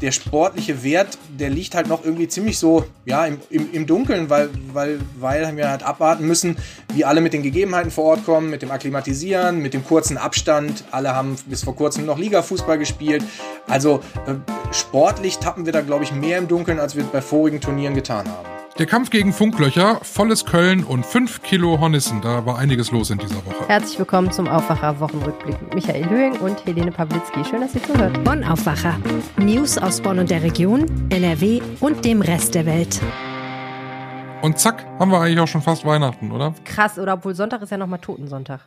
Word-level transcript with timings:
der 0.00 0.12
sportliche 0.12 0.82
Wert, 0.82 1.18
der 1.28 1.50
liegt 1.50 1.74
halt 1.74 1.88
noch 1.88 2.04
irgendwie 2.04 2.28
ziemlich 2.28 2.58
so, 2.58 2.84
ja, 3.04 3.26
im, 3.26 3.38
im, 3.50 3.72
im 3.72 3.86
Dunkeln, 3.86 4.30
weil, 4.30 4.50
weil, 4.72 4.98
weil 5.18 5.56
wir 5.56 5.68
halt 5.70 5.82
abwarten 5.82 6.26
müssen, 6.26 6.56
wie 6.94 7.04
alle 7.04 7.20
mit 7.20 7.32
den 7.32 7.42
Gegebenheiten 7.42 7.90
vor 7.90 8.04
Ort 8.04 8.24
kommen, 8.24 8.50
mit 8.50 8.62
dem 8.62 8.70
Akklimatisieren, 8.70 9.60
mit 9.60 9.74
dem 9.74 9.84
kurzen 9.84 10.16
Abstand. 10.16 10.84
Alle 10.90 11.14
haben 11.14 11.36
bis 11.46 11.64
vor 11.64 11.76
kurzem 11.76 12.06
noch 12.06 12.18
Liga-Fußball 12.18 12.78
gespielt. 12.78 13.24
Also 13.66 14.00
äh, 14.26 14.34
sportlich 14.72 15.38
tappen 15.38 15.66
wir 15.66 15.72
da, 15.72 15.80
glaube 15.80 16.04
ich, 16.04 16.12
mehr 16.12 16.38
im 16.38 16.48
Dunkeln, 16.48 16.80
als 16.80 16.96
wir 16.96 17.04
bei 17.04 17.20
vorigen 17.20 17.60
Turnieren 17.60 17.94
getan 17.94 18.26
haben. 18.28 18.55
Der 18.78 18.84
Kampf 18.84 19.08
gegen 19.08 19.32
Funklöcher, 19.32 20.00
volles 20.02 20.44
Köln 20.44 20.84
und 20.84 21.06
5 21.06 21.40
Kilo 21.40 21.80
Hornissen. 21.80 22.20
Da 22.20 22.44
war 22.44 22.58
einiges 22.58 22.90
los 22.90 23.08
in 23.08 23.16
dieser 23.16 23.36
Woche. 23.46 23.66
Herzlich 23.68 23.98
willkommen 23.98 24.30
zum 24.30 24.48
Aufwacher 24.48 25.00
Wochenrückblick 25.00 25.62
mit 25.62 25.74
Michael 25.76 26.10
Höhing 26.10 26.32
und 26.40 26.62
Helene 26.66 26.92
Pawlitzki. 26.92 27.42
Schön, 27.48 27.62
dass 27.62 27.74
ihr 27.74 27.82
zuhört. 27.82 28.22
Bonn 28.22 28.44
Aufwacher. 28.44 29.00
News 29.38 29.78
aus 29.78 30.02
Bonn 30.02 30.18
und 30.18 30.30
der 30.30 30.42
Region, 30.42 30.84
NRW 31.08 31.62
und 31.80 32.04
dem 32.04 32.20
Rest 32.20 32.54
der 32.54 32.66
Welt. 32.66 33.00
Und 34.42 34.58
zack, 34.58 34.84
haben 34.98 35.10
wir 35.10 35.22
eigentlich 35.22 35.40
auch 35.40 35.48
schon 35.48 35.62
fast 35.62 35.86
Weihnachten, 35.86 36.30
oder? 36.30 36.52
Krass, 36.66 36.98
oder 36.98 37.14
obwohl 37.14 37.34
Sonntag 37.34 37.62
ist 37.62 37.70
ja 37.70 37.78
nochmal 37.78 38.00
Totensonntag. 38.00 38.60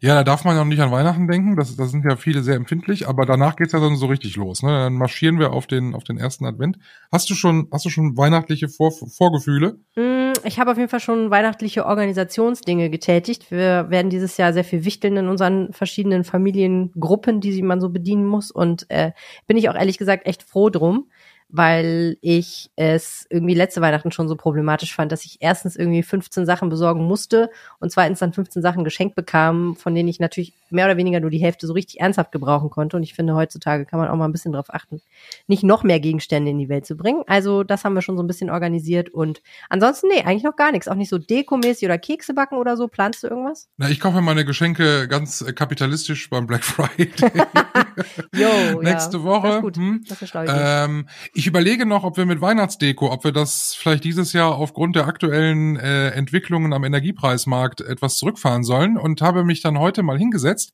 Ja, 0.00 0.14
da 0.14 0.24
darf 0.24 0.44
man 0.44 0.54
ja 0.54 0.62
noch 0.62 0.68
nicht 0.68 0.80
an 0.80 0.90
Weihnachten 0.90 1.28
denken. 1.28 1.56
Das, 1.56 1.74
das 1.76 1.90
sind 1.90 2.04
ja 2.04 2.16
viele 2.16 2.42
sehr 2.42 2.56
empfindlich, 2.56 3.08
aber 3.08 3.26
danach 3.26 3.56
geht's 3.56 3.72
ja 3.72 3.80
dann 3.80 3.96
so 3.96 4.06
richtig 4.06 4.36
los. 4.36 4.62
Ne? 4.62 4.70
Dann 4.70 4.94
marschieren 4.94 5.38
wir 5.38 5.52
auf 5.52 5.66
den, 5.66 5.94
auf 5.94 6.04
den 6.04 6.18
ersten 6.18 6.46
Advent. 6.46 6.78
Hast 7.10 7.28
du 7.30 7.34
schon, 7.34 7.68
hast 7.72 7.84
du 7.84 7.90
schon 7.90 8.16
weihnachtliche 8.16 8.68
Vor 8.68 8.92
Vorgefühle? 8.92 9.78
Mm, 9.96 10.32
ich 10.44 10.58
habe 10.58 10.70
auf 10.70 10.78
jeden 10.78 10.88
Fall 10.88 11.00
schon 11.00 11.30
weihnachtliche 11.30 11.86
Organisationsdinge 11.86 12.90
getätigt. 12.90 13.50
Wir 13.50 13.90
werden 13.90 14.10
dieses 14.10 14.36
Jahr 14.36 14.52
sehr 14.52 14.64
viel 14.64 14.84
wichteln 14.84 15.16
in 15.16 15.28
unseren 15.28 15.72
verschiedenen 15.72 16.24
Familiengruppen, 16.24 17.40
die 17.40 17.62
man 17.62 17.80
so 17.80 17.90
bedienen 17.90 18.26
muss. 18.26 18.50
Und 18.50 18.86
äh, 18.90 19.12
bin 19.46 19.56
ich 19.56 19.68
auch 19.68 19.74
ehrlich 19.74 19.98
gesagt 19.98 20.26
echt 20.26 20.42
froh 20.42 20.70
drum 20.70 21.06
weil 21.50 22.18
ich 22.20 22.70
es 22.76 23.26
irgendwie 23.30 23.54
letzte 23.54 23.80
Weihnachten 23.80 24.12
schon 24.12 24.28
so 24.28 24.36
problematisch 24.36 24.94
fand, 24.94 25.12
dass 25.12 25.24
ich 25.24 25.38
erstens 25.40 25.76
irgendwie 25.76 26.02
15 26.02 26.44
Sachen 26.44 26.68
besorgen 26.68 27.04
musste 27.04 27.50
und 27.80 27.90
zweitens 27.90 28.18
dann 28.18 28.34
15 28.34 28.60
Sachen 28.60 28.84
geschenkt 28.84 29.14
bekam, 29.14 29.74
von 29.76 29.94
denen 29.94 30.08
ich 30.08 30.20
natürlich 30.20 30.52
mehr 30.70 30.84
oder 30.84 30.98
weniger 30.98 31.20
nur 31.20 31.30
die 31.30 31.38
Hälfte 31.38 31.66
so 31.66 31.72
richtig 31.72 32.00
ernsthaft 32.00 32.32
gebrauchen 32.32 32.68
konnte. 32.68 32.98
Und 32.98 33.02
ich 33.02 33.14
finde, 33.14 33.34
heutzutage 33.34 33.86
kann 33.86 33.98
man 33.98 34.08
auch 34.08 34.16
mal 34.16 34.26
ein 34.26 34.32
bisschen 34.32 34.52
darauf 34.52 34.72
achten, 34.72 35.00
nicht 35.46 35.62
noch 35.62 35.82
mehr 35.82 36.00
Gegenstände 36.00 36.50
in 36.50 36.58
die 36.58 36.68
Welt 36.68 36.84
zu 36.84 36.96
bringen. 36.96 37.22
Also 37.26 37.64
das 37.64 37.84
haben 37.84 37.94
wir 37.94 38.02
schon 38.02 38.18
so 38.18 38.22
ein 38.22 38.26
bisschen 38.26 38.50
organisiert 38.50 39.08
und 39.08 39.40
ansonsten, 39.70 40.08
nee, 40.08 40.22
eigentlich 40.22 40.42
noch 40.42 40.56
gar 40.56 40.70
nichts. 40.72 40.88
Auch 40.88 40.96
nicht 40.96 41.08
so 41.08 41.16
dekomäßig 41.16 41.86
oder 41.86 41.96
Kekse 41.98 42.34
backen 42.34 42.56
oder 42.56 42.76
so. 42.76 42.88
Planst 42.88 43.22
du 43.22 43.28
irgendwas? 43.28 43.68
Na, 43.78 43.88
ich 43.88 44.00
kaufe 44.00 44.20
meine 44.20 44.44
Geschenke 44.44 45.08
ganz 45.08 45.44
kapitalistisch 45.54 46.28
beim 46.28 46.46
Black 46.46 46.64
Friday. 46.64 47.10
jo, 48.34 48.82
Nächste 48.82 49.18
ja, 49.18 49.24
Woche. 49.24 49.46
Das 49.48 49.56
ist 49.56 49.62
gut. 49.62 49.76
Hm, 49.76 50.04
das 50.08 50.22
ist 50.22 50.32
ähm, 50.34 51.08
ich 51.38 51.46
überlege 51.46 51.86
noch, 51.86 52.02
ob 52.02 52.16
wir 52.16 52.26
mit 52.26 52.40
Weihnachtsdeko, 52.40 53.12
ob 53.12 53.22
wir 53.22 53.30
das 53.30 53.72
vielleicht 53.72 54.02
dieses 54.02 54.32
Jahr 54.32 54.56
aufgrund 54.56 54.96
der 54.96 55.06
aktuellen 55.06 55.76
äh, 55.76 56.08
Entwicklungen 56.08 56.72
am 56.72 56.82
Energiepreismarkt 56.82 57.80
etwas 57.80 58.16
zurückfahren 58.16 58.64
sollen 58.64 58.96
und 58.96 59.22
habe 59.22 59.44
mich 59.44 59.62
dann 59.62 59.78
heute 59.78 60.02
mal 60.02 60.18
hingesetzt 60.18 60.72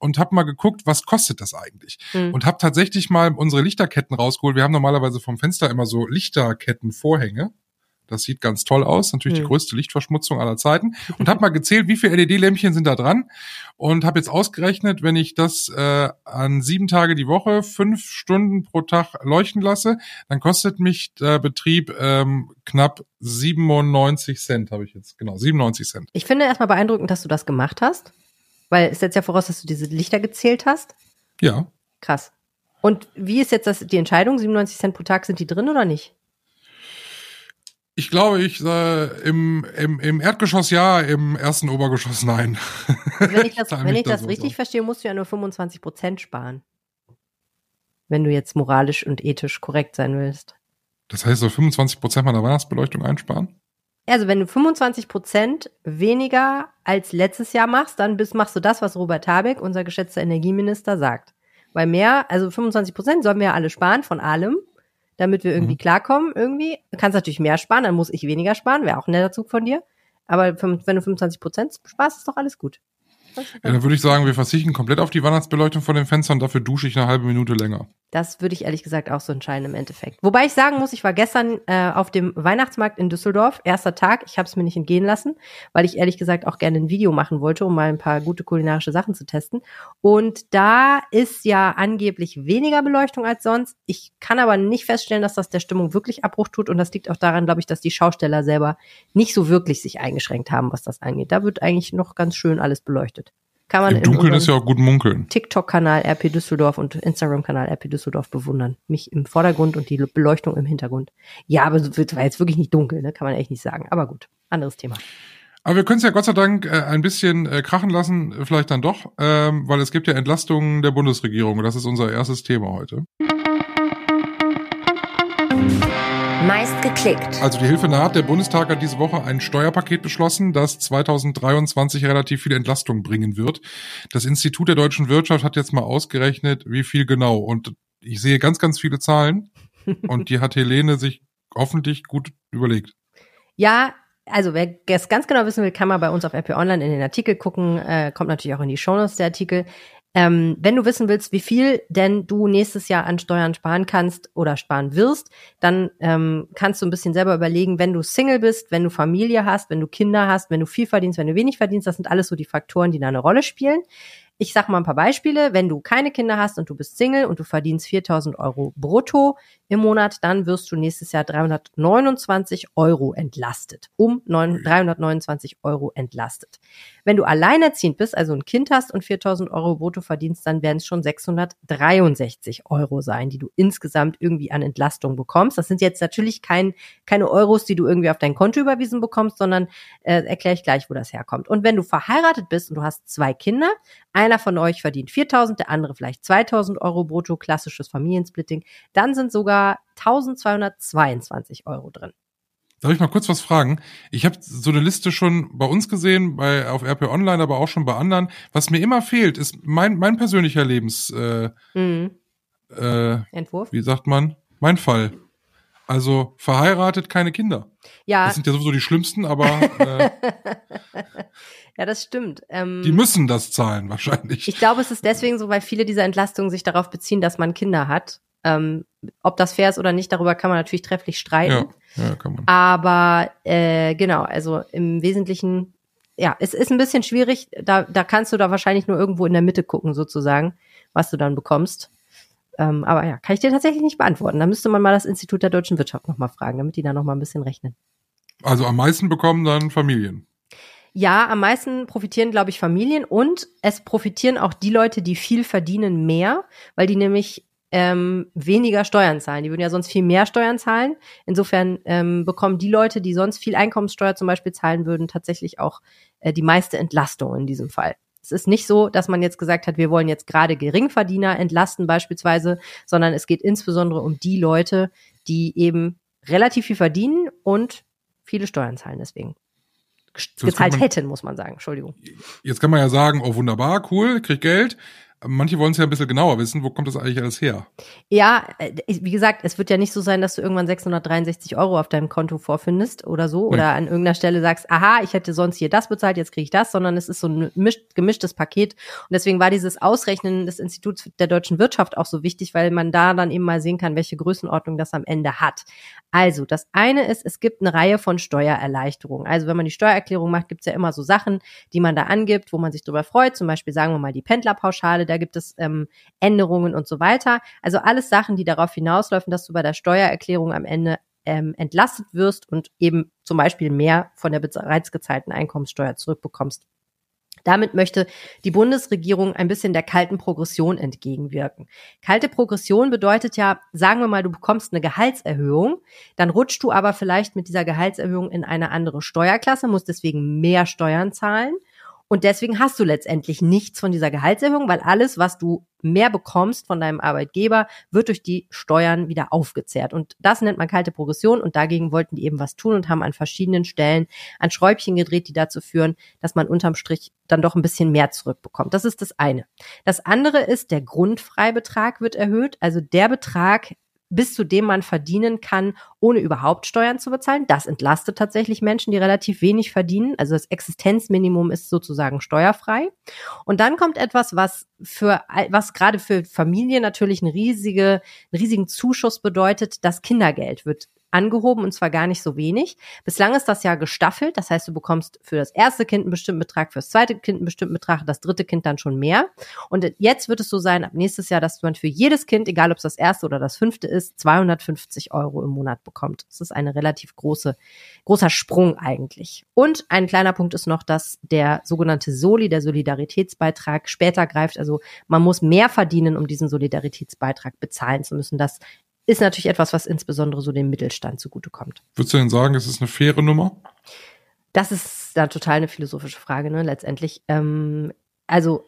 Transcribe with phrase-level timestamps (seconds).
[0.00, 1.98] und habe mal geguckt, was kostet das eigentlich?
[2.14, 2.34] Mhm.
[2.34, 4.56] Und habe tatsächlich mal unsere Lichterketten rausgeholt.
[4.56, 7.52] Wir haben normalerweise vom Fenster immer so Lichterkettenvorhänge.
[8.12, 9.42] Das sieht ganz toll aus, natürlich Mhm.
[9.42, 10.94] die größte Lichtverschmutzung aller Zeiten.
[11.18, 13.30] Und habe mal gezählt, wie viele LED-Lämpchen sind da dran
[13.76, 18.62] und habe jetzt ausgerechnet, wenn ich das äh, an sieben Tage die Woche, fünf Stunden
[18.64, 24.94] pro Tag leuchten lasse, dann kostet mich der Betrieb ähm, knapp 97 Cent, habe ich
[24.94, 26.08] jetzt, genau, 97 Cent.
[26.12, 28.12] Ich finde erstmal beeindruckend, dass du das gemacht hast,
[28.68, 30.94] weil es setzt ja voraus, dass du diese Lichter gezählt hast.
[31.40, 31.66] Ja,
[32.00, 32.32] Krass.
[32.80, 34.38] Und wie ist jetzt das, die Entscheidung?
[34.38, 36.16] 97 Cent pro Tag, sind die drin oder nicht?
[37.94, 42.56] Ich glaube, ich äh, im, im, im Erdgeschoss ja, im ersten Obergeschoss nein.
[43.18, 44.56] Wenn ich das, wenn ich da das so richtig aus.
[44.56, 46.62] verstehe, musst du ja nur 25 Prozent sparen.
[48.08, 50.54] Wenn du jetzt moralisch und ethisch korrekt sein willst.
[51.08, 53.54] Das heißt, so 25 Prozent meiner Weihnachtsbeleuchtung einsparen?
[54.06, 58.82] Also wenn du 25 Prozent weniger als letztes Jahr machst, dann bist, machst du das,
[58.82, 61.34] was Robert Habeck, unser geschätzter Energieminister, sagt.
[61.72, 64.56] Weil mehr, also 25 Prozent sollen wir ja alle sparen von allem,
[65.16, 65.78] damit wir irgendwie Mhm.
[65.78, 66.78] klarkommen irgendwie.
[66.90, 69.50] Du kannst natürlich mehr sparen, dann muss ich weniger sparen, wäre auch ein netter Zug
[69.50, 69.82] von dir.
[70.26, 72.80] Aber wenn du 25 Prozent sparst, ist doch alles gut.
[73.36, 76.60] Ja, dann würde ich sagen, wir verzichten komplett auf die Weihnachtsbeleuchtung von den Fenstern, dafür
[76.60, 77.86] dusche ich eine halbe Minute länger.
[78.12, 80.18] Das würde ich ehrlich gesagt auch so entscheiden im Endeffekt.
[80.20, 84.24] Wobei ich sagen muss, ich war gestern äh, auf dem Weihnachtsmarkt in Düsseldorf, erster Tag.
[84.26, 85.34] Ich habe es mir nicht entgehen lassen,
[85.72, 88.44] weil ich ehrlich gesagt auch gerne ein Video machen wollte, um mal ein paar gute
[88.44, 89.62] kulinarische Sachen zu testen.
[90.02, 93.78] Und da ist ja angeblich weniger Beleuchtung als sonst.
[93.86, 96.68] Ich kann aber nicht feststellen, dass das der Stimmung wirklich Abbruch tut.
[96.68, 98.76] Und das liegt auch daran, glaube ich, dass die Schausteller selber
[99.14, 101.32] nicht so wirklich sich eingeschränkt haben, was das angeht.
[101.32, 103.21] Da wird eigentlich noch ganz schön alles beleuchtet.
[103.72, 105.30] Kann man Im Dunkeln ist ja auch gut munkeln.
[105.30, 108.76] TikTok-Kanal RP Düsseldorf und Instagram-Kanal RP Düsseldorf bewundern.
[108.86, 111.10] Mich im Vordergrund und die Beleuchtung im Hintergrund.
[111.46, 113.14] Ja, aber es war jetzt wirklich nicht dunkel, ne?
[113.14, 113.86] kann man echt nicht sagen.
[113.88, 114.96] Aber gut, anderes Thema.
[115.64, 118.70] Aber wir können es ja Gott sei Dank äh, ein bisschen äh, krachen lassen, vielleicht
[118.70, 121.56] dann doch, ähm, weil es gibt ja Entlastungen der Bundesregierung.
[121.56, 123.06] und Das ist unser erstes Thema heute.
[126.94, 127.42] Geklickt.
[127.42, 128.14] Also die Hilfe naht.
[128.14, 133.60] Der Bundestag hat diese Woche ein Steuerpaket beschlossen, das 2023 relativ viel Entlastung bringen wird.
[134.10, 137.38] Das Institut der deutschen Wirtschaft hat jetzt mal ausgerechnet, wie viel genau.
[137.38, 139.50] Und ich sehe ganz, ganz viele Zahlen.
[140.08, 141.22] Und die hat Helene sich
[141.54, 142.92] hoffentlich gut überlegt.
[143.56, 143.94] Ja,
[144.26, 146.90] also wer es ganz genau wissen will, kann mal bei uns auf RP Online in
[146.90, 147.78] den Artikel gucken.
[147.78, 149.66] Äh, kommt natürlich auch in die Shownotes der Artikel.
[150.14, 154.30] Ähm, wenn du wissen willst, wie viel denn du nächstes Jahr an Steuern sparen kannst
[154.34, 158.70] oder sparen wirst, dann ähm, kannst du ein bisschen selber überlegen, wenn du Single bist,
[158.70, 161.56] wenn du Familie hast, wenn du Kinder hast, wenn du viel verdienst, wenn du wenig
[161.56, 163.82] verdienst, das sind alles so die Faktoren, die da eine Rolle spielen.
[164.38, 165.52] Ich sag mal ein paar Beispiele.
[165.52, 169.38] Wenn du keine Kinder hast und du bist Single und du verdienst 4000 Euro brutto
[169.68, 173.90] im Monat, dann wirst du nächstes Jahr 329 Euro entlastet.
[173.96, 176.58] Um neun- 329 Euro entlastet.
[177.04, 180.78] Wenn du alleinerziehend bist, also ein Kind hast und 4000 Euro brutto verdienst, dann werden
[180.78, 185.56] es schon 663 Euro sein, die du insgesamt irgendwie an Entlastung bekommst.
[185.56, 186.74] Das sind jetzt natürlich kein,
[187.06, 189.68] keine Euros, die du irgendwie auf dein Konto überwiesen bekommst, sondern
[190.02, 191.48] äh, erkläre ich gleich, wo das herkommt.
[191.48, 193.70] Und wenn du verheiratet bist und du hast zwei Kinder,
[194.22, 199.32] einer von euch verdient 4000, der andere vielleicht 2000 Euro brutto, klassisches Familiensplitting, dann sind
[199.32, 202.12] sogar 1222 Euro drin.
[202.80, 203.80] Darf ich mal kurz was fragen?
[204.10, 207.68] Ich habe so eine Liste schon bei uns gesehen, bei auf RP Online, aber auch
[207.68, 208.28] schon bei anderen.
[208.52, 212.12] Was mir immer fehlt, ist mein mein persönlicher Lebens äh, mhm.
[212.76, 213.72] äh, Entwurf.
[213.72, 214.36] Wie sagt man?
[214.60, 215.12] Mein Fall.
[215.92, 217.68] Also verheiratet, keine Kinder.
[218.06, 218.24] Ja.
[218.24, 220.10] Das sind ja sowieso die schlimmsten, aber äh,
[221.76, 222.42] Ja, das stimmt.
[222.48, 224.48] Ähm, die müssen das zahlen wahrscheinlich.
[224.48, 227.52] Ich glaube, es ist deswegen so, weil viele dieser Entlastungen sich darauf beziehen, dass man
[227.52, 228.20] Kinder hat.
[228.42, 228.86] Ähm,
[229.22, 231.68] ob das fair ist oder nicht, darüber kann man natürlich trefflich streiten.
[231.96, 232.44] Ja, ja kann man.
[232.46, 235.74] Aber äh, genau, also im Wesentlichen,
[236.16, 237.48] ja, es ist ein bisschen schwierig.
[237.62, 240.54] Da, da kannst du da wahrscheinlich nur irgendwo in der Mitte gucken, sozusagen,
[240.94, 241.90] was du dann bekommst.
[242.58, 244.38] Ähm, aber ja, kann ich dir tatsächlich nicht beantworten.
[244.38, 247.16] Da müsste man mal das Institut der deutschen Wirtschaft nochmal fragen, damit die da nochmal
[247.16, 247.74] ein bisschen rechnen.
[248.42, 250.26] Also am meisten bekommen dann Familien.
[250.94, 255.42] Ja, am meisten profitieren, glaube ich, Familien und es profitieren auch die Leute, die viel
[255.42, 256.44] verdienen, mehr,
[256.76, 259.44] weil die nämlich ähm, weniger Steuern zahlen.
[259.44, 260.96] Die würden ja sonst viel mehr Steuern zahlen.
[261.24, 265.80] Insofern ähm, bekommen die Leute, die sonst viel Einkommenssteuer zum Beispiel zahlen würden, tatsächlich auch
[266.20, 267.96] äh, die meiste Entlastung in diesem Fall.
[268.22, 271.86] Es ist nicht so, dass man jetzt gesagt hat, wir wollen jetzt gerade Geringverdiener entlasten
[271.86, 274.90] beispielsweise, sondern es geht insbesondere um die Leute,
[275.26, 277.84] die eben relativ viel verdienen und
[278.22, 279.34] viele Steuern zahlen deswegen
[280.40, 281.52] gezahlt man, hätten, muss man sagen.
[281.52, 281.94] Entschuldigung.
[282.42, 284.76] Jetzt kann man ja sagen, oh wunderbar, cool, krieg Geld.
[285.24, 287.66] Manche wollen es ja ein bisschen genauer wissen, wo kommt das eigentlich alles her?
[288.08, 291.78] Ja, äh, wie gesagt, es wird ja nicht so sein, dass du irgendwann 663 Euro
[291.78, 293.54] auf deinem Konto vorfindest oder so nee.
[293.54, 296.50] oder an irgendeiner Stelle sagst, aha, ich hätte sonst hier das bezahlt, jetzt kriege ich
[296.50, 297.50] das, sondern es ist so ein
[297.94, 302.54] gemischtes Paket und deswegen war dieses Ausrechnen des Instituts der deutschen Wirtschaft auch so wichtig,
[302.54, 305.64] weil man da dann eben mal sehen kann, welche Größenordnung das am Ende hat.
[306.14, 309.26] Also, das eine ist, es gibt eine Reihe von Steuererleichterungen.
[309.26, 311.38] Also, wenn man die Steuererklärung macht, gibt es ja immer so Sachen,
[311.72, 313.34] die man da angibt, wo man sich drüber freut.
[313.34, 315.88] Zum Beispiel sagen wir mal die Pendlerpauschale, da gibt es ähm,
[316.20, 317.40] Änderungen und so weiter.
[317.60, 322.06] Also alles Sachen, die darauf hinausläufen, dass du bei der Steuererklärung am Ende ähm, entlastet
[322.12, 326.64] wirst und eben zum Beispiel mehr von der bereits gezahlten Einkommenssteuer zurückbekommst.
[327.44, 328.06] Damit möchte
[328.44, 331.68] die Bundesregierung ein bisschen der kalten Progression entgegenwirken.
[332.00, 335.80] Kalte Progression bedeutet ja, sagen wir mal, du bekommst eine Gehaltserhöhung,
[336.16, 340.66] dann rutschst du aber vielleicht mit dieser Gehaltserhöhung in eine andere Steuerklasse, musst deswegen mehr
[340.66, 341.54] Steuern zahlen
[342.12, 346.66] und deswegen hast du letztendlich nichts von dieser Gehaltserhöhung, weil alles, was du mehr bekommst
[346.66, 349.94] von deinem Arbeitgeber, wird durch die Steuern wieder aufgezehrt.
[349.94, 351.40] Und das nennt man kalte Progression.
[351.40, 355.26] Und dagegen wollten die eben was tun und haben an verschiedenen Stellen an Schräubchen gedreht,
[355.26, 358.74] die dazu führen, dass man unterm Strich dann doch ein bisschen mehr zurückbekommt.
[358.74, 359.46] Das ist das eine.
[359.86, 362.58] Das andere ist, der Grundfreibetrag wird erhöht.
[362.60, 363.74] Also der Betrag,
[364.12, 367.46] bis zu dem man verdienen kann, ohne überhaupt Steuern zu bezahlen.
[367.48, 370.14] Das entlastet tatsächlich Menschen, die relativ wenig verdienen.
[370.18, 372.90] Also das Existenzminimum ist sozusagen steuerfrei.
[373.46, 378.68] Und dann kommt etwas, was für, was gerade für Familien natürlich eine riesige, einen riesigen
[378.68, 379.82] Zuschuss bedeutet.
[379.82, 382.76] Das Kindergeld wird angehoben und zwar gar nicht so wenig.
[383.04, 386.40] Bislang ist das ja gestaffelt, das heißt, du bekommst für das erste Kind einen bestimmten
[386.40, 389.28] Betrag, für das zweite Kind einen bestimmten Betrag, das dritte Kind dann schon mehr.
[389.68, 392.70] Und jetzt wird es so sein, ab nächstes Jahr, dass man für jedes Kind, egal
[392.70, 396.26] ob es das erste oder das fünfte ist, 250 Euro im Monat bekommt.
[396.28, 397.56] Das ist eine relativ große,
[398.04, 399.44] großer Sprung eigentlich.
[399.54, 404.58] Und ein kleiner Punkt ist noch, dass der sogenannte Soli, der Solidaritätsbeitrag, später greift.
[404.58, 408.38] Also man muss mehr verdienen, um diesen Solidaritätsbeitrag bezahlen zu müssen.
[408.38, 408.58] Das
[409.06, 411.82] ist natürlich etwas, was insbesondere so dem Mittelstand zugutekommt.
[411.94, 413.56] Würdest du denn sagen, es ist eine faire Nummer?
[414.52, 417.22] Das ist da total eine philosophische Frage, ne, letztendlich.
[417.28, 417.92] Ähm,
[418.26, 418.66] also,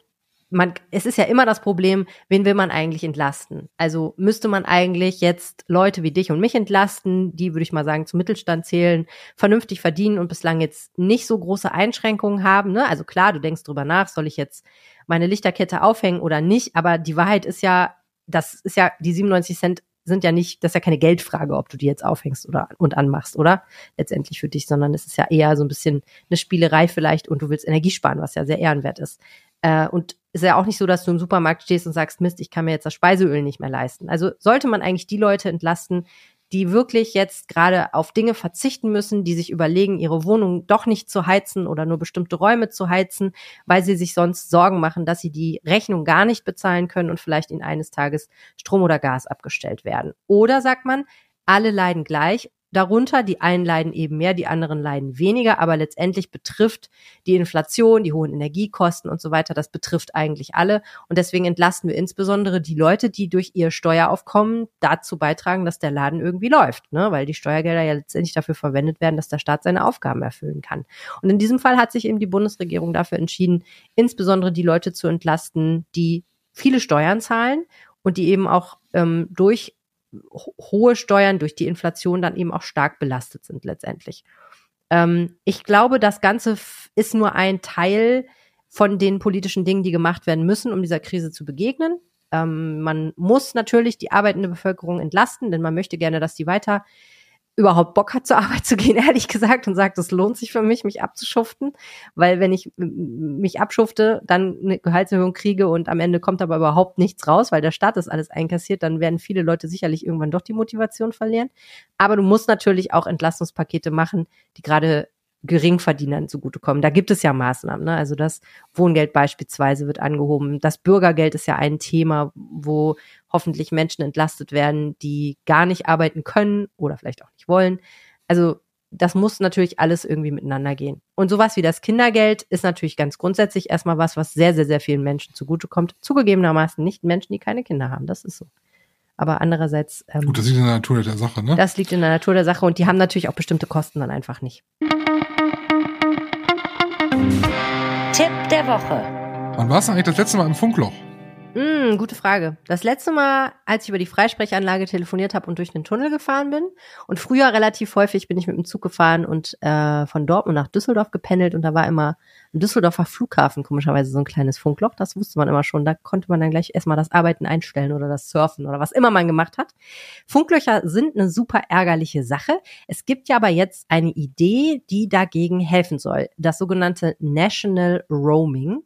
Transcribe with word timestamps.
man, 0.51 0.75
es 0.91 1.05
ist 1.05 1.19
ja 1.19 1.25
immer 1.25 1.47
das 1.47 1.61
Problem, 1.61 2.07
wen 2.29 2.45
will 2.45 2.55
man 2.55 2.71
eigentlich 2.71 3.03
entlasten? 3.03 3.69
Also 3.77 4.15
müsste 4.17 4.49
man 4.49 4.65
eigentlich 4.65 5.21
jetzt 5.21 5.65
Leute 5.67 6.03
wie 6.03 6.13
dich 6.13 6.31
und 6.31 6.41
mich 6.41 6.55
entlasten, 6.55 7.35
die, 7.35 7.55
würde 7.55 7.63
ich 7.63 7.73
mal 7.73 7.85
sagen, 7.85 8.07
zum 8.07 8.19
Mittelstand 8.19 8.65
zählen, 8.65 9.07
vernünftig 9.37 9.81
verdienen 9.81 10.19
und 10.19 10.29
bislang 10.29 10.61
jetzt 10.61 10.97
nicht 10.97 11.27
so 11.27 11.39
große 11.39 11.73
Einschränkungen 11.73 12.45
haben. 12.45 12.73
Ne? 12.73 12.89
Also 12.89 13.05
klar, 13.05 13.33
du 13.33 13.41
denkst 13.41 13.65
drüber 13.65 13.85
nach, 13.85 14.09
soll 14.09 14.27
ich 14.27 14.37
jetzt 14.37 14.65
meine 15.07 15.27
Lichterkette 15.27 15.83
aufhängen 15.83 16.21
oder 16.21 16.41
nicht? 16.41 16.77
Aber 16.77 16.99
die 16.99 17.17
Wahrheit 17.17 17.47
ist 17.47 17.63
ja, 17.63 17.97
das 18.27 18.55
ist 18.55 18.77
ja 18.77 18.93
die 19.01 19.13
97 19.13 19.59
Cent 19.59 19.83
sind 20.05 20.25
ja 20.25 20.33
nicht, 20.33 20.63
das 20.63 20.71
ist 20.71 20.75
ja 20.75 20.81
keine 20.81 20.99
Geldfrage, 20.99 21.57
ob 21.57 21.69
du 21.69 21.77
die 21.77 21.87
jetzt 21.87 22.05
aufhängst 22.05 22.49
oder 22.49 22.69
und 22.79 22.97
anmachst, 22.97 23.37
oder? 23.37 23.63
Letztendlich 23.97 24.41
für 24.41 24.49
dich, 24.49 24.67
sondern 24.67 24.95
es 24.95 25.07
ist 25.07 25.17
ja 25.17 25.27
eher 25.31 25.57
so 25.57 25.65
ein 25.65 25.69
bisschen 25.69 26.03
eine 26.31 26.37
Spielerei 26.37 26.89
vielleicht 26.89 27.29
und 27.29 27.43
du 27.43 27.49
willst 27.49 27.67
Energie 27.67 27.91
sparen, 27.91 28.21
was 28.21 28.35
ja 28.35 28.45
sehr 28.45 28.59
ehrenwert 28.59 28.99
ist. 28.99 29.21
Äh, 29.63 29.89
und 29.89 30.17
ist 30.35 30.43
ja 30.43 30.57
auch 30.57 30.67
nicht 30.67 30.77
so, 30.77 30.87
dass 30.87 31.05
du 31.05 31.13
im 31.13 31.19
Supermarkt 31.19 31.63
stehst 31.63 31.87
und 31.87 31.93
sagst, 31.93 32.21
Mist, 32.21 32.41
ich 32.41 32.51
kann 32.51 32.67
mir 32.67 32.73
jetzt 32.73 32.85
das 32.85 32.93
Speiseöl 32.93 33.41
nicht 33.41 33.61
mehr 33.61 33.71
leisten. 33.71 34.11
Also 34.11 34.33
sollte 34.39 34.69
man 34.69 34.83
eigentlich 34.83 35.07
die 35.07 35.17
Leute 35.17 35.49
entlasten, 35.49 36.07
die 36.55 36.71
wirklich 36.71 37.15
jetzt 37.15 37.49
gerade 37.49 37.93
auf 37.95 38.13
Dinge 38.13 38.33
verzichten 38.33 38.93
müssen, 38.93 39.25
die 39.25 39.35
sich 39.35 39.51
überlegen, 39.51 39.99
ihre 39.99 40.23
Wohnung 40.23 40.69
doch 40.69 40.87
nicht 40.87 41.11
zu 41.11 41.27
heizen 41.27 41.67
oder 41.67 41.85
nur 41.85 41.99
bestimmte 41.99 42.37
Räume 42.37 42.69
zu 42.69 42.89
heizen, 42.89 43.33
weil 43.67 43.83
sie 43.83 43.97
sich 43.97 44.15
sonst 44.15 44.51
Sorgen 44.51 44.79
machen, 44.79 45.05
dass 45.05 45.21
sie 45.21 45.31
die 45.31 45.61
Rechnung 45.67 46.05
gar 46.05 46.25
nicht 46.25 46.45
bezahlen 46.45 46.87
können 46.87 47.11
und 47.11 47.19
vielleicht 47.19 47.51
in 47.51 47.61
eines 47.61 47.91
Tages 47.91 48.29
Strom 48.57 48.83
oder 48.83 49.01
Gas 49.01 49.27
abgestellt 49.27 49.85
werden. 49.85 50.13
Oder 50.29 50.63
sagt 50.63 50.85
man, 50.85 51.07
alle 51.45 51.73
leiden 51.73 52.05
gleich, 52.05 52.51
darunter. 52.75 53.23
Die 53.23 53.41
einen 53.41 53.65
leiden 53.65 53.93
eben 53.93 54.19
mehr, 54.19 54.35
die 54.35 54.47
anderen 54.47 54.83
leiden 54.83 55.19
weniger, 55.19 55.59
aber 55.59 55.77
letztendlich 55.77 56.31
betrifft 56.31 56.91
die 57.27 57.37
Inflation, 57.37 58.03
die 58.03 58.13
hohen 58.13 58.33
Energiekosten 58.33 59.11
und 59.11 59.21
so 59.21 59.31
weiter, 59.31 59.55
das 59.55 59.71
betrifft 59.71 60.15
eigentlich 60.15 60.55
alle. 60.55 60.83
Und 61.09 61.17
deswegen 61.17 61.47
entlasten 61.47 61.89
wir 61.89 61.97
insbesondere 61.97 62.61
die 62.61 62.75
Leute, 62.75 63.09
die 63.11 63.29
durch 63.29 63.53
ihr 63.55 63.71
Steueraufkommen 63.71 64.67
dazu 64.81 65.19
beitragen, 65.19 65.65
dass 65.65 65.79
der 65.79 65.91
Laden 65.91 66.21
irgendwie 66.21 66.49
läuft, 66.49 66.93
ne? 66.93 67.11
weil 67.11 67.27
die 67.27 67.35
Steuergelder 67.35 67.83
ja 67.83 67.95
letztendlich 67.95 68.35
dafür 68.35 68.55
verwendet 68.55 69.01
werden, 69.01 69.17
dass 69.17 69.29
der 69.29 69.39
Staat 69.39 69.63
seine 69.63 69.87
Aufgaben 69.87 70.23
erfüllen 70.23 70.61
kann. 70.61 70.85
Und 71.23 71.31
in 71.31 71.39
diesem 71.39 71.59
Fall 71.59 71.77
hat 71.77 71.93
sich 71.93 72.05
eben 72.05 72.19
die 72.19 72.27
Bundesregierung 72.27 72.93
dafür 72.93 73.19
entschieden, 73.19 73.65
insbesondere 73.95 74.53
die 74.53 74.63
Leute 74.63 74.93
zu 74.93 75.09
entlasten, 75.09 75.87
die 75.95 76.25
viele 76.53 76.81
Steuern 76.81 77.21
zahlen 77.21 77.65
und 78.03 78.17
die 78.17 78.29
eben 78.29 78.47
auch 78.47 78.79
ähm, 78.93 79.29
durch 79.31 79.75
hohe 80.33 80.97
Steuern 80.97 81.39
durch 81.39 81.55
die 81.55 81.67
Inflation 81.67 82.23
dann 82.23 82.37
eben 82.37 82.53
auch 82.53 82.63
stark 82.63 82.99
belastet 82.99 83.45
sind 83.45 83.65
letztendlich. 83.65 84.25
Ähm, 84.91 85.37
ich 85.45 85.65
glaube, 85.65 85.99
das 85.99 86.21
Ganze 86.21 86.57
ist 86.95 87.15
nur 87.15 87.35
ein 87.35 87.63
Teil 87.63 88.27
von 88.69 88.99
den 88.99 89.19
politischen 89.19 89.65
Dingen, 89.65 89.83
die 89.83 89.93
gemacht 89.93 90.27
werden 90.27 90.47
müssen, 90.47 90.73
um 90.73 90.83
dieser 90.83 91.01
Krise 91.01 91.31
zu 91.31 91.45
begegnen. 91.45 91.99
Ähm, 92.33 92.81
man 92.81 93.13
muss 93.17 93.55
natürlich 93.55 93.99
die 93.99 94.11
arbeitende 94.11 94.49
Bevölkerung 94.49 95.01
entlasten, 95.01 95.51
denn 95.51 95.63
man 95.63 95.75
möchte 95.75 95.99
gerne, 95.99 96.21
dass 96.21 96.35
die 96.35 96.47
weiter 96.47 96.85
überhaupt 97.57 97.95
Bock 97.95 98.15
hat, 98.15 98.27
zur 98.27 98.39
Arbeit 98.39 98.65
zu 98.65 98.77
gehen, 98.77 98.97
ehrlich 99.09 99.29
gesagt, 99.29 99.69
und 99.69 99.75
sagt, 99.75 99.99
es 99.99 100.11
lohnt 100.11 100.37
sich 100.37 100.53
für 100.53 100.63
mich, 100.63 100.85
mich 100.85 101.03
abzuschuften, 101.03 101.73
weil 102.15 102.41
wenn 102.41 102.53
ich 102.53 102.73
mich 102.77 103.61
abschufte, 103.61 104.21
dann 104.25 104.59
eine 104.63 104.79
Gehaltserhöhung 104.79 105.33
kriege 105.33 105.69
und 105.69 105.89
am 105.89 106.01
Ende 106.01 106.21
kommt 106.21 106.43
aber 106.43 106.57
überhaupt 106.57 106.99
nichts 106.99 107.27
raus, 107.29 107.53
weil 107.53 107.61
der 107.61 107.71
Staat 107.71 107.97
das 107.97 108.09
alles 108.09 108.31
einkassiert, 108.31 108.83
dann 108.83 109.01
werden 109.01 109.19
viele 109.19 109.43
Leute 109.43 109.69
sicherlich 109.69 110.05
irgendwann 110.05 110.31
doch 110.31 110.41
die 110.41 110.53
Motivation 110.53 111.13
verlieren. 111.13 111.51
Aber 111.99 112.17
du 112.17 112.23
musst 112.23 112.49
natürlich 112.49 112.93
auch 112.93 113.07
Entlastungspakete 113.07 113.91
machen, 113.91 114.27
die 114.57 114.63
gerade 114.63 115.09
Geringverdienern 115.45 116.29
zugutekommen. 116.29 116.83
Da 116.83 116.91
gibt 116.91 117.11
es 117.11 117.23
ja 117.23 117.33
Maßnahmen. 117.33 117.85
Ne? 117.85 117.95
Also 117.95 118.15
das 118.15 118.41
Wohngeld 118.73 119.13
beispielsweise 119.13 119.87
wird 119.87 120.01
angehoben. 120.01 120.59
Das 120.59 120.79
Bürgergeld 120.79 121.35
ist 121.35 121.47
ja 121.47 121.57
ein 121.57 121.79
Thema, 121.79 122.33
wo 122.35 122.97
hoffentlich 123.33 123.71
Menschen 123.71 124.03
entlastet 124.03 124.53
werden, 124.53 124.99
die 125.01 125.37
gar 125.47 125.67
nicht 125.67 125.87
arbeiten 125.87 126.25
können 126.25 126.69
oder 126.77 126.97
vielleicht 126.97 127.23
auch 127.23 127.31
nicht 127.33 127.47
wollen. 127.47 127.81
Also 128.27 128.57
das 128.91 129.15
muss 129.15 129.41
natürlich 129.41 129.81
alles 129.81 130.05
irgendwie 130.05 130.31
miteinander 130.31 130.75
gehen. 130.75 131.03
Und 131.15 131.29
sowas 131.29 131.57
wie 131.57 131.63
das 131.63 131.81
Kindergeld 131.81 132.43
ist 132.43 132.63
natürlich 132.63 132.97
ganz 132.97 133.19
grundsätzlich 133.19 133.71
erstmal 133.71 133.99
was, 133.99 134.17
was 134.17 134.33
sehr, 134.33 134.55
sehr, 134.55 134.67
sehr 134.67 134.81
vielen 134.81 135.03
Menschen 135.03 135.35
zugutekommt. 135.35 135.97
Zugegebenermaßen 136.01 136.83
nicht 136.83 137.05
Menschen, 137.05 137.33
die 137.33 137.39
keine 137.39 137.65
Kinder 137.65 137.91
haben. 137.91 138.07
Das 138.07 138.25
ist 138.25 138.39
so. 138.39 138.47
Aber 139.17 139.41
andererseits. 139.41 140.05
Ähm, 140.09 140.23
Gut, 140.23 140.39
das 140.39 140.47
liegt 140.47 140.59
in 140.59 140.65
der 140.65 140.75
Natur 140.75 141.03
der 141.03 141.17
Sache, 141.17 141.43
ne? 141.43 141.55
Das 141.57 141.77
liegt 141.77 141.93
in 141.93 142.01
der 142.01 142.11
Natur 142.11 142.35
der 142.35 142.45
Sache 142.45 142.67
und 142.67 142.79
die 142.79 142.87
haben 142.87 142.97
natürlich 142.97 143.29
auch 143.29 143.35
bestimmte 143.35 143.67
Kosten 143.67 144.01
dann 144.01 144.11
einfach 144.11 144.43
nicht. 144.43 144.65
Tipp 148.13 148.31
der 148.51 148.67
Woche. 148.67 149.03
Wann 149.57 149.69
warst 149.69 149.89
du 149.89 149.93
eigentlich 149.93 150.05
das 150.05 150.17
letzte 150.19 150.37
Mal 150.37 150.47
im 150.47 150.55
Funkloch? 150.55 150.93
Mm, 151.55 151.99
gute 151.99 152.17
Frage. 152.17 152.57
Das 152.67 152.83
letzte 152.83 153.13
Mal, 153.13 153.53
als 153.65 153.85
ich 153.85 153.89
über 153.89 153.99
die 153.99 154.07
Freisprechanlage 154.07 154.87
telefoniert 154.87 155.35
habe 155.35 155.47
und 155.47 155.59
durch 155.59 155.71
den 155.71 155.85
Tunnel 155.85 156.11
gefahren 156.11 156.51
bin, 156.51 156.65
und 157.07 157.21
früher 157.21 157.53
relativ 157.53 157.95
häufig 157.95 158.27
bin 158.27 158.37
ich 158.37 158.49
mit 158.49 158.57
dem 158.57 158.65
Zug 158.65 158.83
gefahren 158.83 159.25
und 159.25 159.57
äh, 159.61 160.07
von 160.07 160.27
Dortmund 160.27 160.57
nach 160.57 160.67
Düsseldorf 160.67 161.13
gependelt 161.13 161.55
und 161.55 161.63
da 161.63 161.73
war 161.73 161.87
immer 161.87 162.17
im 162.53 162.59
Düsseldorfer 162.59 163.05
Flughafen 163.05 163.63
komischerweise 163.63 164.11
so 164.11 164.19
ein 164.19 164.25
kleines 164.25 164.59
Funkloch. 164.59 164.97
Das 164.97 165.15
wusste 165.15 165.39
man 165.39 165.47
immer 165.49 165.63
schon. 165.63 165.85
Da 165.85 165.95
konnte 165.95 166.27
man 166.29 166.41
dann 166.41 166.51
gleich 166.51 166.73
erstmal 166.75 166.97
das 166.97 167.13
Arbeiten 167.13 167.47
einstellen 167.47 167.93
oder 167.93 168.09
das 168.09 168.31
Surfen 168.31 168.67
oder 168.67 168.81
was 168.81 168.91
immer 168.91 169.13
man 169.13 169.29
gemacht 169.29 169.57
hat. 169.57 169.75
Funklöcher 170.27 170.81
sind 170.85 171.15
eine 171.17 171.31
super 171.31 171.63
ärgerliche 171.69 172.25
Sache. 172.25 172.59
Es 172.89 173.05
gibt 173.05 173.29
ja 173.29 173.37
aber 173.37 173.49
jetzt 173.49 173.87
eine 173.89 174.11
Idee, 174.11 174.83
die 174.91 175.09
dagegen 175.09 175.61
helfen 175.61 176.01
soll. 176.01 176.29
Das 176.37 176.59
sogenannte 176.59 177.17
National 177.21 178.05
Roaming 178.11 178.83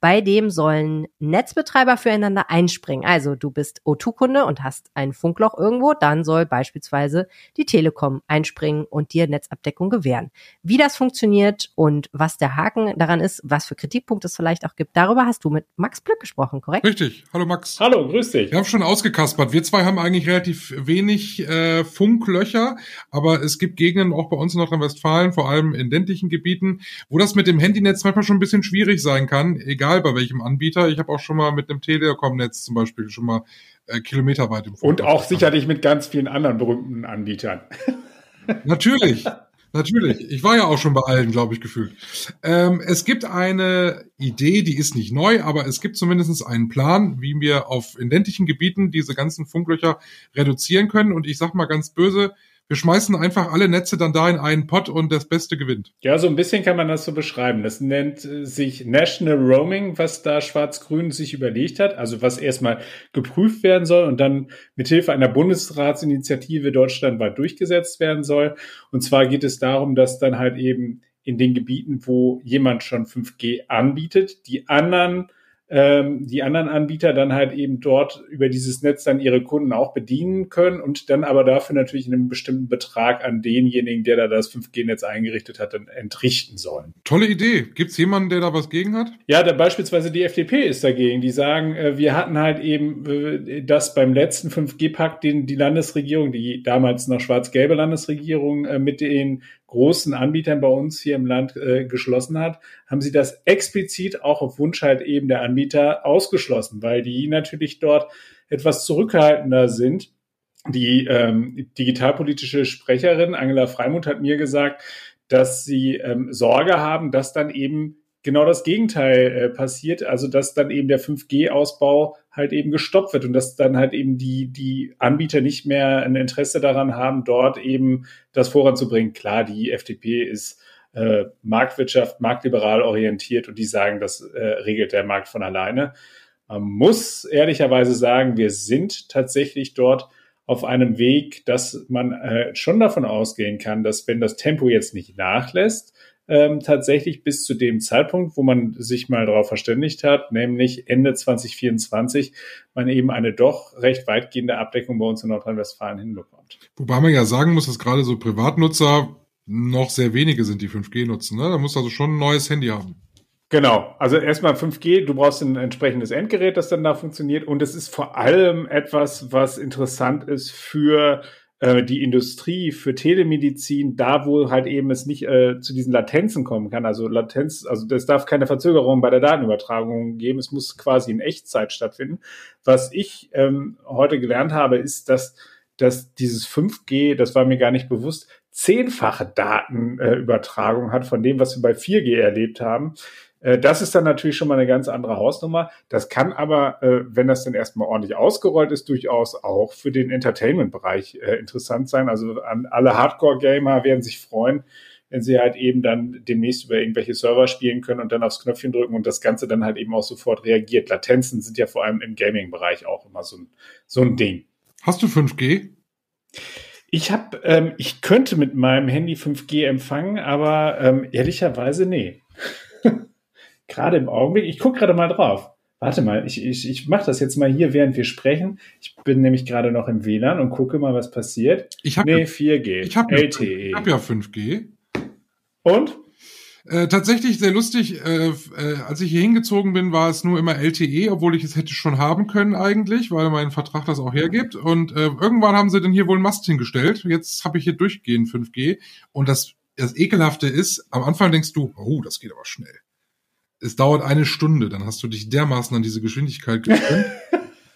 bei 0.00 0.22
dem 0.22 0.50
sollen 0.50 1.06
Netzbetreiber 1.18 1.96
füreinander 1.96 2.50
einspringen. 2.50 3.04
Also 3.04 3.34
du 3.34 3.50
bist 3.50 3.82
O2-Kunde 3.84 4.46
und 4.46 4.62
hast 4.62 4.90
ein 4.94 5.12
Funkloch 5.12 5.58
irgendwo, 5.58 5.92
dann 5.92 6.24
soll 6.24 6.46
beispielsweise 6.46 7.28
die 7.56 7.66
Telekom 7.66 8.22
einspringen 8.26 8.84
und 8.84 9.12
dir 9.12 9.28
Netzabdeckung 9.28 9.90
gewähren. 9.90 10.30
Wie 10.62 10.78
das 10.78 10.96
funktioniert 10.96 11.70
und 11.74 12.08
was 12.12 12.38
der 12.38 12.56
Haken 12.56 12.94
daran 12.96 13.20
ist, 13.20 13.42
was 13.44 13.66
für 13.66 13.74
Kritikpunkte 13.74 14.26
es 14.26 14.36
vielleicht 14.36 14.64
auch 14.64 14.74
gibt, 14.74 14.96
darüber 14.96 15.26
hast 15.26 15.44
du 15.44 15.50
mit 15.50 15.66
Max 15.76 16.00
Plück 16.00 16.18
gesprochen, 16.20 16.62
korrekt? 16.62 16.86
Richtig. 16.86 17.24
Hallo 17.32 17.44
Max. 17.44 17.78
Hallo, 17.78 18.08
grüß 18.08 18.30
dich. 18.30 18.50
Wir 18.50 18.58
haben 18.58 18.64
schon 18.64 18.82
ausgekaspert. 18.82 19.52
Wir 19.52 19.62
zwei 19.62 19.84
haben 19.84 19.98
eigentlich 19.98 20.26
relativ 20.26 20.74
wenig 20.78 21.46
äh, 21.46 21.84
Funklöcher, 21.84 22.76
aber 23.10 23.42
es 23.42 23.58
gibt 23.58 23.76
Gegenden 23.76 24.14
auch 24.14 24.30
bei 24.30 24.36
uns 24.36 24.54
in 24.54 24.60
Nordrhein-Westfalen, 24.60 25.34
vor 25.34 25.50
allem 25.50 25.74
in 25.74 25.90
ländlichen 25.90 26.30
Gebieten, 26.30 26.80
wo 27.10 27.18
das 27.18 27.34
mit 27.34 27.46
dem 27.46 27.58
Handynetz 27.58 28.02
manchmal 28.04 28.22
schon 28.22 28.36
ein 28.36 28.40
bisschen 28.40 28.62
schwierig 28.62 29.02
sein 29.02 29.26
kann, 29.26 29.56
egal 29.60 29.89
egal 29.90 30.02
bei 30.02 30.14
welchem 30.14 30.40
Anbieter. 30.40 30.88
Ich 30.88 30.98
habe 30.98 31.12
auch 31.12 31.20
schon 31.20 31.36
mal 31.36 31.52
mit 31.52 31.70
einem 31.70 31.80
Telekom-Netz 31.80 32.62
zum 32.62 32.74
Beispiel 32.74 33.08
schon 33.08 33.24
mal 33.24 33.42
äh, 33.86 34.00
kilometerweit 34.00 34.66
im 34.66 34.74
Und 34.74 35.02
auch 35.02 35.24
sicherlich 35.24 35.66
mit 35.66 35.82
ganz 35.82 36.06
vielen 36.06 36.28
anderen 36.28 36.58
berühmten 36.58 37.04
Anbietern. 37.04 37.60
Natürlich. 38.64 39.24
Natürlich. 39.72 40.28
Ich 40.30 40.42
war 40.42 40.56
ja 40.56 40.64
auch 40.64 40.78
schon 40.78 40.94
bei 40.94 41.02
allen, 41.02 41.30
glaube 41.30 41.54
ich, 41.54 41.60
gefühlt. 41.60 41.92
Ähm, 42.42 42.82
es 42.84 43.04
gibt 43.04 43.24
eine 43.24 44.04
Idee, 44.18 44.62
die 44.62 44.76
ist 44.76 44.96
nicht 44.96 45.12
neu, 45.12 45.42
aber 45.42 45.66
es 45.66 45.80
gibt 45.80 45.96
zumindest 45.96 46.44
einen 46.44 46.68
Plan, 46.68 47.20
wie 47.20 47.36
wir 47.38 47.68
auf 47.68 47.96
identischen 48.00 48.46
Gebieten 48.46 48.90
diese 48.90 49.14
ganzen 49.14 49.46
Funklöcher 49.46 50.00
reduzieren 50.34 50.88
können. 50.88 51.12
Und 51.12 51.24
ich 51.26 51.38
sag 51.38 51.54
mal 51.54 51.66
ganz 51.66 51.90
böse, 51.90 52.32
wir 52.70 52.76
schmeißen 52.76 53.16
einfach 53.16 53.52
alle 53.52 53.68
Netze 53.68 53.98
dann 53.98 54.12
da 54.12 54.30
in 54.30 54.38
einen 54.38 54.68
Pot 54.68 54.88
und 54.88 55.10
das 55.10 55.24
Beste 55.28 55.56
gewinnt. 55.56 55.92
Ja, 56.02 56.18
so 56.18 56.28
ein 56.28 56.36
bisschen 56.36 56.62
kann 56.62 56.76
man 56.76 56.86
das 56.86 57.04
so 57.04 57.12
beschreiben. 57.12 57.64
Das 57.64 57.80
nennt 57.80 58.24
äh, 58.24 58.46
sich 58.46 58.86
National 58.86 59.38
Roaming, 59.38 59.98
was 59.98 60.22
da 60.22 60.40
Schwarz-Grün 60.40 61.10
sich 61.10 61.34
überlegt 61.34 61.80
hat. 61.80 61.98
Also 61.98 62.22
was 62.22 62.38
erstmal 62.38 62.78
geprüft 63.12 63.64
werden 63.64 63.86
soll 63.86 64.04
und 64.06 64.20
dann 64.20 64.52
mithilfe 64.76 65.10
einer 65.12 65.28
Bundesratsinitiative 65.28 66.70
deutschlandweit 66.70 67.36
durchgesetzt 67.38 67.98
werden 67.98 68.22
soll. 68.22 68.54
Und 68.92 69.00
zwar 69.00 69.26
geht 69.26 69.42
es 69.42 69.58
darum, 69.58 69.96
dass 69.96 70.20
dann 70.20 70.38
halt 70.38 70.56
eben 70.56 71.02
in 71.24 71.38
den 71.38 71.54
Gebieten, 71.54 72.06
wo 72.06 72.40
jemand 72.44 72.84
schon 72.84 73.04
5G 73.04 73.66
anbietet, 73.66 74.46
die 74.46 74.68
anderen 74.68 75.26
ähm, 75.70 76.26
die 76.26 76.42
anderen 76.42 76.68
Anbieter 76.68 77.12
dann 77.12 77.32
halt 77.32 77.52
eben 77.52 77.80
dort 77.80 78.24
über 78.28 78.48
dieses 78.48 78.82
Netz 78.82 79.04
dann 79.04 79.20
ihre 79.20 79.42
Kunden 79.42 79.72
auch 79.72 79.94
bedienen 79.94 80.48
können 80.48 80.80
und 80.80 81.08
dann 81.10 81.22
aber 81.22 81.44
dafür 81.44 81.76
natürlich 81.76 82.06
einen 82.06 82.28
bestimmten 82.28 82.68
Betrag 82.68 83.24
an 83.24 83.40
denjenigen, 83.40 84.02
der 84.02 84.16
da 84.16 84.26
das 84.26 84.52
5G-Netz 84.52 85.04
eingerichtet 85.04 85.60
hat, 85.60 85.72
dann 85.72 85.86
entrichten 85.86 86.58
sollen. 86.58 86.92
Tolle 87.04 87.26
Idee. 87.26 87.66
Gibt 87.74 87.92
es 87.92 87.96
jemanden, 87.98 88.30
der 88.30 88.40
da 88.40 88.52
was 88.52 88.68
gegen 88.68 88.96
hat? 88.96 89.12
Ja, 89.28 89.44
da 89.44 89.52
beispielsweise 89.52 90.10
die 90.10 90.24
FDP 90.24 90.62
ist 90.62 90.82
dagegen. 90.82 91.20
Die 91.20 91.30
sagen, 91.30 91.76
äh, 91.76 91.96
wir 91.96 92.16
hatten 92.16 92.36
halt 92.36 92.58
eben 92.58 93.06
äh, 93.06 93.62
das 93.62 93.94
beim 93.94 94.12
letzten 94.12 94.48
5G-Pakt, 94.48 95.22
den 95.22 95.46
die 95.46 95.54
Landesregierung, 95.54 96.32
die 96.32 96.64
damals 96.64 97.06
noch 97.06 97.20
schwarz-gelbe 97.20 97.74
Landesregierung 97.74 98.64
äh, 98.64 98.80
mit 98.80 99.00
den 99.00 99.42
großen 99.70 100.14
Anbietern 100.14 100.60
bei 100.60 100.68
uns 100.68 101.00
hier 101.00 101.14
im 101.16 101.26
Land 101.26 101.56
äh, 101.56 101.84
geschlossen 101.84 102.38
hat, 102.38 102.60
haben 102.86 103.00
sie 103.00 103.12
das 103.12 103.40
explizit 103.44 104.22
auch 104.22 104.42
auf 104.42 104.58
Wunsch 104.58 104.82
halt 104.82 105.00
eben 105.00 105.28
der 105.28 105.42
Anbieter 105.42 106.04
ausgeschlossen, 106.04 106.82
weil 106.82 107.02
die 107.02 107.28
natürlich 107.28 107.78
dort 107.78 108.10
etwas 108.48 108.84
zurückhaltender 108.84 109.68
sind. 109.68 110.12
Die 110.68 111.06
ähm, 111.06 111.70
digitalpolitische 111.78 112.64
Sprecherin 112.64 113.34
Angela 113.34 113.66
Freimuth 113.66 114.06
hat 114.06 114.20
mir 114.20 114.36
gesagt, 114.36 114.82
dass 115.28 115.64
sie 115.64 115.96
ähm, 115.96 116.32
Sorge 116.32 116.78
haben, 116.78 117.12
dass 117.12 117.32
dann 117.32 117.48
eben 117.48 117.99
genau 118.22 118.44
das 118.44 118.64
Gegenteil 118.64 119.32
äh, 119.32 119.48
passiert, 119.48 120.02
also 120.02 120.28
dass 120.28 120.54
dann 120.54 120.70
eben 120.70 120.88
der 120.88 121.00
5G-Ausbau 121.00 122.16
halt 122.30 122.52
eben 122.52 122.70
gestoppt 122.70 123.12
wird 123.12 123.24
und 123.24 123.32
dass 123.32 123.56
dann 123.56 123.76
halt 123.76 123.92
eben 123.92 124.18
die, 124.18 124.48
die 124.48 124.94
Anbieter 124.98 125.40
nicht 125.40 125.66
mehr 125.66 126.02
ein 126.02 126.16
Interesse 126.16 126.60
daran 126.60 126.94
haben, 126.94 127.24
dort 127.24 127.58
eben 127.58 128.06
das 128.32 128.48
voranzubringen. 128.48 129.12
Klar, 129.12 129.44
die 129.44 129.70
FDP 129.70 130.22
ist 130.22 130.60
äh, 130.92 131.24
Marktwirtschaft, 131.42 132.20
marktliberal 132.20 132.82
orientiert 132.82 133.48
und 133.48 133.58
die 133.58 133.64
sagen, 133.64 134.00
das 134.00 134.20
äh, 134.20 134.40
regelt 134.40 134.92
der 134.92 135.04
Markt 135.04 135.28
von 135.28 135.42
alleine. 135.42 135.94
Man 136.48 136.62
muss 136.62 137.24
ehrlicherweise 137.24 137.94
sagen, 137.94 138.36
wir 138.36 138.50
sind 138.50 139.08
tatsächlich 139.08 139.74
dort 139.74 140.08
auf 140.46 140.64
einem 140.64 140.98
Weg, 140.98 141.46
dass 141.46 141.86
man 141.88 142.10
äh, 142.12 142.52
schon 142.56 142.80
davon 142.80 143.04
ausgehen 143.04 143.58
kann, 143.58 143.84
dass 143.84 144.08
wenn 144.08 144.20
das 144.20 144.34
Tempo 144.34 144.68
jetzt 144.68 144.94
nicht 144.94 145.16
nachlässt, 145.16 145.94
ähm, 146.30 146.60
tatsächlich 146.60 147.24
bis 147.24 147.44
zu 147.44 147.54
dem 147.54 147.80
Zeitpunkt, 147.80 148.36
wo 148.36 148.42
man 148.42 148.74
sich 148.78 149.08
mal 149.08 149.26
darauf 149.26 149.48
verständigt 149.48 150.04
hat, 150.04 150.30
nämlich 150.30 150.88
Ende 150.88 151.12
2024, 151.12 152.32
man 152.72 152.88
eben 152.88 153.10
eine 153.10 153.32
doch 153.32 153.76
recht 153.76 154.06
weitgehende 154.06 154.56
Abdeckung 154.56 154.98
bei 155.00 155.06
uns 155.06 155.24
in 155.24 155.30
Nordrhein-Westfalen 155.30 155.98
hinbekommt. 155.98 156.58
Wobei 156.76 157.00
man 157.00 157.12
ja 157.12 157.24
sagen 157.24 157.52
muss, 157.52 157.66
dass 157.66 157.80
gerade 157.80 158.04
so 158.04 158.16
Privatnutzer 158.16 159.16
noch 159.46 159.90
sehr 159.90 160.14
wenige 160.14 160.44
sind, 160.44 160.62
die 160.62 160.68
5G 160.68 161.06
nutzen. 161.06 161.36
Ne? 161.36 161.50
Da 161.50 161.58
muss 161.58 161.76
also 161.76 161.90
schon 161.90 162.14
ein 162.14 162.18
neues 162.20 162.48
Handy 162.48 162.68
haben. 162.68 162.94
Genau, 163.48 163.96
also 163.98 164.16
erstmal 164.16 164.52
5G, 164.52 165.04
du 165.04 165.14
brauchst 165.14 165.42
ein 165.42 165.56
entsprechendes 165.56 166.12
Endgerät, 166.12 166.56
das 166.56 166.68
dann 166.68 166.84
da 166.84 166.94
funktioniert 166.94 167.48
und 167.48 167.60
es 167.60 167.74
ist 167.74 167.92
vor 167.92 168.16
allem 168.16 168.68
etwas, 168.68 169.32
was 169.32 169.58
interessant 169.58 170.28
ist 170.28 170.52
für 170.52 171.22
äh, 171.60 171.84
die 171.84 172.02
Industrie 172.02 172.72
für 172.72 172.94
Telemedizin, 172.94 173.94
da 173.94 174.24
wo 174.24 174.50
halt 174.50 174.66
eben 174.66 174.90
es 174.90 175.04
nicht 175.04 175.24
äh, 175.24 175.60
zu 175.60 175.74
diesen 175.74 175.92
Latenzen 175.92 176.42
kommen 176.42 176.70
kann, 176.70 176.86
also 176.86 177.06
Latenz, 177.06 177.66
also 177.66 177.86
es 177.94 178.06
darf 178.06 178.24
keine 178.24 178.46
Verzögerung 178.46 179.02
bei 179.02 179.10
der 179.10 179.20
Datenübertragung 179.20 180.16
geben, 180.16 180.38
es 180.38 180.52
muss 180.52 180.78
quasi 180.78 181.10
in 181.10 181.20
Echtzeit 181.20 181.72
stattfinden. 181.72 182.20
Was 182.64 182.92
ich 182.92 183.28
ähm, 183.32 183.78
heute 183.86 184.18
gelernt 184.18 184.52
habe, 184.52 184.78
ist, 184.78 185.10
dass, 185.10 185.34
dass 185.76 186.14
dieses 186.14 186.48
5G, 186.48 187.14
das 187.14 187.34
war 187.34 187.44
mir 187.44 187.58
gar 187.58 187.70
nicht 187.70 187.90
bewusst, 187.90 188.28
zehnfache 188.50 189.30
Datenübertragung 189.34 190.88
äh, 190.88 190.92
hat 190.92 191.06
von 191.06 191.22
dem, 191.22 191.38
was 191.38 191.56
wir 191.56 191.62
bei 191.62 191.72
4G 191.72 192.18
erlebt 192.18 192.60
haben. 192.60 192.94
Äh, 193.40 193.58
das 193.58 193.82
ist 193.82 193.94
dann 193.94 194.04
natürlich 194.04 194.36
schon 194.36 194.48
mal 194.48 194.54
eine 194.54 194.66
ganz 194.66 194.88
andere 194.88 195.16
Hausnummer. 195.16 195.70
Das 195.88 196.08
kann 196.08 196.32
aber, 196.32 196.82
äh, 196.82 197.04
wenn 197.08 197.28
das 197.28 197.44
dann 197.44 197.54
erstmal 197.54 197.88
ordentlich 197.88 198.16
ausgerollt 198.16 198.72
ist, 198.72 198.88
durchaus 198.88 199.34
auch 199.34 199.72
für 199.72 199.90
den 199.90 200.10
Entertainment-Bereich 200.10 201.16
äh, 201.22 201.36
interessant 201.36 201.88
sein. 201.88 202.08
Also 202.08 202.40
an 202.42 202.66
alle 202.66 202.96
Hardcore-Gamer 202.96 203.84
werden 203.84 204.02
sich 204.02 204.20
freuen, 204.20 204.64
wenn 205.08 205.22
sie 205.22 205.38
halt 205.38 205.56
eben 205.56 205.82
dann 205.82 206.22
demnächst 206.28 206.66
über 206.66 206.76
irgendwelche 206.76 207.14
Server 207.14 207.48
spielen 207.48 207.80
können 207.80 208.00
und 208.00 208.12
dann 208.12 208.22
aufs 208.22 208.40
Knöpfchen 208.42 208.72
drücken 208.72 208.94
und 208.94 209.06
das 209.06 209.20
Ganze 209.20 209.48
dann 209.48 209.64
halt 209.64 209.76
eben 209.76 209.94
auch 209.94 210.02
sofort 210.02 210.44
reagiert. 210.44 210.88
Latenzen 210.88 211.40
sind 211.40 211.58
ja 211.58 211.66
vor 211.66 211.84
allem 211.84 212.00
im 212.00 212.14
Gaming-Bereich 212.14 212.86
auch 212.86 213.06
immer 213.06 213.24
so 213.24 213.38
ein, 213.38 213.48
so 213.86 214.02
ein 214.02 214.16
Ding. 214.16 214.44
Hast 214.82 215.02
du 215.02 215.06
5G? 215.06 215.70
Ich 216.92 217.10
habe, 217.10 217.40
ähm, 217.44 217.72
ich 217.76 218.02
könnte 218.02 218.36
mit 218.36 218.54
meinem 218.54 218.88
Handy 218.88 219.14
5G 219.14 219.66
empfangen, 219.66 220.18
aber 220.18 220.80
ähm, 220.80 221.06
ehrlicherweise 221.12 221.86
nee 221.86 222.20
gerade 223.70 223.96
im 223.96 224.08
Augenblick, 224.08 224.44
ich 224.44 224.58
gucke 224.58 224.78
gerade 224.78 224.94
mal 224.94 225.08
drauf. 225.08 225.50
Warte 225.82 226.02
mal, 226.02 226.26
ich, 226.26 226.44
ich, 226.44 226.68
ich 226.68 226.88
mache 226.88 227.06
das 227.06 227.20
jetzt 227.20 227.36
mal 227.36 227.50
hier, 227.50 227.72
während 227.72 227.96
wir 227.96 228.04
sprechen. 228.04 228.58
Ich 228.82 228.96
bin 229.02 229.22
nämlich 229.22 229.46
gerade 229.46 229.72
noch 229.72 229.88
im 229.88 230.04
WLAN 230.04 230.38
und 230.38 230.50
gucke 230.50 230.78
mal, 230.78 230.92
was 230.92 231.10
passiert. 231.10 231.74
Ich 231.82 231.96
habe 231.96 232.12
nee, 232.12 232.24
4G. 232.24 232.82
Ich 232.82 232.98
habe 232.98 233.14
LTE. 233.14 233.68
Ich 233.68 233.74
habe 233.74 233.88
ja 233.88 233.96
5G. 233.96 234.66
Und? 235.62 235.96
Äh, 236.66 236.88
tatsächlich 236.88 237.38
sehr 237.38 237.52
lustig. 237.52 238.04
Äh, 238.04 238.28
äh, 238.28 238.76
als 238.86 239.00
ich 239.00 239.10
hier 239.10 239.22
hingezogen 239.22 239.72
bin, 239.72 239.90
war 239.90 240.10
es 240.10 240.22
nur 240.22 240.38
immer 240.38 240.56
LTE, 240.56 241.10
obwohl 241.10 241.34
ich 241.34 241.44
es 241.44 241.56
hätte 241.56 241.72
schon 241.72 241.96
haben 241.96 242.26
können 242.26 242.54
eigentlich, 242.54 243.10
weil 243.10 243.30
mein 243.30 243.50
Vertrag 243.50 243.86
das 243.86 244.00
auch 244.00 244.12
hergibt. 244.12 244.56
Und 244.56 244.92
äh, 244.92 245.06
irgendwann 245.06 245.56
haben 245.56 245.70
sie 245.70 245.80
dann 245.80 245.92
hier 245.92 246.06
wohl 246.06 246.16
einen 246.16 246.22
Mast 246.22 246.44
hingestellt. 246.44 247.04
Jetzt 247.08 247.42
habe 247.46 247.56
ich 247.56 247.64
hier 247.64 247.72
durchgehend 247.72 248.28
5G. 248.28 248.76
Und 249.12 249.30
das, 249.30 249.54
das 249.76 249.96
Ekelhafte 249.96 250.46
ist, 250.46 250.86
am 250.90 251.04
Anfang 251.04 251.32
denkst 251.32 251.54
du, 251.54 251.72
oh, 251.78 252.02
das 252.02 252.20
geht 252.20 252.32
aber 252.32 252.44
schnell 252.44 252.80
es 253.60 253.76
dauert 253.76 254.02
eine 254.02 254.24
Stunde, 254.24 254.68
dann 254.68 254.84
hast 254.84 255.02
du 255.02 255.08
dich 255.08 255.28
dermaßen 255.28 255.76
an 255.76 255.82
diese 255.82 256.00
Geschwindigkeit 256.00 256.62
gewöhnt, 256.62 257.06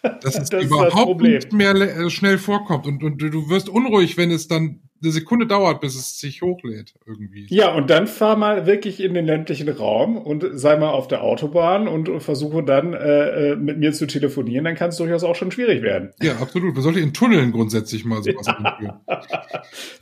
dass 0.22 0.38
es 0.38 0.48
das 0.48 0.64
überhaupt 0.64 1.20
nicht 1.20 1.52
mehr 1.52 1.74
äh, 1.74 2.10
schnell 2.10 2.38
vorkommt. 2.38 2.86
Und, 2.86 3.02
und 3.02 3.18
du 3.18 3.48
wirst 3.48 3.68
unruhig, 3.68 4.16
wenn 4.16 4.30
es 4.30 4.48
dann 4.48 4.80
eine 5.04 5.12
Sekunde 5.12 5.46
dauert, 5.46 5.80
bis 5.80 5.94
es 5.94 6.18
sich 6.18 6.42
hochlädt 6.42 6.94
irgendwie. 7.06 7.46
Ja, 7.48 7.72
und 7.74 7.90
dann 7.90 8.06
fahr 8.06 8.36
mal 8.36 8.66
wirklich 8.66 9.00
in 9.00 9.14
den 9.14 9.26
ländlichen 9.26 9.68
Raum 9.68 10.16
und 10.16 10.44
sei 10.52 10.76
mal 10.76 10.90
auf 10.90 11.06
der 11.08 11.22
Autobahn 11.22 11.86
und 11.86 12.22
versuche 12.22 12.62
dann 12.62 12.94
äh, 12.94 13.52
äh 13.52 13.56
mit 13.56 13.78
mir 13.78 13.92
zu 13.92 14.06
telefonieren, 14.06 14.64
dann 14.64 14.74
kann 14.74 14.88
es 14.88 14.96
durchaus 14.96 15.24
auch 15.24 15.36
schon 15.36 15.50
schwierig 15.50 15.82
werden. 15.82 16.10
Ja, 16.22 16.36
absolut. 16.36 16.74
Man 16.74 16.82
sollte 16.82 17.00
in 17.00 17.12
Tunneln 17.12 17.52
grundsätzlich 17.52 18.04
mal 18.04 18.22
sowas 18.22 18.46
ja. 18.46 19.02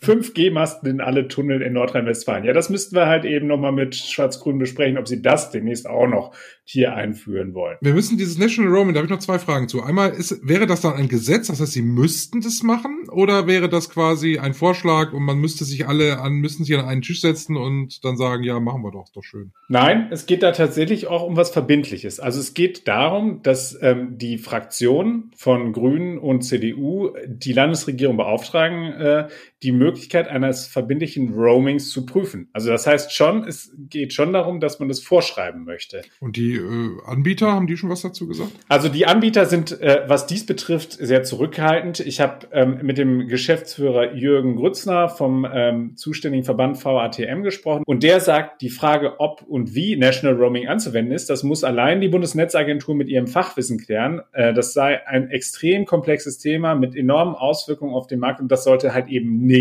5G-Masten 0.03 0.89
in 0.91 1.01
alle 1.01 1.29
Tunnel 1.29 1.63
in 1.63 1.73
Nordrhein-Westfalen. 1.73 2.45
Ja, 2.45 2.53
das 2.53 2.71
müssten 2.71 2.97
wir 2.97 3.07
halt 3.07 3.25
eben 3.25 3.47
nochmal 3.47 3.73
mit 3.73 3.95
Schwarz-Grün 3.95 4.59
besprechen, 4.59 4.99
ob 4.99 5.09
sie 5.09 5.23
das 5.23 5.51
demnächst 5.51 5.89
auch 5.89 6.07
noch 6.07 6.35
hier 6.65 6.95
einführen 6.95 7.55
wollen. 7.55 7.77
Wir 7.81 7.95
müssen 7.95 8.19
dieses 8.19 8.39
National 8.39 8.73
Roaming, 8.73 8.95
da 8.95 8.99
habe 8.99 9.07
ich 9.07 9.11
noch 9.11 9.19
zwei 9.19 9.39
Fragen 9.39 9.69
zu. 9.69 9.83
Einmal, 9.83 10.11
ist, 10.11 10.47
wäre 10.47 10.67
das 10.67 10.81
dann 10.81 10.95
ein 10.95 11.09
Gesetz, 11.09 11.49
das 11.49 11.61
heißt, 11.61 11.73
sie 11.73 11.83
müssten 11.83 12.41
das 12.41 12.63
machen, 12.63 13.09
oder 13.11 13.47
wäre 13.47 13.69
das 13.69 13.91
quasi 13.91 14.39
ein 14.39 14.55
Vorschlag 14.55 15.13
und 15.13 15.25
man 15.25 15.39
müsste 15.39 15.65
sich 15.65 15.87
alle 15.89 16.21
an, 16.21 16.35
müssten 16.35 16.65
sich 16.65 16.77
an 16.77 16.85
einen 16.85 17.03
Tisch 17.03 17.21
setzen 17.21 17.57
und 17.57 18.05
dann 18.05 18.17
sagen, 18.17 18.45
ja, 18.45 18.61
machen 18.61 18.83
wir 18.83 18.93
doch, 18.93 19.07
doch 19.13 19.25
schön. 19.25 19.53
Nein, 19.69 20.09
es 20.11 20.27
geht 20.27 20.43
da 20.43 20.53
tatsächlich 20.53 21.09
auch 21.09 21.25
um 21.25 21.37
was 21.37 21.51
Verbindliches. 21.51 22.21
Also 22.21 22.41
es 22.41 22.55
geht 22.55 22.89
darum, 22.89 23.43
dass 23.43 23.79
ähm, 23.83 24.19
die 24.19 24.39
Fraktionen 24.39 25.31
von 25.37 25.73
Grünen 25.73 26.19
und 26.19 26.43
CDU 26.43 27.11
die 27.27 27.53
Landesregierung 27.53 28.17
beauftragen, 28.17 28.93
äh, 28.93 29.29
die 29.63 29.73
Möglichkeit 29.73 30.29
eines 30.29 30.67
verbindlichen 30.67 31.35
Roamings 31.35 31.91
zu 31.91 32.05
prüfen. 32.05 32.49
Also 32.53 32.71
das 32.71 32.87
heißt 32.87 33.13
schon, 33.13 33.45
es 33.47 33.73
geht 33.89 34.13
schon 34.13 34.33
darum, 34.33 34.59
dass 34.59 34.81
man 34.81 34.89
das 34.89 35.01
vorschreiben 35.01 35.65
möchte. 35.65 36.03
Und 36.21 36.37
die 36.37 36.57
äh, 36.57 36.91
Anbieter, 37.07 37.53
haben 37.53 37.67
die 37.67 37.77
schon 37.77 37.91
was 37.91 38.03
dazu 38.03 38.27
gesagt? 38.27 38.51
Also 38.69 38.89
die 38.89 39.07
Anbieter 39.07 39.47
sind, 39.47 39.81
äh, 39.81 40.03
was 40.07 40.27
dies 40.27 40.47
betrifft, 40.47 40.93
sehr 40.93 41.23
zurückhaltend. 41.23 42.01
Ich 42.01 42.21
habe 42.21 42.49
ähm, 42.53 42.79
mit 42.83 42.99
dem 42.99 43.29
Geschäftsführer 43.29 44.15
Jürgen 44.15 44.57
Grützner 44.57 45.09
vom 45.09 45.47
ähm, 45.51 45.97
zuständigen 45.97 46.45
Verband 46.45 46.83
VATM 46.85 47.43
gesprochen 47.43 47.85
und 47.87 48.03
der 48.03 48.21
sagt, 48.21 48.63
die 48.63 48.71
Frage, 48.71 49.21
ob 49.21 49.43
und 49.43 49.75
wie 49.75 49.97
National 49.97 50.37
Roaming 50.37 50.67
anzuwenden 50.67 51.15
ist, 51.15 51.31
das 51.31 51.45
muss 51.45 51.63
allein 51.63 52.01
die 52.01 52.09
Bundesnetzagentur 52.09 52.95
mit 52.95 53.09
ihrem 53.09 53.29
Fachwissen 53.29 53.79
klären. 53.79 54.23
Äh, 54.33 54.55
das 54.55 54.73
sei 54.73 55.07
ein 55.07 55.31
extrem 55.31 55.85
komplexes 55.85 56.39
Thema 56.39 56.75
mit 56.75 56.97
enormen 56.97 57.35
Auswirkungen 57.37 57.95
auf 57.95 58.09
den 58.09 58.19
Markt 58.19 58.41
und 58.41 58.51
das 58.51 58.65
sollte 58.65 58.93
halt 58.93 59.09
eben 59.09 59.47
nicht 59.47 59.52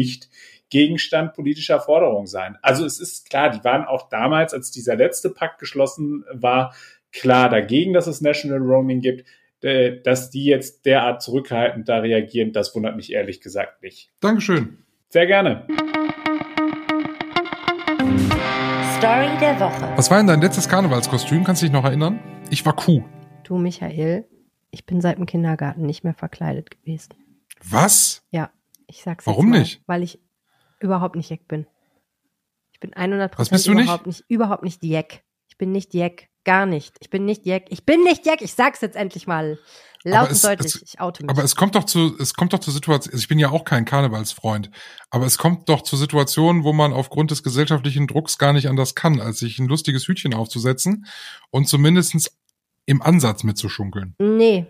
Gegenstand 0.70 1.34
politischer 1.34 1.80
Forderungen 1.82 2.28
sein. 2.28 2.58
Also 2.62 2.86
es 2.86 3.00
ist 3.00 3.30
klar, 3.30 3.50
die 3.50 3.64
waren 3.64 3.86
auch 3.86 4.10
damals, 4.10 4.54
als 4.54 4.72
dieser 4.72 4.96
letzte 4.96 5.30
Pakt 5.30 5.60
geschlossen 5.60 6.24
war, 6.32 6.74
klar 7.12 7.50
dagegen, 7.50 7.94
dass 7.94 8.08
es 8.08 8.22
National 8.22 8.60
Roaming 8.60 9.02
gibt. 9.02 9.26
Äh, 9.64 10.02
dass 10.02 10.32
die 10.32 10.46
jetzt 10.46 10.88
derart 10.88 11.22
zurückhaltend 11.22 11.88
da 11.88 12.00
reagieren, 12.00 12.52
das 12.52 12.74
wundert 12.74 12.96
mich 12.96 13.14
ehrlich 13.14 13.42
gesagt 13.42 13.84
nicht. 13.84 14.10
Dankeschön. 14.20 14.80
Sehr 15.10 15.28
gerne. 15.28 15.68
Story 18.98 19.30
der 19.40 19.60
Woche. 19.60 19.94
Was 19.96 20.10
war 20.10 20.18
denn 20.18 20.26
dein 20.26 20.42
letztes 20.42 20.68
Karnevalskostüm? 20.68 21.44
Kannst 21.44 21.62
du 21.62 21.68
dich 21.68 21.74
noch 21.74 21.84
erinnern? 21.84 22.20
Ich 22.50 22.66
war 22.66 22.76
Kuh. 22.76 23.04
Du, 23.44 23.58
Michael, 23.58 24.26
ich 24.72 24.86
bin 24.88 25.00
seit 25.00 25.18
dem 25.18 25.28
Kindergarten 25.28 25.86
nicht 25.86 26.04
mehr 26.04 26.16
verkleidet 26.16 26.72
gewesen. 26.72 27.14
Was? 27.64 28.24
Ja. 28.32 28.50
Ich 28.92 29.04
sag's 29.04 29.26
Warum 29.26 29.50
mal, 29.50 29.60
nicht? 29.60 29.82
Weil 29.88 30.04
ich 30.04 30.20
überhaupt 30.80 31.16
nicht 31.16 31.30
Jack 31.30 31.48
bin. 31.48 31.66
Ich 32.74 32.80
bin 32.82 32.92
100% 32.92 33.32
Was 33.38 33.50
bist 33.50 33.68
du 33.68 33.72
überhaupt 33.72 34.06
nicht? 34.06 34.20
nicht? 34.20 34.30
Überhaupt 34.30 34.64
nicht 34.64 34.84
Jack. 34.84 35.24
Ich 35.48 35.58
bin 35.58 35.72
nicht 35.72 35.94
Jack. 35.94 36.28
Gar 36.44 36.66
nicht. 36.66 36.98
Ich 37.00 37.10
bin 37.10 37.24
nicht 37.24 37.46
Jack. 37.46 37.66
Ich 37.70 37.86
bin 37.86 38.04
nicht 38.04 38.26
Jack. 38.26 38.42
Ich 38.42 38.54
sag's 38.54 38.82
jetzt 38.82 38.96
endlich 38.96 39.28
mal. 39.28 39.60
Laut 40.04 40.32
und 40.32 40.44
deutlich. 40.44 40.76
Es, 40.76 40.82
ich 40.82 41.00
oute 41.00 41.24
mich. 41.24 41.30
Aber 41.30 41.44
es 41.44 41.56
kommt 41.56 41.76
doch 41.76 41.86
zu, 41.86 42.18
es 42.20 42.34
kommt 42.34 42.52
doch 42.52 42.60
zur 42.60 42.74
Situation, 42.74 43.14
also 43.14 43.22
ich 43.22 43.28
bin 43.28 43.40
ja 43.40 43.52
auch 43.52 43.64
kein 43.64 43.86
Karnevalsfreund, 43.86 44.72
aber 45.12 45.28
es 45.28 45.38
kommt 45.38 45.70
doch 45.70 45.84
zu 45.84 45.96
Situationen, 45.96 46.64
wo 46.64 46.74
man 46.74 46.92
aufgrund 46.92 47.30
des 47.30 47.44
gesellschaftlichen 47.44 48.08
Drucks 48.08 48.40
gar 48.40 48.52
nicht 48.52 48.68
anders 48.68 48.96
kann, 48.96 49.22
als 49.22 49.38
sich 49.38 49.60
ein 49.60 49.68
lustiges 49.68 50.08
Hütchen 50.08 50.34
aufzusetzen 50.34 51.06
und 51.52 51.68
zumindestens 51.68 52.36
im 52.88 53.04
Ansatz 53.04 53.44
mitzuschunkeln. 53.44 54.16
Nee, 54.20 54.66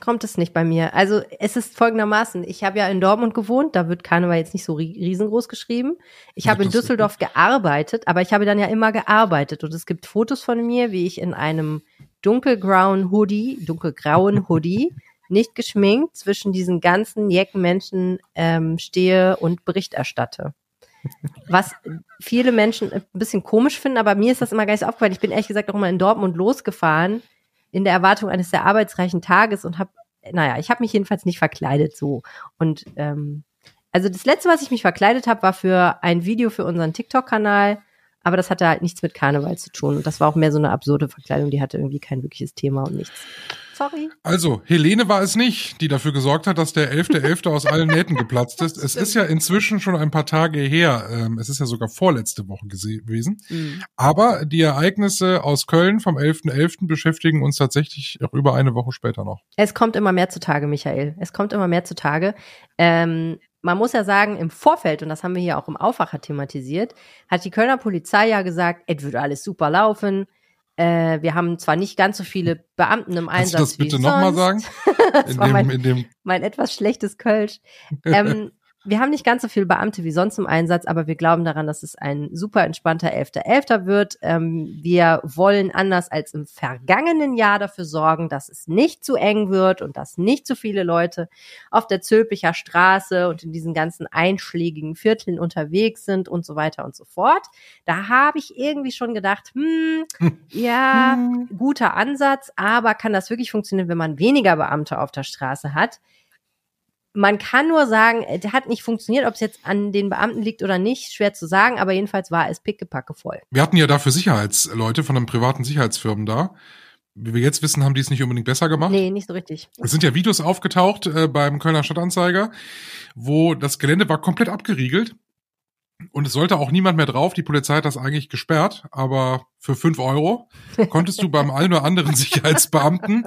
kommt 0.00 0.24
es 0.24 0.38
nicht 0.38 0.52
bei 0.52 0.64
mir. 0.64 0.94
Also 0.94 1.22
es 1.38 1.56
ist 1.56 1.76
folgendermaßen, 1.76 2.44
ich 2.44 2.64
habe 2.64 2.78
ja 2.78 2.88
in 2.88 3.00
Dortmund 3.00 3.34
gewohnt, 3.34 3.76
da 3.76 3.88
wird 3.88 4.04
Karneval 4.04 4.38
jetzt 4.38 4.54
nicht 4.54 4.64
so 4.64 4.74
riesengroß 4.74 5.48
geschrieben. 5.48 5.96
Ich 6.34 6.48
habe 6.48 6.64
in 6.64 6.70
Düsseldorf 6.70 7.18
gearbeitet, 7.18 8.04
aber 8.06 8.22
ich 8.22 8.32
habe 8.32 8.44
dann 8.44 8.58
ja 8.58 8.66
immer 8.66 8.92
gearbeitet 8.92 9.64
und 9.64 9.74
es 9.74 9.86
gibt 9.86 10.06
Fotos 10.06 10.42
von 10.42 10.66
mir, 10.66 10.92
wie 10.92 11.06
ich 11.06 11.20
in 11.20 11.34
einem 11.34 11.82
dunkelgrauen 12.22 13.10
Hoodie, 13.10 13.58
dunkelgrauen 13.64 14.46
Hoodie, 14.48 14.94
nicht 15.28 15.54
geschminkt, 15.54 16.16
zwischen 16.16 16.52
diesen 16.52 16.80
ganzen 16.80 17.30
jecken 17.30 17.60
Menschen 17.60 18.18
ähm, 18.34 18.78
stehe 18.78 19.36
und 19.36 19.64
Bericht 19.64 19.94
erstatte. 19.94 20.54
Was 21.48 21.72
viele 22.20 22.50
Menschen 22.50 22.92
ein 22.92 23.04
bisschen 23.12 23.42
komisch 23.42 23.78
finden, 23.78 23.98
aber 23.98 24.14
mir 24.14 24.32
ist 24.32 24.40
das 24.40 24.52
immer 24.52 24.66
gar 24.66 24.72
nicht 24.72 24.80
so 24.80 24.86
aufgefallen. 24.86 25.12
Ich 25.12 25.20
bin 25.20 25.30
ehrlich 25.30 25.48
gesagt 25.48 25.70
auch 25.70 25.74
immer 25.74 25.88
in 25.88 25.98
Dortmund 25.98 26.36
losgefahren 26.36 27.22
in 27.70 27.84
der 27.84 27.92
Erwartung 27.92 28.30
eines 28.30 28.50
sehr 28.50 28.64
arbeitsreichen 28.64 29.22
Tages 29.22 29.64
und 29.64 29.78
habe, 29.78 29.90
naja, 30.32 30.58
ich 30.58 30.70
habe 30.70 30.82
mich 30.82 30.92
jedenfalls 30.92 31.24
nicht 31.24 31.38
verkleidet 31.38 31.96
so. 31.96 32.22
Und 32.58 32.84
ähm, 32.96 33.44
also 33.92 34.08
das 34.08 34.24
letzte, 34.24 34.48
was 34.48 34.62
ich 34.62 34.70
mich 34.70 34.82
verkleidet 34.82 35.26
habe, 35.26 35.42
war 35.42 35.52
für 35.52 36.02
ein 36.02 36.24
Video 36.24 36.50
für 36.50 36.64
unseren 36.64 36.92
TikTok-Kanal, 36.92 37.78
aber 38.22 38.36
das 38.36 38.50
hatte 38.50 38.68
halt 38.68 38.82
nichts 38.82 39.02
mit 39.02 39.14
Karneval 39.14 39.56
zu 39.56 39.70
tun. 39.70 39.96
Und 39.96 40.06
das 40.06 40.20
war 40.20 40.28
auch 40.28 40.34
mehr 40.34 40.52
so 40.52 40.58
eine 40.58 40.70
absurde 40.70 41.08
Verkleidung, 41.08 41.50
die 41.50 41.60
hatte 41.60 41.78
irgendwie 41.78 42.00
kein 42.00 42.22
wirkliches 42.22 42.54
Thema 42.54 42.82
und 42.82 42.96
nichts. 42.96 43.20
Sorry. 43.78 44.10
Also, 44.24 44.60
Helene 44.64 45.08
war 45.08 45.22
es 45.22 45.36
nicht, 45.36 45.80
die 45.80 45.86
dafür 45.86 46.12
gesorgt 46.12 46.48
hat, 46.48 46.58
dass 46.58 46.72
der 46.72 46.92
11.11. 46.92 47.20
.11. 47.20 47.48
aus 47.48 47.64
allen 47.64 47.86
Nähten 47.86 48.16
geplatzt 48.16 48.60
ist. 48.60 48.76
Es 48.76 48.96
ist 48.96 49.14
ja 49.14 49.22
inzwischen 49.22 49.78
schon 49.78 49.94
ein 49.94 50.10
paar 50.10 50.26
Tage 50.26 50.58
her. 50.58 51.08
Ähm, 51.12 51.38
es 51.38 51.48
ist 51.48 51.60
ja 51.60 51.66
sogar 51.66 51.88
vorletzte 51.88 52.48
Woche 52.48 52.66
gewesen. 52.66 53.40
Mhm. 53.48 53.84
Aber 53.94 54.44
die 54.44 54.62
Ereignisse 54.62 55.44
aus 55.44 55.68
Köln 55.68 56.00
vom 56.00 56.18
11.11. 56.18 56.50
.11. 56.50 56.86
beschäftigen 56.88 57.44
uns 57.44 57.54
tatsächlich 57.54 58.18
auch 58.20 58.32
über 58.32 58.56
eine 58.56 58.74
Woche 58.74 58.90
später 58.90 59.24
noch. 59.24 59.42
Es 59.54 59.74
kommt 59.74 59.94
immer 59.94 60.10
mehr 60.10 60.28
zutage, 60.28 60.66
Michael. 60.66 61.14
Es 61.20 61.32
kommt 61.32 61.52
immer 61.52 61.68
mehr 61.68 61.84
zutage. 61.84 62.34
Ähm, 62.78 63.38
man 63.62 63.78
muss 63.78 63.92
ja 63.92 64.02
sagen, 64.02 64.38
im 64.38 64.50
Vorfeld, 64.50 65.04
und 65.04 65.08
das 65.08 65.22
haben 65.22 65.36
wir 65.36 65.42
hier 65.42 65.56
auch 65.56 65.68
im 65.68 65.76
Aufwacher 65.76 66.20
thematisiert, 66.20 66.94
hat 67.28 67.44
die 67.44 67.50
Kölner 67.50 67.76
Polizei 67.76 68.28
ja 68.28 68.42
gesagt, 68.42 68.82
es 68.88 69.04
wird 69.04 69.14
alles 69.14 69.44
super 69.44 69.70
laufen. 69.70 70.26
Äh, 70.78 71.22
wir 71.22 71.34
haben 71.34 71.58
zwar 71.58 71.74
nicht 71.74 71.96
ganz 71.96 72.18
so 72.18 72.24
viele 72.24 72.64
Beamten 72.76 73.16
im 73.16 73.28
Einsatz. 73.28 73.58
Kannst 73.58 73.80
du 73.80 73.82
das 73.84 73.90
bitte 73.90 74.00
nochmal 74.00 74.32
sagen? 74.32 74.62
das 75.12 75.32
in 75.32 75.38
war 75.38 75.46
dem, 75.48 75.52
mein, 75.52 75.70
in 75.70 75.82
dem 75.82 76.04
mein 76.22 76.44
etwas 76.44 76.72
schlechtes 76.72 77.18
Kölsch. 77.18 77.60
ähm, 78.04 78.52
wir 78.88 79.00
haben 79.00 79.10
nicht 79.10 79.24
ganz 79.24 79.42
so 79.42 79.48
viele 79.48 79.66
Beamte 79.66 80.04
wie 80.04 80.10
sonst 80.10 80.38
im 80.38 80.46
Einsatz, 80.46 80.86
aber 80.86 81.06
wir 81.06 81.14
glauben 81.14 81.44
daran, 81.44 81.66
dass 81.66 81.82
es 81.82 81.94
ein 81.94 82.30
super 82.32 82.64
entspannter 82.64 83.08
11.11. 83.08 83.86
wird. 83.86 84.18
Ähm, 84.22 84.78
wir 84.82 85.20
wollen 85.24 85.70
anders 85.70 86.10
als 86.10 86.32
im 86.32 86.46
vergangenen 86.46 87.34
Jahr 87.34 87.58
dafür 87.58 87.84
sorgen, 87.84 88.28
dass 88.28 88.48
es 88.48 88.66
nicht 88.66 89.04
zu 89.04 89.16
eng 89.16 89.50
wird 89.50 89.82
und 89.82 89.96
dass 89.96 90.16
nicht 90.16 90.46
zu 90.46 90.56
viele 90.56 90.84
Leute 90.84 91.28
auf 91.70 91.86
der 91.86 92.00
Zülpicher 92.00 92.54
Straße 92.54 93.28
und 93.28 93.42
in 93.42 93.52
diesen 93.52 93.74
ganzen 93.74 94.06
einschlägigen 94.06 94.94
Vierteln 94.94 95.38
unterwegs 95.38 96.04
sind 96.04 96.28
und 96.28 96.46
so 96.46 96.56
weiter 96.56 96.84
und 96.84 96.96
so 96.96 97.04
fort. 97.04 97.46
Da 97.84 98.08
habe 98.08 98.38
ich 98.38 98.58
irgendwie 98.58 98.92
schon 98.92 99.14
gedacht, 99.14 99.52
hm, 99.54 100.04
ja, 100.48 101.18
guter 101.56 101.94
Ansatz, 101.94 102.50
aber 102.56 102.94
kann 102.94 103.12
das 103.12 103.28
wirklich 103.28 103.50
funktionieren, 103.50 103.88
wenn 103.88 103.98
man 103.98 104.18
weniger 104.18 104.56
Beamte 104.56 104.98
auf 104.98 105.10
der 105.10 105.24
Straße 105.24 105.74
hat? 105.74 106.00
Man 107.14 107.38
kann 107.38 107.68
nur 107.68 107.86
sagen, 107.86 108.22
äh, 108.22 108.38
der 108.38 108.52
hat 108.52 108.68
nicht 108.68 108.82
funktioniert, 108.82 109.26
ob 109.26 109.34
es 109.34 109.40
jetzt 109.40 109.60
an 109.64 109.92
den 109.92 110.10
Beamten 110.10 110.42
liegt 110.42 110.62
oder 110.62 110.78
nicht, 110.78 111.12
schwer 111.12 111.32
zu 111.34 111.46
sagen, 111.46 111.78
aber 111.78 111.92
jedenfalls 111.92 112.30
war 112.30 112.48
es 112.50 112.60
pickepacke 112.60 113.14
voll. 113.14 113.40
Wir 113.50 113.62
hatten 113.62 113.76
ja 113.76 113.86
dafür 113.86 114.12
Sicherheitsleute 114.12 115.04
von 115.04 115.16
einem 115.16 115.26
privaten 115.26 115.64
Sicherheitsfirmen 115.64 116.26
da. 116.26 116.54
Wie 117.14 117.34
wir 117.34 117.40
jetzt 117.40 117.62
wissen, 117.62 117.82
haben 117.82 117.94
die 117.94 118.00
es 118.00 118.10
nicht 118.10 118.22
unbedingt 118.22 118.44
besser 118.44 118.68
gemacht. 118.68 118.92
Nee, 118.92 119.10
nicht 119.10 119.26
so 119.26 119.32
richtig. 119.32 119.68
Es 119.78 119.90
sind 119.90 120.04
ja 120.04 120.14
Videos 120.14 120.40
aufgetaucht 120.40 121.06
äh, 121.06 121.26
beim 121.26 121.58
Kölner 121.58 121.82
Stadtanzeiger, 121.82 122.52
wo 123.16 123.54
das 123.54 123.80
Gelände 123.80 124.08
war 124.08 124.20
komplett 124.20 124.48
abgeriegelt. 124.48 125.16
Und 126.12 126.26
es 126.26 126.32
sollte 126.32 126.58
auch 126.58 126.70
niemand 126.70 126.96
mehr 126.96 127.06
drauf. 127.06 127.34
Die 127.34 127.42
Polizei 127.42 127.76
hat 127.76 127.84
das 127.84 127.96
eigentlich 127.96 128.28
gesperrt, 128.28 128.84
aber 128.92 129.46
für 129.58 129.74
fünf 129.74 129.98
Euro 129.98 130.48
konntest 130.90 131.22
du 131.22 131.28
beim 131.30 131.50
einen 131.50 131.72
oder 131.72 131.84
anderen 131.84 132.14
Sicherheitsbeamten 132.14 133.24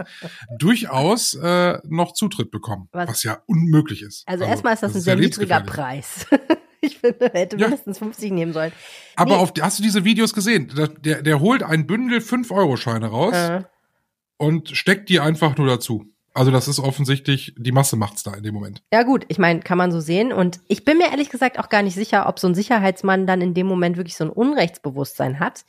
durchaus 0.58 1.34
äh, 1.36 1.80
noch 1.84 2.14
Zutritt 2.14 2.50
bekommen, 2.50 2.88
was, 2.92 3.10
was 3.10 3.24
ja 3.24 3.40
unmöglich 3.46 4.02
ist. 4.02 4.26
Also, 4.28 4.44
also 4.44 4.52
erstmal 4.52 4.74
ist 4.74 4.84
das, 4.84 4.94
das 4.94 5.02
ein 5.02 5.04
sehr 5.04 5.16
niedriger 5.18 5.60
Preis. 5.62 6.28
ich 6.82 6.98
finde, 6.98 7.34
er 7.34 7.42
hätte 7.42 7.58
ja. 7.58 7.68
mindestens 7.68 8.00
50 8.00 8.32
nehmen 8.32 8.54
sollen. 8.54 8.72
Aber 9.16 9.36
nee. 9.36 9.42
auf, 9.42 9.54
hast 9.60 9.80
du 9.80 9.84
diese 9.84 10.06
Videos 10.06 10.34
gesehen? 10.34 10.72
Der, 10.76 10.88
der, 10.88 11.22
der 11.22 11.40
holt 11.42 11.64
ein 11.64 11.88
Bündel 11.88 12.20
5-Euro-Scheine 12.20 13.08
raus 13.08 13.36
äh. 13.36 13.64
und 14.38 14.70
steckt 14.70 15.10
die 15.10 15.20
einfach 15.20 15.58
nur 15.58 15.68
dazu. 15.68 16.11
Also 16.34 16.52
das 16.52 16.67
ist 16.67 16.80
offensichtlich, 16.80 17.54
die 17.58 17.72
Masse 17.72 17.98
macht's 17.98 18.24
da 18.24 18.34
in 18.34 18.44
dem 18.44 18.54
Moment. 18.54 18.82
Ja 18.94 19.04
gut, 19.04 19.26
ich 19.28 19.38
meine, 19.38 19.60
kann 19.60 19.78
man 19.78 19.91
so 19.91 20.00
sehen. 20.00 20.32
Und 20.32 20.62
ich 20.67 20.86
bin 20.86 20.98
mir 20.98 21.12
ehrlich 21.12 21.30
gesagt 21.30 21.60
auch 21.60 21.70
gar 21.70 21.82
nicht 21.82 21.96
sicher, 21.96 22.28
ob 22.28 22.39
so 22.39 22.48
ein 22.48 22.56
Sicherheitsmann 22.56 23.28
dann 23.28 23.41
in 23.41 23.54
dem 23.54 23.67
Moment 23.67 23.98
wirklich 23.98 24.15
so 24.15 24.24
ein 24.26 24.30
Unrechtsbewusstsein 24.30 25.39
hat. 25.39 25.65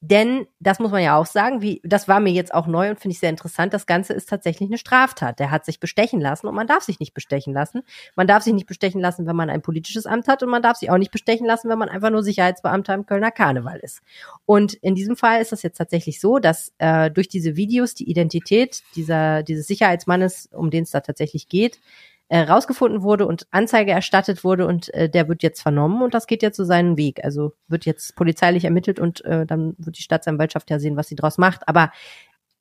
Denn 0.00 0.46
das 0.60 0.78
muss 0.78 0.92
man 0.92 1.02
ja 1.02 1.16
auch 1.16 1.26
sagen, 1.26 1.60
wie 1.60 1.80
das 1.82 2.06
war 2.06 2.20
mir 2.20 2.32
jetzt 2.32 2.54
auch 2.54 2.68
neu 2.68 2.90
und 2.90 3.00
finde 3.00 3.14
ich 3.14 3.18
sehr 3.18 3.30
interessant. 3.30 3.74
Das 3.74 3.84
Ganze 3.84 4.12
ist 4.12 4.28
tatsächlich 4.28 4.68
eine 4.68 4.78
Straftat. 4.78 5.40
Der 5.40 5.50
hat 5.50 5.64
sich 5.64 5.80
bestechen 5.80 6.20
lassen 6.20 6.46
und 6.46 6.54
man 6.54 6.68
darf 6.68 6.84
sich 6.84 7.00
nicht 7.00 7.14
bestechen 7.14 7.52
lassen. 7.52 7.82
Man 8.14 8.28
darf 8.28 8.44
sich 8.44 8.52
nicht 8.52 8.66
bestechen 8.66 9.00
lassen, 9.00 9.26
wenn 9.26 9.34
man 9.34 9.50
ein 9.50 9.60
politisches 9.60 10.06
Amt 10.06 10.28
hat 10.28 10.44
und 10.44 10.50
man 10.50 10.62
darf 10.62 10.76
sich 10.76 10.90
auch 10.90 10.98
nicht 10.98 11.10
bestechen 11.10 11.46
lassen, 11.46 11.68
wenn 11.68 11.78
man 11.78 11.88
einfach 11.88 12.10
nur 12.10 12.22
Sicherheitsbeamter 12.22 12.94
im 12.94 13.06
Kölner 13.06 13.32
Karneval 13.32 13.80
ist. 13.80 14.00
Und 14.46 14.74
in 14.74 14.94
diesem 14.94 15.16
Fall 15.16 15.42
ist 15.42 15.50
das 15.50 15.64
jetzt 15.64 15.78
tatsächlich 15.78 16.20
so, 16.20 16.38
dass 16.38 16.72
äh, 16.78 17.10
durch 17.10 17.28
diese 17.28 17.56
Videos 17.56 17.94
die 17.94 18.08
Identität 18.08 18.82
dieser 18.94 19.42
dieses 19.42 19.66
Sicherheitsmannes, 19.66 20.48
um 20.52 20.70
den 20.70 20.84
es 20.84 20.90
da 20.90 21.00
tatsächlich 21.00 21.48
geht, 21.48 21.80
äh, 22.28 22.40
rausgefunden 22.40 23.02
wurde 23.02 23.26
und 23.26 23.46
Anzeige 23.50 23.92
erstattet 23.92 24.44
wurde 24.44 24.66
und 24.66 24.92
äh, 24.94 25.08
der 25.08 25.28
wird 25.28 25.42
jetzt 25.42 25.62
vernommen 25.62 26.02
und 26.02 26.14
das 26.14 26.26
geht 26.26 26.42
jetzt 26.42 26.56
so 26.56 26.64
seinen 26.64 26.96
Weg. 26.96 27.24
Also 27.24 27.52
wird 27.68 27.86
jetzt 27.86 28.16
polizeilich 28.16 28.64
ermittelt 28.64 29.00
und 29.00 29.24
äh, 29.24 29.46
dann 29.46 29.74
wird 29.78 29.98
die 29.98 30.02
Staatsanwaltschaft 30.02 30.70
ja 30.70 30.78
sehen, 30.78 30.96
was 30.96 31.08
sie 31.08 31.16
draus 31.16 31.38
macht. 31.38 31.66
Aber 31.66 31.90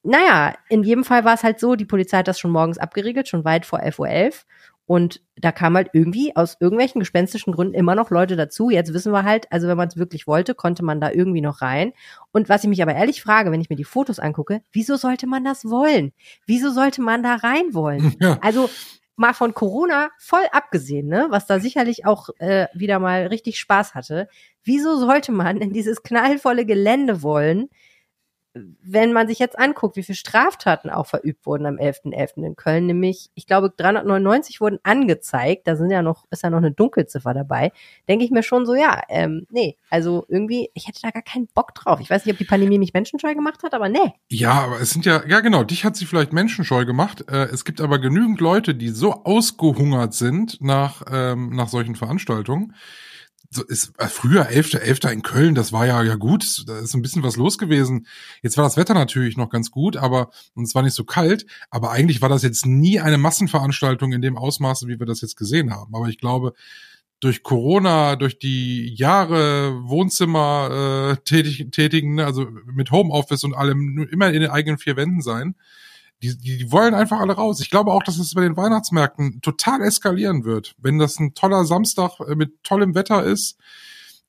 naja, 0.03 0.55
in 0.69 0.83
jedem 0.83 1.03
Fall 1.03 1.25
war 1.25 1.33
es 1.33 1.43
halt 1.43 1.59
so, 1.59 1.75
die 1.75 1.85
Polizei 1.85 2.19
hat 2.19 2.27
das 2.27 2.39
schon 2.39 2.51
morgens 2.51 2.77
abgeriegelt, 2.77 3.27
schon 3.27 3.43
weit 3.43 3.65
vor 3.65 3.79
11.11 3.79 3.99
Uhr. 3.99 4.07
.11. 4.07 4.45
Und 4.85 5.21
da 5.35 5.51
kam 5.51 5.75
halt 5.75 5.89
irgendwie 5.91 6.33
aus 6.33 6.55
irgendwelchen 6.61 6.99
gespenstischen 6.99 7.51
Gründen 7.51 7.73
immer 7.73 7.93
noch 7.93 8.09
Leute 8.09 8.37
dazu. 8.37 8.69
Jetzt 8.69 8.93
wissen 8.93 9.11
wir 9.11 9.23
halt, 9.23 9.51
also 9.51 9.67
wenn 9.67 9.75
man 9.75 9.89
es 9.89 9.97
wirklich 9.97 10.27
wollte, 10.27 10.55
konnte 10.55 10.83
man 10.83 11.01
da 11.01 11.11
irgendwie 11.11 11.41
noch 11.41 11.61
rein. 11.61 11.91
Und 12.31 12.47
was 12.47 12.63
ich 12.63 12.69
mich 12.69 12.81
aber 12.81 12.95
ehrlich 12.95 13.21
frage, 13.21 13.51
wenn 13.51 13.59
ich 13.59 13.69
mir 13.69 13.75
die 13.75 13.83
Fotos 13.83 14.17
angucke, 14.17 14.61
wieso 14.71 14.95
sollte 14.95 15.27
man 15.27 15.43
das 15.43 15.65
wollen? 15.65 16.13
Wieso 16.45 16.71
sollte 16.71 17.01
man 17.01 17.21
da 17.21 17.35
rein 17.35 17.73
wollen? 17.73 18.15
Ja. 18.21 18.39
Also 18.41 18.69
mal 19.17 19.33
von 19.33 19.53
Corona 19.53 20.11
voll 20.19 20.45
abgesehen, 20.51 21.07
ne, 21.07 21.27
was 21.29 21.45
da 21.47 21.59
sicherlich 21.59 22.05
auch 22.05 22.29
äh, 22.37 22.67
wieder 22.73 22.99
mal 22.99 23.27
richtig 23.27 23.59
Spaß 23.59 23.95
hatte. 23.95 24.29
Wieso 24.63 24.95
sollte 24.97 25.31
man 25.31 25.57
in 25.57 25.73
dieses 25.73 26.03
knallvolle 26.03 26.65
Gelände 26.65 27.21
wollen, 27.23 27.69
wenn 28.81 29.13
man 29.13 29.27
sich 29.27 29.39
jetzt 29.39 29.57
anguckt, 29.57 29.95
wie 29.95 30.03
viele 30.03 30.15
Straftaten 30.15 30.89
auch 30.89 31.05
verübt 31.05 31.45
wurden 31.45 31.65
am 31.65 31.75
11.11. 31.75 32.13
.11. 32.13 32.45
in 32.45 32.55
Köln, 32.55 32.85
nämlich, 32.85 33.29
ich 33.35 33.47
glaube, 33.47 33.73
399 33.75 34.61
wurden 34.61 34.79
angezeigt, 34.83 35.67
da 35.67 35.75
sind 35.75 35.91
ja 35.91 36.01
noch, 36.01 36.25
ist 36.29 36.43
ja 36.43 36.49
noch 36.49 36.57
eine 36.57 36.71
Dunkelziffer 36.71 37.33
dabei, 37.33 37.71
denke 38.07 38.25
ich 38.25 38.31
mir 38.31 38.43
schon 38.43 38.65
so, 38.65 38.75
ja, 38.75 39.01
ähm, 39.09 39.47
nee, 39.49 39.77
also 39.89 40.25
irgendwie, 40.27 40.69
ich 40.73 40.87
hätte 40.87 41.01
da 41.01 41.11
gar 41.11 41.21
keinen 41.21 41.47
Bock 41.47 41.73
drauf. 41.75 41.99
Ich 41.99 42.09
weiß 42.09 42.25
nicht, 42.25 42.33
ob 42.33 42.37
die 42.37 42.45
Pandemie 42.45 42.79
mich 42.79 42.93
menschenscheu 42.93 43.33
gemacht 43.33 43.63
hat, 43.63 43.73
aber 43.73 43.89
nee. 43.89 44.13
Ja, 44.29 44.53
aber 44.53 44.81
es 44.81 44.91
sind 44.91 45.05
ja, 45.05 45.23
ja 45.27 45.39
genau, 45.39 45.63
dich 45.63 45.85
hat 45.85 45.95
sie 45.95 46.05
vielleicht 46.05 46.33
menschenscheu 46.33 46.85
gemacht. 46.85 47.25
Äh, 47.29 47.45
es 47.45 47.65
gibt 47.65 47.81
aber 47.81 47.99
genügend 47.99 48.39
Leute, 48.41 48.75
die 48.75 48.89
so 48.89 49.23
ausgehungert 49.23 50.13
sind 50.13 50.61
nach, 50.61 51.03
ähm, 51.11 51.55
nach 51.55 51.67
solchen 51.67 51.95
Veranstaltungen, 51.95 52.73
so 53.49 53.63
ist 53.63 53.93
äh, 53.97 54.07
früher 54.07 54.47
elfter 54.47 54.81
elfter 54.81 55.11
in 55.11 55.21
Köln, 55.21 55.55
das 55.55 55.71
war 55.71 55.85
ja 55.85 56.03
ja 56.03 56.15
gut, 56.15 56.63
da 56.67 56.79
ist 56.79 56.93
ein 56.93 57.01
bisschen 57.01 57.23
was 57.23 57.37
los 57.37 57.57
gewesen. 57.57 58.07
Jetzt 58.41 58.57
war 58.57 58.63
das 58.63 58.77
Wetter 58.77 58.93
natürlich 58.93 59.37
noch 59.37 59.49
ganz 59.49 59.71
gut, 59.71 59.97
aber 59.97 60.29
und 60.53 60.63
es 60.63 60.75
war 60.75 60.83
nicht 60.83 60.93
so 60.93 61.03
kalt, 61.03 61.45
aber 61.69 61.91
eigentlich 61.91 62.21
war 62.21 62.29
das 62.29 62.43
jetzt 62.43 62.65
nie 62.65 62.99
eine 62.99 63.17
Massenveranstaltung 63.17 64.11
in 64.11 64.21
dem 64.21 64.37
Ausmaße, 64.37 64.87
wie 64.87 64.99
wir 64.99 65.05
das 65.05 65.21
jetzt 65.21 65.37
gesehen 65.37 65.73
haben. 65.73 65.95
Aber 65.95 66.07
ich 66.07 66.17
glaube, 66.17 66.53
durch 67.19 67.41
Corona, 67.41 68.15
durch 68.15 68.37
die 68.37 68.93
Jahre 68.93 69.81
Wohnzimmer 69.83 71.15
äh, 71.17 71.23
tätig, 71.23 71.67
tätigen, 71.71 72.15
ne, 72.15 72.25
also 72.25 72.47
mit 72.65 72.91
Homeoffice 72.91 73.43
und 73.43 73.55
allem, 73.55 74.07
immer 74.11 74.27
in 74.27 74.41
den 74.41 74.51
eigenen 74.51 74.77
vier 74.77 74.95
Wänden 74.95 75.21
sein, 75.21 75.55
die, 76.21 76.37
die, 76.37 76.57
die 76.57 76.71
wollen 76.71 76.93
einfach 76.93 77.19
alle 77.19 77.33
raus. 77.33 77.59
Ich 77.61 77.69
glaube 77.69 77.91
auch, 77.91 78.03
dass 78.03 78.17
es 78.17 78.33
bei 78.33 78.41
den 78.41 78.57
Weihnachtsmärkten 78.57 79.41
total 79.41 79.81
eskalieren 79.81 80.45
wird. 80.45 80.75
Wenn 80.77 80.97
das 80.97 81.19
ein 81.19 81.33
toller 81.33 81.65
Samstag 81.65 82.19
äh, 82.19 82.35
mit 82.35 82.63
tollem 82.63 82.95
Wetter 82.95 83.23
ist, 83.23 83.57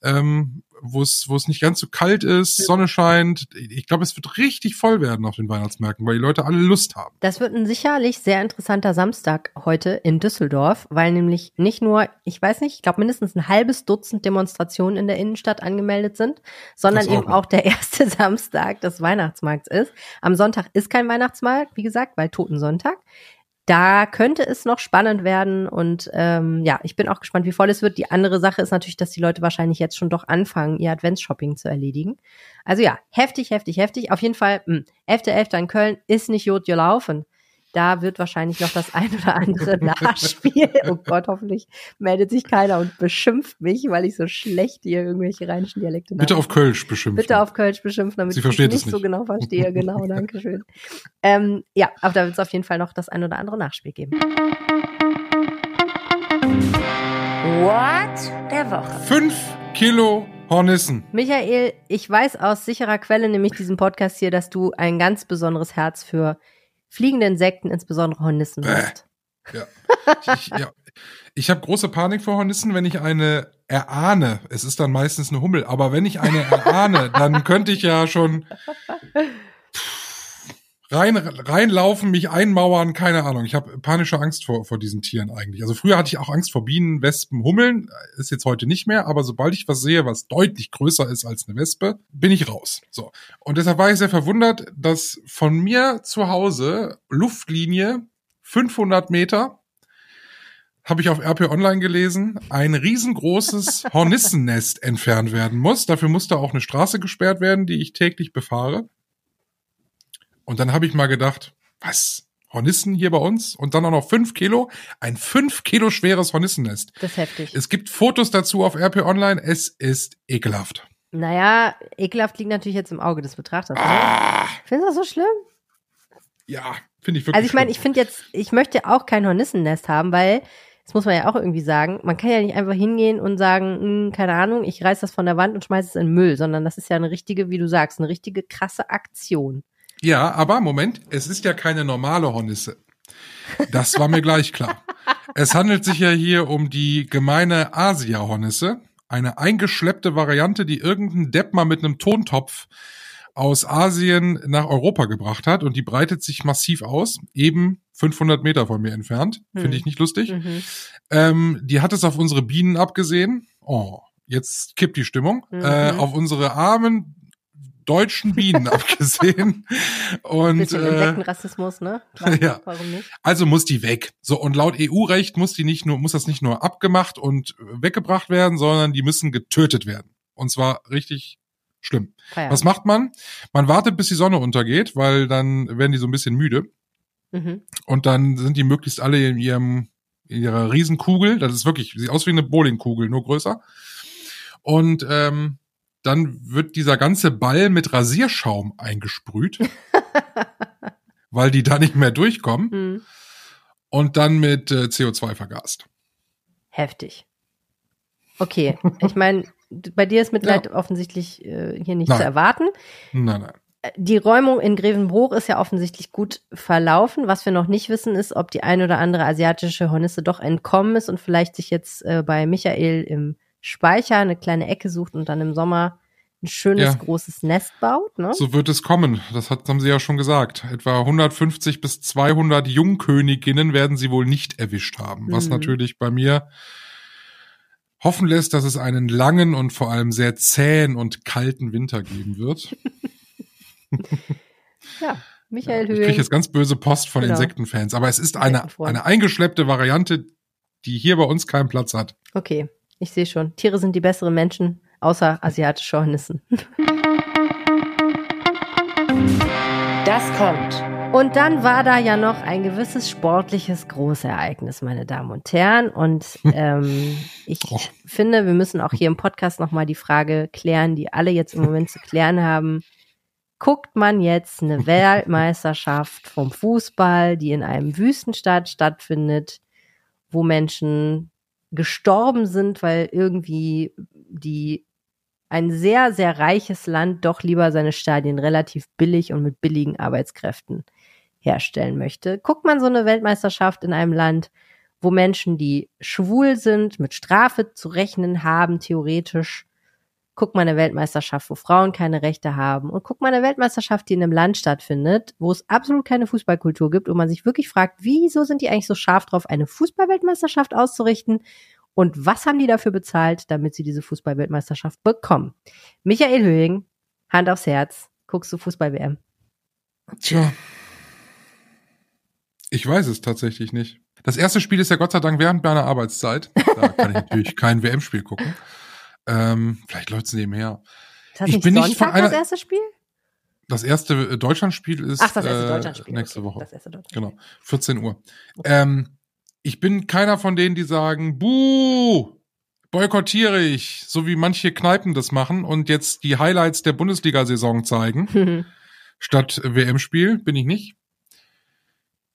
ähm, 0.03 0.63
wo 0.83 1.03
es 1.03 1.29
wo 1.29 1.37
es 1.37 1.49
nicht 1.49 1.61
ganz 1.61 1.81
so 1.81 1.87
kalt 1.87 2.25
ist, 2.25 2.57
Sonne 2.57 2.89
scheint. 2.89 3.47
Ich 3.55 3.87
glaube, 3.87 4.03
es 4.03 4.17
wird 4.17 4.39
richtig 4.39 4.77
voll 4.77 5.01
werden 5.01 5.27
auf 5.27 5.37
den 5.37 5.49
Weihnachtsmärkten, 5.49 6.07
weil 6.07 6.15
die 6.15 6.21
Leute 6.21 6.45
alle 6.45 6.59
Lust 6.59 6.97
haben. 6.97 7.15
Das 7.21 7.41
wird 7.41 7.55
ein 7.55 7.67
sicherlich 7.67 8.19
sehr 8.19 8.43
interessanter 8.43 8.95
Samstag 8.95 9.51
heute 9.65 9.91
in 9.91 10.21
Düsseldorf, 10.21 10.87
weil 10.91 11.13
nämlich 11.13 11.53
nicht 11.57 11.83
nur, 11.83 12.09
ich 12.25 12.41
weiß 12.41 12.61
nicht, 12.61 12.77
ich 12.77 12.83
glaube 12.83 13.01
mindestens 13.01 13.35
ein 13.35 13.49
halbes 13.49 13.85
Dutzend 13.85 14.25
Demonstrationen 14.25 14.97
in 14.97 15.07
der 15.07 15.17
Innenstadt 15.17 15.63
angemeldet 15.63 16.17
sind, 16.17 16.41
sondern 16.77 17.09
auch 17.09 17.13
eben 17.13 17.29
auch 17.29 17.47
der 17.47 17.65
erste 17.65 18.09
Samstag 18.11 18.81
des 18.81 19.01
Weihnachtsmarkts 19.01 19.69
ist. 19.69 19.93
Am 20.21 20.35
Sonntag 20.35 20.67
ist 20.73 20.91
kein 20.91 21.09
Weihnachtsmarkt, 21.09 21.77
wie 21.77 21.83
gesagt, 21.83 22.17
weil 22.17 22.29
Totensonntag 22.29 22.99
da 23.69 24.07
könnte 24.07 24.47
es 24.47 24.65
noch 24.65 24.79
spannend 24.79 25.25
werden 25.25 25.69
und 25.69 26.09
ähm, 26.15 26.65
ja, 26.65 26.81
ich 26.85 26.97
bin 26.97 27.07
auch 27.07 27.21
gespannt, 27.21 27.45
wie 27.45 27.53
voll 27.53 27.69
es 27.69 27.83
wird. 27.83 27.99
Die 27.99 28.11
andere 28.11 28.41
Sache 28.41 28.63
ist 28.63 28.71
natürlich, 28.71 28.97
dass 28.97 29.11
die 29.11 29.21
Leute 29.21 29.43
wahrscheinlich 29.43 29.79
jetzt 29.79 29.99
schon 29.99 30.09
doch 30.09 30.27
anfangen, 30.27 30.79
ihr 30.79 30.91
Adventsshopping 30.91 31.57
zu 31.57 31.69
erledigen. 31.69 32.17
Also 32.65 32.83
ja, 32.83 32.99
heftig, 33.11 33.51
heftig, 33.51 33.77
heftig. 33.77 34.11
Auf 34.11 34.23
jeden 34.23 34.35
Fall, 34.35 34.63
11.11. 34.67 35.53
Hm, 35.53 35.59
in 35.59 35.67
Köln 35.69 35.99
ist 36.07 36.31
nicht 36.31 36.49
gut 36.49 36.65
gelaufen. 36.65 37.27
Da 37.79 38.03
wird 38.03 38.19
wahrscheinlich 38.19 38.59
noch 38.59 38.73
das 38.73 38.93
ein 38.93 39.09
oder 39.15 39.37
andere 39.37 39.79
Nachspiel. 39.81 40.69
Oh 40.91 40.97
Gott, 40.97 41.29
hoffentlich 41.29 41.69
meldet 42.01 42.29
sich 42.29 42.43
keiner 42.43 42.81
und 42.81 42.99
beschimpft 42.99 43.61
mich, 43.61 43.85
weil 43.89 44.05
ich 44.05 44.17
so 44.17 44.27
schlecht 44.27 44.81
hier 44.83 45.05
irgendwelche 45.05 45.47
rheinischen 45.47 45.79
Dialekte 45.79 46.17
Bitte 46.17 46.37
auf 46.37 46.49
Kölsch 46.49 46.89
beschimpfen. 46.89 47.15
Bitte 47.15 47.41
auf 47.41 47.53
Kölsch 47.53 47.81
beschimpfen, 47.81 48.17
damit 48.17 48.35
Sie 48.35 48.41
ich 48.41 48.47
es 48.47 48.59
nicht, 48.59 48.91
so 48.91 48.99
genau 48.99 49.25
verstehe. 49.27 49.73
Genau, 49.79 50.05
danke 50.09 50.41
schön. 50.41 50.65
Ähm, 51.23 51.63
ja, 51.73 51.91
aber 52.01 52.15
da 52.15 52.25
wird 52.25 52.33
es 52.33 52.41
auf 52.41 52.51
jeden 52.51 52.65
Fall 52.65 52.79
noch 52.79 52.93
das 52.93 53.09
ein 53.09 53.23
oder 53.23 53.39
andere 53.39 53.57
Nachspiel 53.57 53.93
geben. 53.93 54.19
What 57.63 58.51
der 58.51 58.69
Woche. 58.73 58.99
Fünf 59.05 59.35
Kilo 59.75 60.27
Hornissen. 60.51 61.05
Michael, 61.13 61.75
ich 61.87 62.11
weiß 62.11 62.41
aus 62.41 62.65
sicherer 62.65 62.99
Quelle, 62.99 63.29
nämlich 63.29 63.53
diesem 63.53 63.77
Podcast 63.77 64.19
hier, 64.19 64.33
dass 64.33 64.51
du 64.51 64.73
ein 64.77 64.99
ganz 64.99 65.27
besonderes 65.27 65.77
Herz 65.77 66.03
für 66.03 66.41
fliegende 66.89 67.27
Insekten, 67.27 67.71
insbesondere 67.71 68.25
Hornissen 68.25 68.67
hast. 68.67 69.07
Ja. 69.53 69.67
Ich, 70.35 70.49
ja. 70.49 70.71
ich 71.35 71.51
habe 71.51 71.61
große 71.61 71.89
Panik 71.89 72.23
vor 72.23 72.37
Hornissen, 72.37 72.75
wenn 72.75 72.85
ich 72.85 73.01
eine 73.01 73.51
erahne. 73.67 74.41
Es 74.51 74.65
ist 74.65 74.81
dann 74.81 74.91
meistens 74.91 75.31
eine 75.31 75.41
Hummel, 75.41 75.65
aber 75.65 75.93
wenn 75.93 76.07
ich 76.07 76.21
eine 76.21 76.41
erahne, 76.41 77.11
dann 77.11 77.45
könnte 77.45 77.73
ich 77.73 77.83
ja 77.83 78.07
schon 78.07 78.47
rein 80.91 81.17
reinlaufen, 81.17 82.11
mich 82.11 82.31
einmauern, 82.31 82.93
keine 82.93 83.25
Ahnung. 83.25 83.45
Ich 83.45 83.55
habe 83.55 83.79
panische 83.79 84.19
Angst 84.19 84.47
vor 84.47 84.65
vor 84.65 84.79
diesen 84.79 85.03
Tieren 85.03 85.31
eigentlich. 85.31 85.63
Also 85.63 85.75
früher 85.75 85.99
hatte 85.99 86.09
ich 86.09 86.19
auch 86.19 86.31
Angst 86.31 86.53
vor 86.53 86.65
Bienen, 86.65 87.03
Wespen, 87.03 87.43
Hummeln, 87.43 87.89
ist 88.17 88.31
jetzt 88.31 88.45
heute 88.45 88.67
nicht 88.67 88.87
mehr, 88.87 89.07
aber 89.07 89.23
sobald 89.25 89.55
ich 89.55 89.69
was 89.69 89.81
sehe, 89.81 90.07
was 90.07 90.29
deutlich 90.29 90.71
größer 90.71 91.09
ist 91.09 91.25
als 91.25 91.47
eine 91.49 91.59
Wespe, 91.59 91.99
bin 92.13 92.31
ich 92.31 92.49
raus. 92.49 92.81
So. 92.91 93.13
Und 93.41 93.59
deshalb 93.59 93.79
war 93.79 93.91
ich 93.91 93.99
sehr 93.99 94.09
verwundert, 94.09 94.67
dass 94.77 95.21
von 95.27 95.59
mir 95.59 96.01
zu 96.03 96.29
Hause 96.29 96.99
Luftlinie 97.09 98.03
500 98.43 99.11
Meter 99.11 99.59
habe 100.85 101.03
ich 101.03 101.11
auf 101.11 101.19
RP 101.19 101.51
Online 101.51 101.81
gelesen, 101.81 102.41
ein 102.49 102.75
riesengroßes 102.75 103.85
Hornissennest 103.93 104.83
entfernt 104.83 105.33
werden 105.33 105.59
muss. 105.59 105.85
Dafür 105.85 106.09
musste 106.09 106.39
auch 106.39 106.53
eine 106.53 106.63
Straße 106.63 106.99
gesperrt 106.99 107.43
werden, 107.43 107.67
die 107.67 107.83
ich 107.83 107.93
täglich 107.93 108.33
befahre. 108.33 108.89
Und 110.49 110.61
dann 110.61 110.73
habe 110.73 110.87
ich 110.87 110.95
mal 110.95 111.09
gedacht, 111.09 111.53
was? 111.79 112.27
Hornissen 112.51 112.95
hier 112.95 113.11
bei 113.11 113.19
uns 113.19 113.55
und 113.55 113.75
dann 113.75 113.85
auch 113.85 113.91
noch 113.91 114.09
fünf 114.09 114.33
Kilo. 114.33 114.71
Ein 114.99 115.19
fünf 115.19 115.63
Kilo 115.63 115.91
schweres 115.91 116.33
Hornissennest. 116.33 116.93
Das 117.03 117.11
ist 117.11 117.17
heftig. 117.19 117.55
Es 117.55 117.69
gibt 117.69 117.91
Fotos 117.91 118.31
dazu 118.31 118.65
auf 118.65 118.75
RP 118.75 119.05
Online. 119.05 119.39
Es 119.43 119.69
ist 119.69 120.17
ekelhaft. 120.27 120.89
Naja, 121.11 121.75
ekelhaft 121.99 122.39
liegt 122.39 122.49
natürlich 122.49 122.77
jetzt 122.77 122.93
im 122.93 122.99
Auge 122.99 123.21
des 123.21 123.37
Betrachters. 123.37 123.77
Ah, 123.79 124.47
Findest 124.65 124.85
du 124.85 124.87
das 124.87 124.95
so 124.95 125.05
schlimm? 125.05 125.27
ja, 126.47 126.77
finde 127.03 127.21
ich 127.21 127.27
wirklich. 127.27 127.37
Also 127.37 127.47
ich 127.47 127.53
meine, 127.53 127.71
ich 127.71 127.79
finde 127.79 128.01
jetzt, 128.01 128.25
ich 128.33 128.51
möchte 128.51 128.87
auch 128.87 129.05
kein 129.05 129.27
Hornissennest 129.27 129.87
haben, 129.91 130.13
weil, 130.13 130.41
das 130.87 130.95
muss 130.95 131.05
man 131.05 131.15
ja 131.15 131.29
auch 131.29 131.37
irgendwie 131.37 131.61
sagen, 131.61 132.01
man 132.05 132.17
kann 132.17 132.31
ja 132.31 132.41
nicht 132.41 132.57
einfach 132.57 132.73
hingehen 132.73 133.21
und 133.21 133.37
sagen, 133.37 133.79
hm, 133.81 134.13
keine 134.13 134.33
Ahnung, 134.33 134.65
ich 134.65 134.83
reiß 134.83 135.01
das 135.01 135.11
von 135.11 135.27
der 135.27 135.37
Wand 135.37 135.55
und 135.55 135.67
schmeiß 135.67 135.89
es 135.89 135.97
in 135.97 136.07
den 136.07 136.15
Müll, 136.15 136.39
sondern 136.39 136.65
das 136.65 136.79
ist 136.79 136.89
ja 136.89 136.97
eine 136.97 137.11
richtige, 137.11 137.51
wie 137.51 137.59
du 137.59 137.69
sagst, 137.69 137.99
eine 137.99 138.09
richtige 138.09 138.43
krasse 138.43 138.89
Aktion. 138.89 139.65
Ja, 140.03 140.33
aber 140.33 140.61
Moment, 140.61 141.01
es 141.11 141.27
ist 141.27 141.45
ja 141.45 141.55
keine 141.55 141.85
normale 141.85 142.33
Hornisse. 142.33 142.77
Das 143.71 143.99
war 143.99 144.09
mir 144.09 144.23
gleich 144.23 144.53
klar. 144.53 144.83
Es 145.35 145.55
handelt 145.55 145.85
sich 145.85 145.99
ja 145.99 146.11
hier 146.11 146.49
um 146.49 146.71
die 146.71 147.07
gemeine 147.07 147.75
Asia-Hornisse, 147.75 148.81
eine 149.09 149.39
eingeschleppte 149.39 150.15
Variante, 150.15 150.67
die 150.67 150.79
irgendein 150.79 151.31
Depp 151.31 151.55
mal 151.55 151.65
mit 151.65 151.83
einem 151.83 151.99
Tontopf 151.99 152.69
aus 153.35 153.65
Asien 153.65 154.41
nach 154.47 154.67
Europa 154.67 155.07
gebracht 155.07 155.47
hat 155.47 155.63
und 155.63 155.77
die 155.77 155.83
breitet 155.83 156.23
sich 156.23 156.45
massiv 156.45 156.83
aus, 156.83 157.19
eben 157.35 157.81
500 157.93 158.43
Meter 158.43 158.67
von 158.67 158.83
mir 158.83 158.93
entfernt. 158.93 159.41
Hm. 159.55 159.63
Finde 159.63 159.77
ich 159.77 159.85
nicht 159.85 159.99
lustig. 159.99 160.33
Mhm. 160.33 160.63
Ähm, 161.11 161.61
die 161.63 161.81
hat 161.81 161.93
es 161.93 162.05
auf 162.05 162.19
unsere 162.19 162.43
Bienen 162.43 162.77
abgesehen. 162.77 163.47
Oh, 163.61 164.01
jetzt 164.27 164.77
kippt 164.77 164.97
die 164.97 165.05
Stimmung. 165.05 165.47
Mhm. 165.51 165.61
Äh, 165.61 165.91
auf 165.93 166.15
unsere 166.15 166.53
armen 166.55 167.15
deutschen 167.89 168.35
Bienen 168.35 168.69
abgesehen. 168.69 169.67
Und 170.23 170.59
Bisschen 170.59 170.85
äh, 170.85 170.89
Insektenrassismus, 170.91 171.81
ne? 171.81 172.03
Klar, 172.15 172.43
Ja. 172.43 172.61
Warum 172.65 172.91
nicht? 172.91 173.11
also 173.23 173.47
muss 173.47 173.65
die 173.65 173.83
weg. 173.83 174.13
So 174.21 174.41
und 174.41 174.57
laut 174.57 174.77
EU-Recht 174.79 175.37
muss 175.37 175.53
die 175.55 175.65
nicht 175.65 175.87
nur 175.87 175.99
muss 175.99 176.13
das 176.13 176.27
nicht 176.27 176.43
nur 176.43 176.63
abgemacht 176.63 177.19
und 177.19 177.55
weggebracht 177.59 178.29
werden, 178.31 178.59
sondern 178.59 178.93
die 178.93 179.03
müssen 179.03 179.33
getötet 179.33 179.87
werden. 179.87 180.15
Und 180.35 180.51
zwar 180.51 180.83
richtig 180.91 181.39
schlimm. 181.81 182.13
Feierabend. 182.31 182.53
Was 182.53 182.65
macht 182.65 182.85
man? 182.87 183.13
Man 183.53 183.69
wartet, 183.69 183.97
bis 183.97 184.09
die 184.09 184.15
Sonne 184.15 184.39
untergeht, 184.39 184.95
weil 184.97 185.27
dann 185.29 185.79
werden 185.79 185.93
die 185.93 185.99
so 185.99 186.07
ein 186.07 186.11
bisschen 186.13 186.35
müde 186.35 186.65
Mhm. 187.31 187.61
und 187.85 188.07
dann 188.07 188.39
sind 188.39 188.57
die 188.57 188.65
möglichst 188.65 189.01
alle 189.01 189.29
in 189.29 189.37
ihrem 189.39 189.89
in 190.29 190.43
ihrer 190.43 190.73
Riesenkugel. 190.73 191.39
Das 191.39 191.53
ist 191.53 191.67
wirklich 191.67 191.93
sieht 191.97 192.09
aus 192.11 192.25
wie 192.27 192.31
eine 192.31 192.43
Bowlingkugel, 192.43 193.09
nur 193.11 193.23
größer. 193.25 193.61
Und 194.63 195.07
ähm, 195.09 195.59
dann 196.09 196.41
wird 196.43 196.75
dieser 196.77 196.97
ganze 196.97 197.31
Ball 197.31 197.71
mit 197.71 197.93
Rasierschaum 197.93 198.75
eingesprüht, 198.79 199.59
weil 201.31 201.51
die 201.51 201.63
da 201.63 201.79
nicht 201.79 201.95
mehr 201.95 202.11
durchkommen 202.11 202.71
Mhm. 202.71 203.03
und 203.91 204.17
dann 204.17 204.39
mit 204.39 204.71
äh, 204.71 204.85
CO2 204.85 205.35
vergast. 205.35 205.87
Heftig. 206.71 207.27
Okay, 208.39 208.79
ich 209.01 209.15
meine, 209.17 209.43
bei 209.95 210.07
dir 210.07 210.23
ist 210.23 210.33
Mitleid 210.33 210.71
offensichtlich 210.71 211.45
äh, 211.45 211.83
hier 211.83 211.97
nicht 211.97 212.09
Nein. 212.09 212.19
zu 212.19 212.25
erwarten. 212.25 212.65
Nein, 213.13 213.41
nein. 213.43 213.53
Die 213.97 214.17
Räumung 214.17 214.61
in 214.61 214.77
Grevenbruch 214.77 215.33
ist 215.33 215.49
ja 215.49 215.61
offensichtlich 215.61 216.11
gut 216.13 216.43
verlaufen. 216.53 217.27
Was 217.27 217.45
wir 217.45 217.53
noch 217.53 217.69
nicht 217.69 217.89
wissen, 217.89 218.15
ist, 218.17 218.35
ob 218.35 218.51
die 218.51 218.63
ein 218.63 218.83
oder 218.83 218.99
andere 218.99 219.25
asiatische 219.25 219.91
Hornisse 219.91 220.23
doch 220.23 220.41
entkommen 220.41 220.97
ist 220.97 221.09
und 221.09 221.21
vielleicht 221.21 221.55
sich 221.57 221.71
jetzt 221.71 222.05
äh, 222.05 222.23
bei 222.27 222.47
Michael 222.47 223.03
im 223.05 223.37
Speicher 223.61 224.17
eine 224.17 224.37
kleine 224.37 224.69
Ecke 224.69 224.89
sucht 224.91 225.15
und 225.15 225.29
dann 225.29 225.41
im 225.41 225.55
Sommer 225.55 225.99
ein 226.43 226.47
schönes 226.47 226.85
Ja. 226.85 226.95
großes 226.95 227.43
Nest 227.43 227.73
baut. 227.81 228.17
Ne? 228.19 228.33
So 228.33 228.53
wird 228.53 228.69
es 228.69 228.83
kommen. 228.85 229.21
Das 229.33 229.51
hat, 229.51 229.69
haben 229.69 229.81
Sie 229.81 229.89
ja 229.89 229.99
schon 229.99 230.17
gesagt. 230.17 230.65
Etwa 230.73 231.01
150 231.01 231.81
bis 231.81 232.01
200 232.01 232.69
Jungköniginnen 232.69 233.73
werden 233.73 233.97
Sie 233.97 234.11
wohl 234.11 234.25
nicht 234.25 234.61
erwischt 234.61 234.99
haben. 235.01 235.27
Was 235.33 235.47
Mhm. 235.47 235.51
natürlich 235.51 235.99
bei 235.99 236.11
mir 236.13 236.49
hoffen 238.05 238.29
lässt, 238.29 238.55
dass 238.55 238.63
es 238.63 238.77
einen 238.77 239.09
langen 239.09 239.55
und 239.55 239.73
vor 239.73 239.91
allem 239.91 240.13
sehr 240.13 240.37
zähen 240.37 240.95
und 240.95 241.25
kalten 241.25 241.73
Winter 241.73 242.03
geben 242.05 242.37
wird. 242.39 242.77
Ja, 245.01 245.17
Michael 245.51 245.91
ich 245.91 246.01
kriege 246.01 246.19
jetzt 246.19 246.31
ganz 246.31 246.49
böse 246.49 246.77
Post 246.77 247.09
von 247.09 247.23
Genau. 247.23 247.35
Insektenfans, 247.35 247.95
aber 247.95 248.09
es 248.09 248.19
ist 248.19 248.37
eine, 248.37 248.67
eine 248.79 249.05
eingeschleppte 249.07 249.67
Variante, 249.67 250.27
die 250.85 250.99
hier 250.99 251.17
bei 251.17 251.25
uns 251.25 251.47
keinen 251.47 251.69
Platz 251.69 251.95
hat. 251.95 252.17
Okay, 252.35 252.69
ich 252.99 253.11
sehe 253.11 253.27
schon. 253.27 253.55
Tiere 253.57 253.79
sind 253.79 253.95
die 253.95 254.01
besseren 254.01 254.35
Menschen, 254.35 254.81
außer 255.01 255.39
asiatische 255.43 255.99
Hornissen. 255.99 256.43
Das 260.05 260.33
kommt. 260.37 260.83
Und 261.15 261.37
dann 261.37 261.63
war 261.63 261.85
da 261.85 261.99
ja 261.99 262.17
noch 262.17 262.43
ein 262.43 262.63
gewisses 262.63 263.09
sportliches 263.09 263.89
Großereignis, 263.89 264.83
meine 264.83 265.07
Damen 265.07 265.31
und 265.31 265.51
Herren. 265.53 265.89
Und 265.89 266.39
ähm, 266.45 267.17
ich 267.47 267.61
Och. 267.71 267.81
finde, 268.05 268.45
wir 268.45 268.53
müssen 268.53 268.81
auch 268.81 268.93
hier 268.93 269.07
im 269.07 269.17
Podcast 269.17 269.59
nochmal 269.59 269.87
die 269.87 269.95
Frage 269.95 270.49
klären, 270.53 270.97
die 270.97 271.13
alle 271.13 271.31
jetzt 271.31 271.55
im 271.55 271.63
Moment 271.63 271.89
zu 271.89 271.99
klären 271.99 272.43
haben. 272.43 272.83
Guckt 273.59 273.97
man 273.97 274.21
jetzt 274.21 274.63
eine 274.63 274.87
Weltmeisterschaft 274.87 276.29
vom 276.29 276.51
Fußball, 276.51 277.37
die 277.37 277.53
in 277.53 277.63
einem 277.63 277.97
Wüstenstaat 277.97 278.69
stattfindet, 278.69 279.61
wo 280.31 280.43
Menschen 280.43 281.31
gestorben 281.71 282.47
sind, 282.47 282.83
weil 282.83 283.09
irgendwie 283.13 283.95
die 284.13 284.87
ein 285.49 285.71
sehr, 285.71 286.13
sehr 286.13 286.39
reiches 286.39 286.87
Land 286.87 287.25
doch 287.25 287.43
lieber 287.43 287.73
seine 287.73 287.93
Stadien 287.93 288.39
relativ 288.39 288.87
billig 288.97 289.33
und 289.33 289.43
mit 289.43 289.61
billigen 289.61 289.99
Arbeitskräften 289.99 290.85
herstellen 291.41 291.99
möchte. 291.99 292.39
Guckt 292.39 292.65
man 292.65 292.81
so 292.81 292.87
eine 292.87 293.05
Weltmeisterschaft 293.05 293.85
in 293.85 293.93
einem 293.93 294.13
Land, 294.13 294.51
wo 295.01 295.11
Menschen, 295.11 295.57
die 295.57 295.89
schwul 296.01 296.57
sind, 296.57 296.99
mit 296.99 297.15
Strafe 297.15 297.73
zu 297.73 297.89
rechnen 297.89 298.43
haben, 298.43 298.81
theoretisch. 298.81 299.68
Guckt 300.39 300.55
man 300.55 300.69
eine 300.69 300.77
Weltmeisterschaft, 300.77 301.51
wo 301.51 301.57
Frauen 301.57 301.91
keine 301.91 302.23
Rechte 302.23 302.55
haben. 302.55 302.91
Und 302.91 303.03
guckt 303.03 303.21
man 303.21 303.35
eine 303.35 303.43
Weltmeisterschaft, 303.43 304.09
die 304.09 304.15
in 304.15 304.23
einem 304.23 304.31
Land 304.31 304.57
stattfindet, 304.57 305.35
wo 305.41 305.51
es 305.51 305.69
absolut 305.69 306.05
keine 306.05 306.29
Fußballkultur 306.29 306.93
gibt 306.93 307.09
und 307.09 307.17
man 307.17 307.29
sich 307.29 307.45
wirklich 307.45 307.69
fragt, 307.69 307.97
wieso 307.99 308.45
sind 308.45 308.63
die 308.63 308.69
eigentlich 308.69 308.87
so 308.87 308.95
scharf 308.95 309.27
drauf, 309.27 309.47
eine 309.47 309.67
Fußballweltmeisterschaft 309.67 310.77
auszurichten? 310.77 311.41
Und 311.95 312.25
was 312.25 312.47
haben 312.47 312.61
die 312.61 312.69
dafür 312.69 312.93
bezahlt, 312.93 313.51
damit 313.51 313.75
sie 313.75 313.83
diese 313.83 314.01
Fußballweltmeisterschaft 314.01 315.03
bekommen? 315.03 315.55
Michael 316.05 316.45
Höhing, 316.45 316.85
Hand 317.29 317.51
aufs 317.51 317.67
Herz, 317.67 318.09
guckst 318.29 318.53
du 318.53 318.59
Fußball-WM? 318.59 319.19
Tja. 320.21 320.53
Ich 322.71 322.87
weiß 322.87 323.09
es 323.09 323.23
tatsächlich 323.23 323.73
nicht. 323.73 324.01
Das 324.23 324.37
erste 324.37 324.61
Spiel 324.61 324.79
ist 324.79 324.93
ja 324.93 324.97
Gott 324.97 325.11
sei 325.11 325.19
Dank 325.19 325.41
während 325.41 325.65
meiner 325.65 325.83
Arbeitszeit. 325.83 326.53
Da 326.55 326.87
kann 326.91 327.11
ich 327.11 327.17
natürlich 327.23 327.57
kein 327.57 327.83
WM-Spiel 327.83 328.23
gucken. 328.23 328.55
Ähm, 329.29 329.79
vielleicht 329.89 330.11
läuft's 330.11 330.33
nebenher. 330.33 330.83
Ist 331.35 331.41
das 331.41 331.49
Ich 331.51 331.61
bin 331.61 331.75
nicht 331.75 331.97
von 331.97 332.09
einer- 332.11 332.29
das 332.29 332.33
erste 332.33 332.57
Spiel? 332.57 332.81
Das 333.69 333.85
erste 333.85 334.15
äh, 334.33 334.39
Deutschlandspiel 334.39 335.05
ist 335.05 335.21
Ach, 335.21 335.31
das 335.31 335.45
erste 335.45 335.65
äh, 335.65 335.69
Deutschlandspiel. 335.69 336.15
nächste 336.15 336.39
okay. 336.41 336.47
Woche. 336.49 336.61
Das 336.61 336.73
erste 336.73 336.91
Deutschlandspiel. 336.91 337.23
Genau, 337.31 337.39
14 337.63 337.99
Uhr. 337.99 338.23
Ähm, 338.65 339.09
ich 339.63 339.79
bin 339.81 340.07
keiner 340.07 340.39
von 340.39 340.57
denen, 340.57 340.75
die 340.75 340.85
sagen, 340.85 341.39
buh, 341.39 342.33
boykottiere 342.91 343.61
ich, 343.61 344.05
so 344.07 344.27
wie 344.27 344.37
manche 344.37 344.73
Kneipen 344.73 345.13
das 345.13 345.31
machen 345.33 345.65
und 345.65 345.91
jetzt 345.91 346.25
die 346.25 346.39
Highlights 346.39 346.81
der 346.83 346.95
Bundesliga-Saison 346.95 347.85
zeigen, 347.85 348.65
statt 349.19 349.61
WM-Spiel, 349.63 350.39
bin 350.39 350.57
ich 350.57 350.65
nicht. 350.65 350.97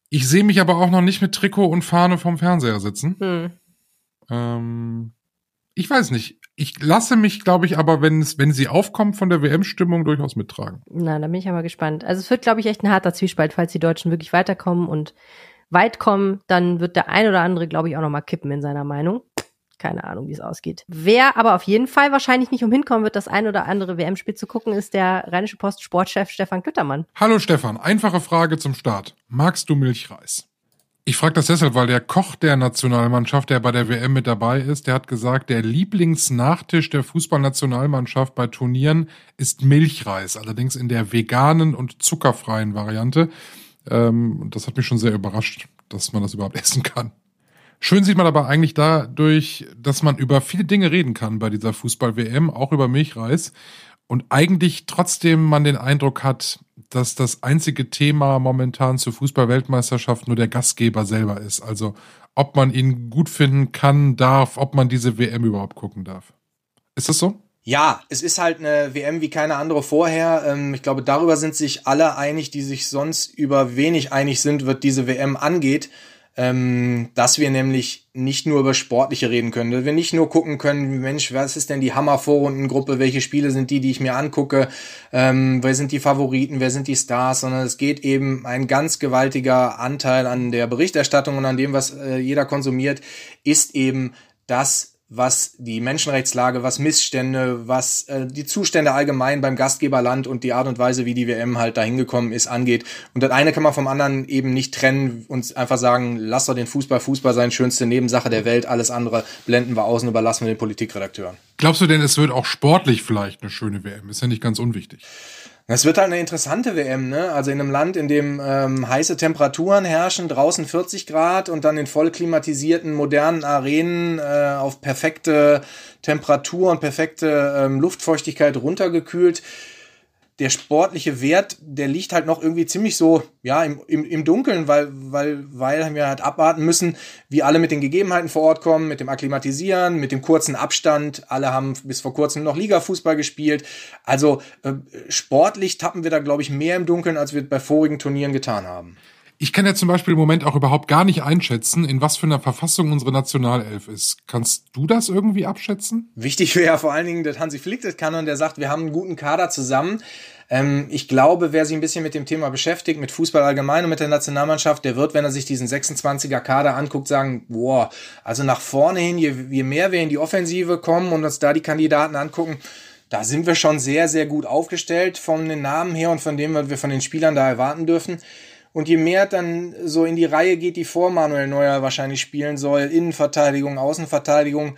Ich 0.10 0.27
sehe 0.29 0.43
mich 0.43 0.62
aber 0.62 0.77
auch 0.77 0.91
noch 0.91 1.01
nicht 1.01 1.23
mit 1.23 1.34
Trikot 1.34 1.65
und 1.65 1.82
Fahne 1.82 2.19
vom 2.19 2.38
Fernseher 2.38 2.79
sitzen. 2.79 3.15
Hm. 3.19 3.51
Ähm, 4.29 5.13
ich 5.73 5.89
weiß 5.89 6.12
nicht. 6.12 6.38
Ich 6.55 6.81
lasse 6.81 7.15
mich, 7.15 7.43
glaube 7.43 7.65
ich, 7.65 7.79
aber 7.79 8.01
wenn 8.01 8.21
es, 8.21 8.37
wenn 8.37 8.51
sie 8.51 8.67
aufkommt 8.67 9.15
von 9.15 9.29
der 9.29 9.41
WM-Stimmung 9.41 10.05
durchaus 10.05 10.35
mittragen. 10.35 10.83
Na, 10.89 11.17
da 11.17 11.25
bin 11.25 11.39
ich 11.39 11.49
aber 11.49 11.63
gespannt. 11.63 12.03
Also 12.03 12.19
es 12.19 12.29
wird, 12.29 12.43
glaube 12.43 12.59
ich, 12.59 12.67
echt 12.67 12.83
ein 12.83 12.91
harter 12.91 13.13
Zwiespalt, 13.13 13.53
falls 13.53 13.71
die 13.71 13.79
Deutschen 13.79 14.11
wirklich 14.11 14.33
weiterkommen 14.33 14.87
und 14.87 15.15
weit 15.71 15.97
kommen, 15.97 16.41
dann 16.45 16.79
wird 16.79 16.95
der 16.95 17.09
ein 17.09 17.27
oder 17.27 17.41
andere, 17.41 17.67
glaube 17.67 17.89
ich, 17.89 17.97
auch 17.97 18.01
noch 18.01 18.09
mal 18.09 18.21
kippen 18.21 18.51
in 18.51 18.61
seiner 18.61 18.83
Meinung. 18.83 19.21
Keine 19.79 20.03
Ahnung, 20.03 20.27
wie 20.27 20.33
es 20.33 20.39
ausgeht. 20.39 20.85
Wer 20.87 21.35
aber 21.35 21.55
auf 21.55 21.63
jeden 21.63 21.87
Fall 21.87 22.11
wahrscheinlich 22.11 22.51
nicht 22.51 22.63
umhinkommen 22.63 23.03
wird, 23.03 23.15
das 23.15 23.27
ein 23.27 23.47
oder 23.47 23.65
andere 23.65 23.97
WM-Spiel 23.97 24.35
zu 24.35 24.45
gucken, 24.45 24.73
ist 24.73 24.93
der 24.93 25.25
Rheinische 25.29 25.57
Post 25.57 25.81
Sportchef 25.81 26.29
Stefan 26.29 26.61
Klüttermann. 26.61 27.05
Hallo 27.15 27.39
Stefan, 27.39 27.77
einfache 27.77 28.21
Frage 28.21 28.59
zum 28.59 28.75
Start. 28.75 29.15
Magst 29.27 29.69
du 29.69 29.75
Milchreis? 29.75 30.47
Ich 31.05 31.17
frage 31.17 31.33
das 31.33 31.47
deshalb, 31.47 31.73
weil 31.73 31.87
der 31.87 31.99
Koch 31.99 32.35
der 32.35 32.55
Nationalmannschaft, 32.55 33.49
der 33.49 33.59
bei 33.59 33.73
der 33.73 33.89
WM 33.89 34.13
mit 34.13 34.25
dabei 34.25 34.61
ist, 34.61 34.87
der 34.87 34.93
hat 34.93 35.09
gesagt, 35.09 35.49
der 35.49 35.61
Lieblingsnachtisch 35.61 36.89
der 36.89 37.03
Fußballnationalmannschaft 37.03 38.35
bei 38.35 38.47
Turnieren 38.47 39.09
ist 39.35 39.63
Milchreis, 39.65 40.37
allerdings 40.37 40.77
in 40.77 40.87
der 40.87 41.11
veganen 41.11 41.75
und 41.75 42.01
zuckerfreien 42.01 42.73
Variante. 42.73 43.29
Ähm, 43.89 44.47
das 44.49 44.65
hat 44.65 44.77
mich 44.77 44.85
schon 44.87 44.97
sehr 44.97 45.13
überrascht, 45.13 45.67
dass 45.89 46.13
man 46.13 46.21
das 46.21 46.35
überhaupt 46.35 46.55
essen 46.61 46.83
kann. 46.83 47.11
Schön 47.81 48.05
sieht 48.05 48.15
man 48.15 48.25
aber 48.27 48.47
eigentlich 48.47 48.73
dadurch, 48.73 49.67
dass 49.77 50.03
man 50.03 50.15
über 50.17 50.39
viele 50.39 50.63
Dinge 50.63 50.89
reden 50.89 51.13
kann 51.13 51.37
bei 51.37 51.49
dieser 51.49 51.73
Fußball-WM, 51.73 52.49
auch 52.49 52.71
über 52.71 52.87
Milchreis. 52.87 53.51
Und 54.07 54.23
eigentlich 54.29 54.85
trotzdem 54.85 55.43
man 55.43 55.65
den 55.65 55.75
Eindruck 55.75 56.23
hat, 56.23 56.59
dass 56.95 57.15
das 57.15 57.43
einzige 57.43 57.89
Thema 57.89 58.39
momentan 58.39 58.97
zur 58.97 59.13
Fußball-Weltmeisterschaft 59.13 60.27
nur 60.27 60.36
der 60.36 60.47
Gastgeber 60.47 61.06
selber 61.06 61.41
ist. 61.41 61.62
Also 61.62 61.95
ob 62.36 62.56
man 62.56 62.73
ihn 62.73 63.10
gut 63.10 63.29
finden 63.29 63.71
kann, 63.71 64.15
darf, 64.15 64.58
ob 64.58 64.75
man 64.75 64.89
diese 64.89 65.17
WM 65.17 65.43
überhaupt 65.43 65.75
gucken 65.75 66.03
darf. 66.03 66.34
Ist 66.95 67.10
das 67.10 67.19
so? 67.19 67.39
Ja, 67.63 68.01
es 68.10 68.21
ist 68.21 68.39
halt 68.39 68.60
eine 68.60 68.93
WM 68.93 69.21
wie 69.21 69.29
keine 69.29 69.56
andere 69.56 69.84
vorher. 69.84 70.43
Ähm, 70.45 70.73
ich 70.73 70.82
glaube, 70.82 71.01
darüber 71.01 71.38
sind 71.38 71.56
sich 71.56 71.88
alle 71.88 72.17
einig, 72.17 72.51
die 72.51 72.62
sich 72.62 72.88
sonst 72.88 73.34
über 73.34 73.75
wenig 73.75 74.12
einig 74.12 74.41
sind, 74.41 74.65
wird 74.65 74.84
diese 74.84 75.08
WM 75.08 75.38
angeht 75.38 75.89
ähm, 76.36 77.10
dass 77.13 77.38
wir 77.38 77.49
nämlich 77.49 78.02
nicht 78.15 78.45
nur 78.45 78.60
über 78.60 78.76
Sportliche 78.76 79.32
reden 79.32 79.49
können, 79.49 79.71
dass 79.71 79.86
wir 79.86 79.91
nicht 79.91 80.13
nur 80.13 80.30
gucken 80.30 80.60
können, 80.60 80.99
Mensch, 80.99 81.34
was 81.34 81.58
ist 81.58 81.71
denn 81.71 81.82
die 81.82 81.93
Hammer-Vorrundengruppe, 81.93 82.99
welche 82.99 83.21
Spiele 83.21 83.49
sind 83.49 83.71
die, 83.71 83.80
die 83.80 83.89
ich 83.89 83.99
mir 83.99 84.15
angucke, 84.15 84.67
ähm, 85.12 85.63
wer 85.63 85.73
sind 85.73 85.91
die 85.91 85.99
Favoriten, 85.99 86.60
wer 86.60 86.69
sind 86.69 86.88
die 86.88 86.95
Stars, 86.95 87.41
sondern 87.41 87.65
es 87.65 87.78
geht 87.78 88.02
eben 88.02 88.45
ein 88.45 88.67
ganz 88.67 88.99
gewaltiger 88.99 89.80
Anteil 89.80 90.28
an 90.28 90.52
der 90.52 90.67
Berichterstattung 90.67 91.38
und 91.38 91.45
an 91.45 91.58
dem, 91.58 91.73
was 91.73 91.89
äh, 91.89 92.17
jeder 92.17 92.45
konsumiert, 92.45 93.02
ist 93.43 93.73
eben 93.73 94.13
das 94.45 94.92
was 95.09 95.55
die 95.57 95.79
Menschenrechtslage, 95.79 96.63
was 96.63 96.79
Missstände, 96.79 97.67
was 97.67 98.03
äh, 98.03 98.25
die 98.25 98.45
Zustände 98.45 98.93
allgemein 98.93 99.41
beim 99.41 99.55
Gastgeberland 99.55 100.27
und 100.27 100.43
die 100.43 100.53
Art 100.53 100.67
und 100.67 100.79
Weise, 100.79 101.05
wie 101.05 101.13
die 101.13 101.27
WM 101.27 101.57
halt 101.57 101.77
dahin 101.77 101.97
gekommen 101.97 102.31
ist, 102.31 102.47
angeht. 102.47 102.83
Und 103.13 103.21
das 103.21 103.31
eine 103.31 103.51
kann 103.51 103.63
man 103.63 103.73
vom 103.73 103.87
anderen 103.87 104.27
eben 104.27 104.53
nicht 104.53 104.73
trennen 104.73 105.25
und 105.27 105.55
einfach 105.55 105.77
sagen, 105.77 106.17
lass 106.17 106.47
doch 106.47 106.55
den 106.55 106.67
Fußball 106.67 106.99
Fußball 106.99 107.33
sein, 107.33 107.51
schönste 107.51 107.85
Nebensache 107.85 108.29
der 108.29 108.45
Welt, 108.45 108.65
alles 108.65 108.91
andere 108.91 109.23
blenden 109.45 109.75
wir 109.75 109.83
aus 109.83 110.03
und 110.03 110.09
überlassen 110.09 110.45
wir 110.45 110.53
den 110.53 110.57
Politikredakteuren. 110.57 111.37
Glaubst 111.57 111.81
du 111.81 111.87
denn, 111.87 112.01
es 112.01 112.17
wird 112.17 112.31
auch 112.31 112.45
sportlich 112.45 113.03
vielleicht 113.03 113.41
eine 113.41 113.51
schöne 113.51 113.83
WM? 113.83 114.09
Ist 114.09 114.21
ja 114.21 114.27
nicht 114.27 114.41
ganz 114.41 114.59
unwichtig. 114.59 115.03
Es 115.65 115.86
wird 115.86 115.97
halt 115.97 116.08
eine 116.08 116.19
interessante 116.19 116.76
WM, 116.76 117.08
ne? 117.08 117.32
Also 117.32 117.49
in 117.49 117.62
einem 117.62 117.71
Land, 117.71 117.95
in 117.95 118.10
dem 118.10 118.41
ähm, 118.43 118.89
heiße 118.89 119.15
Temperaturen 119.15 119.86
herrschen, 119.86 120.28
draußen 120.28 120.65
40 120.65 121.08
Grad 121.08 121.47
und 121.47 121.63
dann 121.63 121.78
in 121.78 121.88
voll 121.88 122.12
klimatisierten, 122.12 122.93
modernen 122.93 123.45
Arenen 123.45 124.19
äh, 124.19 124.56
auf 124.60 124.82
perfekte 124.82 125.62
Temperatur 126.02 126.69
und 126.69 126.82
perfekte 126.82 127.56
ähm, 127.58 127.80
Luftfeuchtigkeit 127.80 128.58
runtergekühlt 128.58 129.41
der 130.39 130.50
sportliche 130.50 131.22
Wert, 131.22 131.58
der 131.62 131.88
liegt 131.88 132.12
halt 132.12 132.26
noch 132.26 132.41
irgendwie 132.41 132.65
ziemlich 132.65 132.98
so, 132.98 133.24
ja, 133.43 133.63
im, 133.63 133.82
im, 133.88 134.04
im 134.04 134.26
Dunkeln, 134.26 134.67
weil, 134.67 134.88
weil, 134.91 135.46
weil 135.52 135.93
wir 135.93 136.08
halt 136.08 136.22
abwarten 136.22 136.65
müssen, 136.65 136.98
wie 137.30 137.43
alle 137.43 137.60
mit 137.60 137.72
den 137.72 137.82
Gegebenheiten 137.82 138.30
vor 138.30 138.41
Ort 138.41 138.62
kommen, 138.62 138.88
mit 138.88 139.00
dem 139.00 139.10
Akklimatisieren, 139.10 139.98
mit 139.98 140.12
dem 140.12 140.22
kurzen 140.22 140.56
Abstand. 140.56 141.30
Alle 141.32 141.54
haben 141.54 141.74
bis 141.84 142.02
vor 142.02 142.13
kurzem 142.13 142.43
noch 142.43 142.58
Liga-Fußball 142.58 143.15
gespielt. 143.15 143.63
Also 144.04 144.41
äh, 144.63 144.74
sportlich 145.08 145.78
tappen 145.78 146.04
wir 146.04 146.12
da, 146.12 146.19
glaube 146.19 146.41
ich, 146.41 146.50
mehr 146.50 146.78
im 146.78 146.88
Dunkeln, 146.88 147.17
als 147.17 147.34
wir 147.34 147.48
bei 147.48 147.60
vorigen 147.60 148.00
Turnieren 148.00 148.34
getan 148.34 148.65
haben. 148.65 148.98
Ich 149.43 149.51
kann 149.51 149.65
ja 149.65 149.75
zum 149.75 149.89
Beispiel 149.89 150.13
im 150.13 150.19
Moment 150.19 150.45
auch 150.45 150.56
überhaupt 150.56 150.88
gar 150.88 151.03
nicht 151.03 151.21
einschätzen, 151.23 151.84
in 151.84 151.99
was 151.99 152.15
für 152.15 152.27
einer 152.27 152.39
Verfassung 152.39 152.93
unsere 152.93 153.12
Nationalelf 153.12 153.89
ist. 153.89 154.25
Kannst 154.25 154.67
du 154.71 154.88
das 154.88 155.10
irgendwie 155.10 155.45
abschätzen? 155.45 156.13
Wichtig 156.15 156.56
wäre 156.56 156.67
ja 156.67 156.77
vor 156.77 156.93
allen 156.93 157.06
Dingen, 157.06 157.25
dass 157.25 157.39
Hansi 157.39 157.60
Flick 157.60 157.82
das 157.82 157.97
kann 157.97 158.15
und 158.15 158.25
der 158.25 158.38
sagt, 158.38 158.58
wir 158.58 158.69
haben 158.69 158.84
einen 158.84 158.93
guten 158.93 159.17
Kader 159.17 159.49
zusammen. 159.49 160.01
Ähm, 160.49 160.88
ich 160.91 161.10
glaube, 161.10 161.51
wer 161.51 161.65
sich 161.65 161.75
ein 161.75 161.82
bisschen 161.82 162.03
mit 162.03 162.13
dem 162.13 162.25
Thema 162.25 162.51
beschäftigt, 162.51 163.01
mit 163.01 163.12
Fußball 163.12 163.43
allgemein 163.43 163.84
und 163.84 163.89
mit 163.89 163.99
der 163.99 164.08
Nationalmannschaft, 164.08 164.86
der 164.86 164.95
wird, 164.95 165.13
wenn 165.13 165.25
er 165.25 165.32
sich 165.32 165.43
diesen 165.43 165.67
26er 165.67 166.39
Kader 166.39 166.77
anguckt, 166.77 167.10
sagen, 167.10 167.45
boah, 167.49 167.89
also 168.23 168.43
nach 168.43 168.62
vorne 168.62 169.01
hin, 169.01 169.17
je, 169.17 169.36
je 169.49 169.63
mehr 169.63 169.91
wir 169.91 169.99
in 169.99 170.08
die 170.08 170.17
Offensive 170.17 170.77
kommen 170.77 171.12
und 171.12 171.25
uns 171.25 171.39
da 171.39 171.51
die 171.51 171.60
Kandidaten 171.60 172.15
angucken, 172.15 172.60
da 173.10 173.25
sind 173.25 173.45
wir 173.45 173.56
schon 173.56 173.77
sehr, 173.79 174.08
sehr 174.08 174.25
gut 174.25 174.45
aufgestellt 174.45 175.17
von 175.17 175.49
den 175.49 175.62
Namen 175.62 175.95
her 175.95 176.12
und 176.12 176.21
von 176.21 176.38
dem, 176.38 176.53
was 176.53 176.69
wir 176.69 176.77
von 176.77 176.89
den 176.89 177.01
Spielern 177.01 177.36
da 177.36 177.45
erwarten 177.45 177.86
dürfen. 177.86 178.19
Und 178.73 178.89
je 178.89 178.97
mehr 178.97 179.27
dann 179.27 179.75
so 179.86 180.03
in 180.03 180.15
die 180.15 180.25
Reihe 180.25 180.57
geht, 180.57 180.75
die 180.75 180.86
vor 180.86 181.12
Manuel 181.12 181.47
Neuer 181.47 181.81
wahrscheinlich 181.81 182.21
spielen 182.21 182.57
soll, 182.57 182.81
Innenverteidigung, 182.81 183.77
Außenverteidigung, 183.77 184.75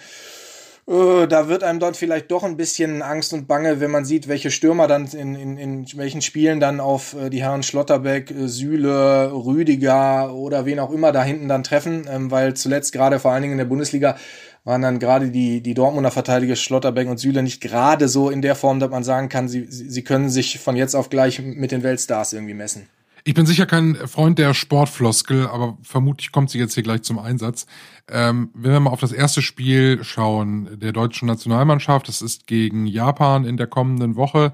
äh, 0.87 1.27
da 1.27 1.47
wird 1.47 1.63
einem 1.63 1.79
dort 1.79 1.97
vielleicht 1.97 2.29
doch 2.29 2.43
ein 2.43 2.57
bisschen 2.57 3.01
Angst 3.01 3.33
und 3.33 3.47
Bange, 3.47 3.79
wenn 3.79 3.89
man 3.89 4.05
sieht, 4.05 4.27
welche 4.27 4.51
Stürmer 4.51 4.87
dann 4.87 5.07
in, 5.07 5.33
in, 5.35 5.57
in 5.57 5.85
welchen 5.95 6.21
Spielen 6.21 6.59
dann 6.59 6.79
auf 6.79 7.15
äh, 7.15 7.29
die 7.31 7.41
Herren 7.41 7.63
Schlotterbeck, 7.63 8.29
äh, 8.29 8.47
Süle, 8.47 9.31
Rüdiger 9.33 10.33
oder 10.33 10.65
wen 10.65 10.79
auch 10.79 10.91
immer 10.91 11.11
da 11.11 11.23
hinten 11.23 11.47
dann 11.47 11.63
treffen, 11.63 12.07
ähm, 12.07 12.29
weil 12.29 12.53
zuletzt 12.53 12.93
gerade 12.93 13.19
vor 13.19 13.31
allen 13.31 13.41
Dingen 13.41 13.53
in 13.53 13.57
der 13.57 13.65
Bundesliga 13.65 14.15
waren 14.63 14.81
dann 14.81 14.99
gerade 14.99 15.29
die, 15.29 15.61
die 15.61 15.73
Dortmunder 15.73 16.11
Verteidiger 16.11 16.55
Schlotterbeck 16.55 17.07
und 17.07 17.17
Süle 17.17 17.41
nicht 17.41 17.61
gerade 17.61 18.07
so 18.07 18.29
in 18.29 18.41
der 18.41 18.55
Form, 18.55 18.79
dass 18.79 18.89
man 18.89 19.03
sagen 19.03 19.29
kann, 19.29 19.47
sie, 19.47 19.65
sie 19.69 20.03
können 20.03 20.29
sich 20.29 20.59
von 20.59 20.75
jetzt 20.75 20.95
auf 20.95 21.09
gleich 21.09 21.39
mit 21.41 21.71
den 21.71 21.83
Weltstars 21.83 22.33
irgendwie 22.33 22.55
messen. 22.55 22.87
Ich 23.27 23.33
bin 23.33 23.47
sicher 23.47 23.65
kein 23.65 23.95
Freund 23.95 24.37
der 24.37 24.53
Sportfloskel, 24.53 25.47
aber 25.47 25.79
vermutlich 25.81 26.31
kommt 26.31 26.51
sie 26.51 26.59
jetzt 26.59 26.75
hier 26.75 26.83
gleich 26.83 27.01
zum 27.01 27.17
Einsatz. 27.17 27.65
Ähm, 28.07 28.51
wenn 28.53 28.71
wir 28.71 28.79
mal 28.79 28.91
auf 28.91 28.99
das 28.99 29.11
erste 29.11 29.41
Spiel 29.41 30.03
schauen 30.03 30.79
der 30.79 30.91
deutschen 30.91 31.27
Nationalmannschaft, 31.27 32.07
das 32.07 32.21
ist 32.21 32.45
gegen 32.45 32.85
Japan 32.85 33.43
in 33.43 33.57
der 33.57 33.65
kommenden 33.65 34.15
Woche. 34.15 34.51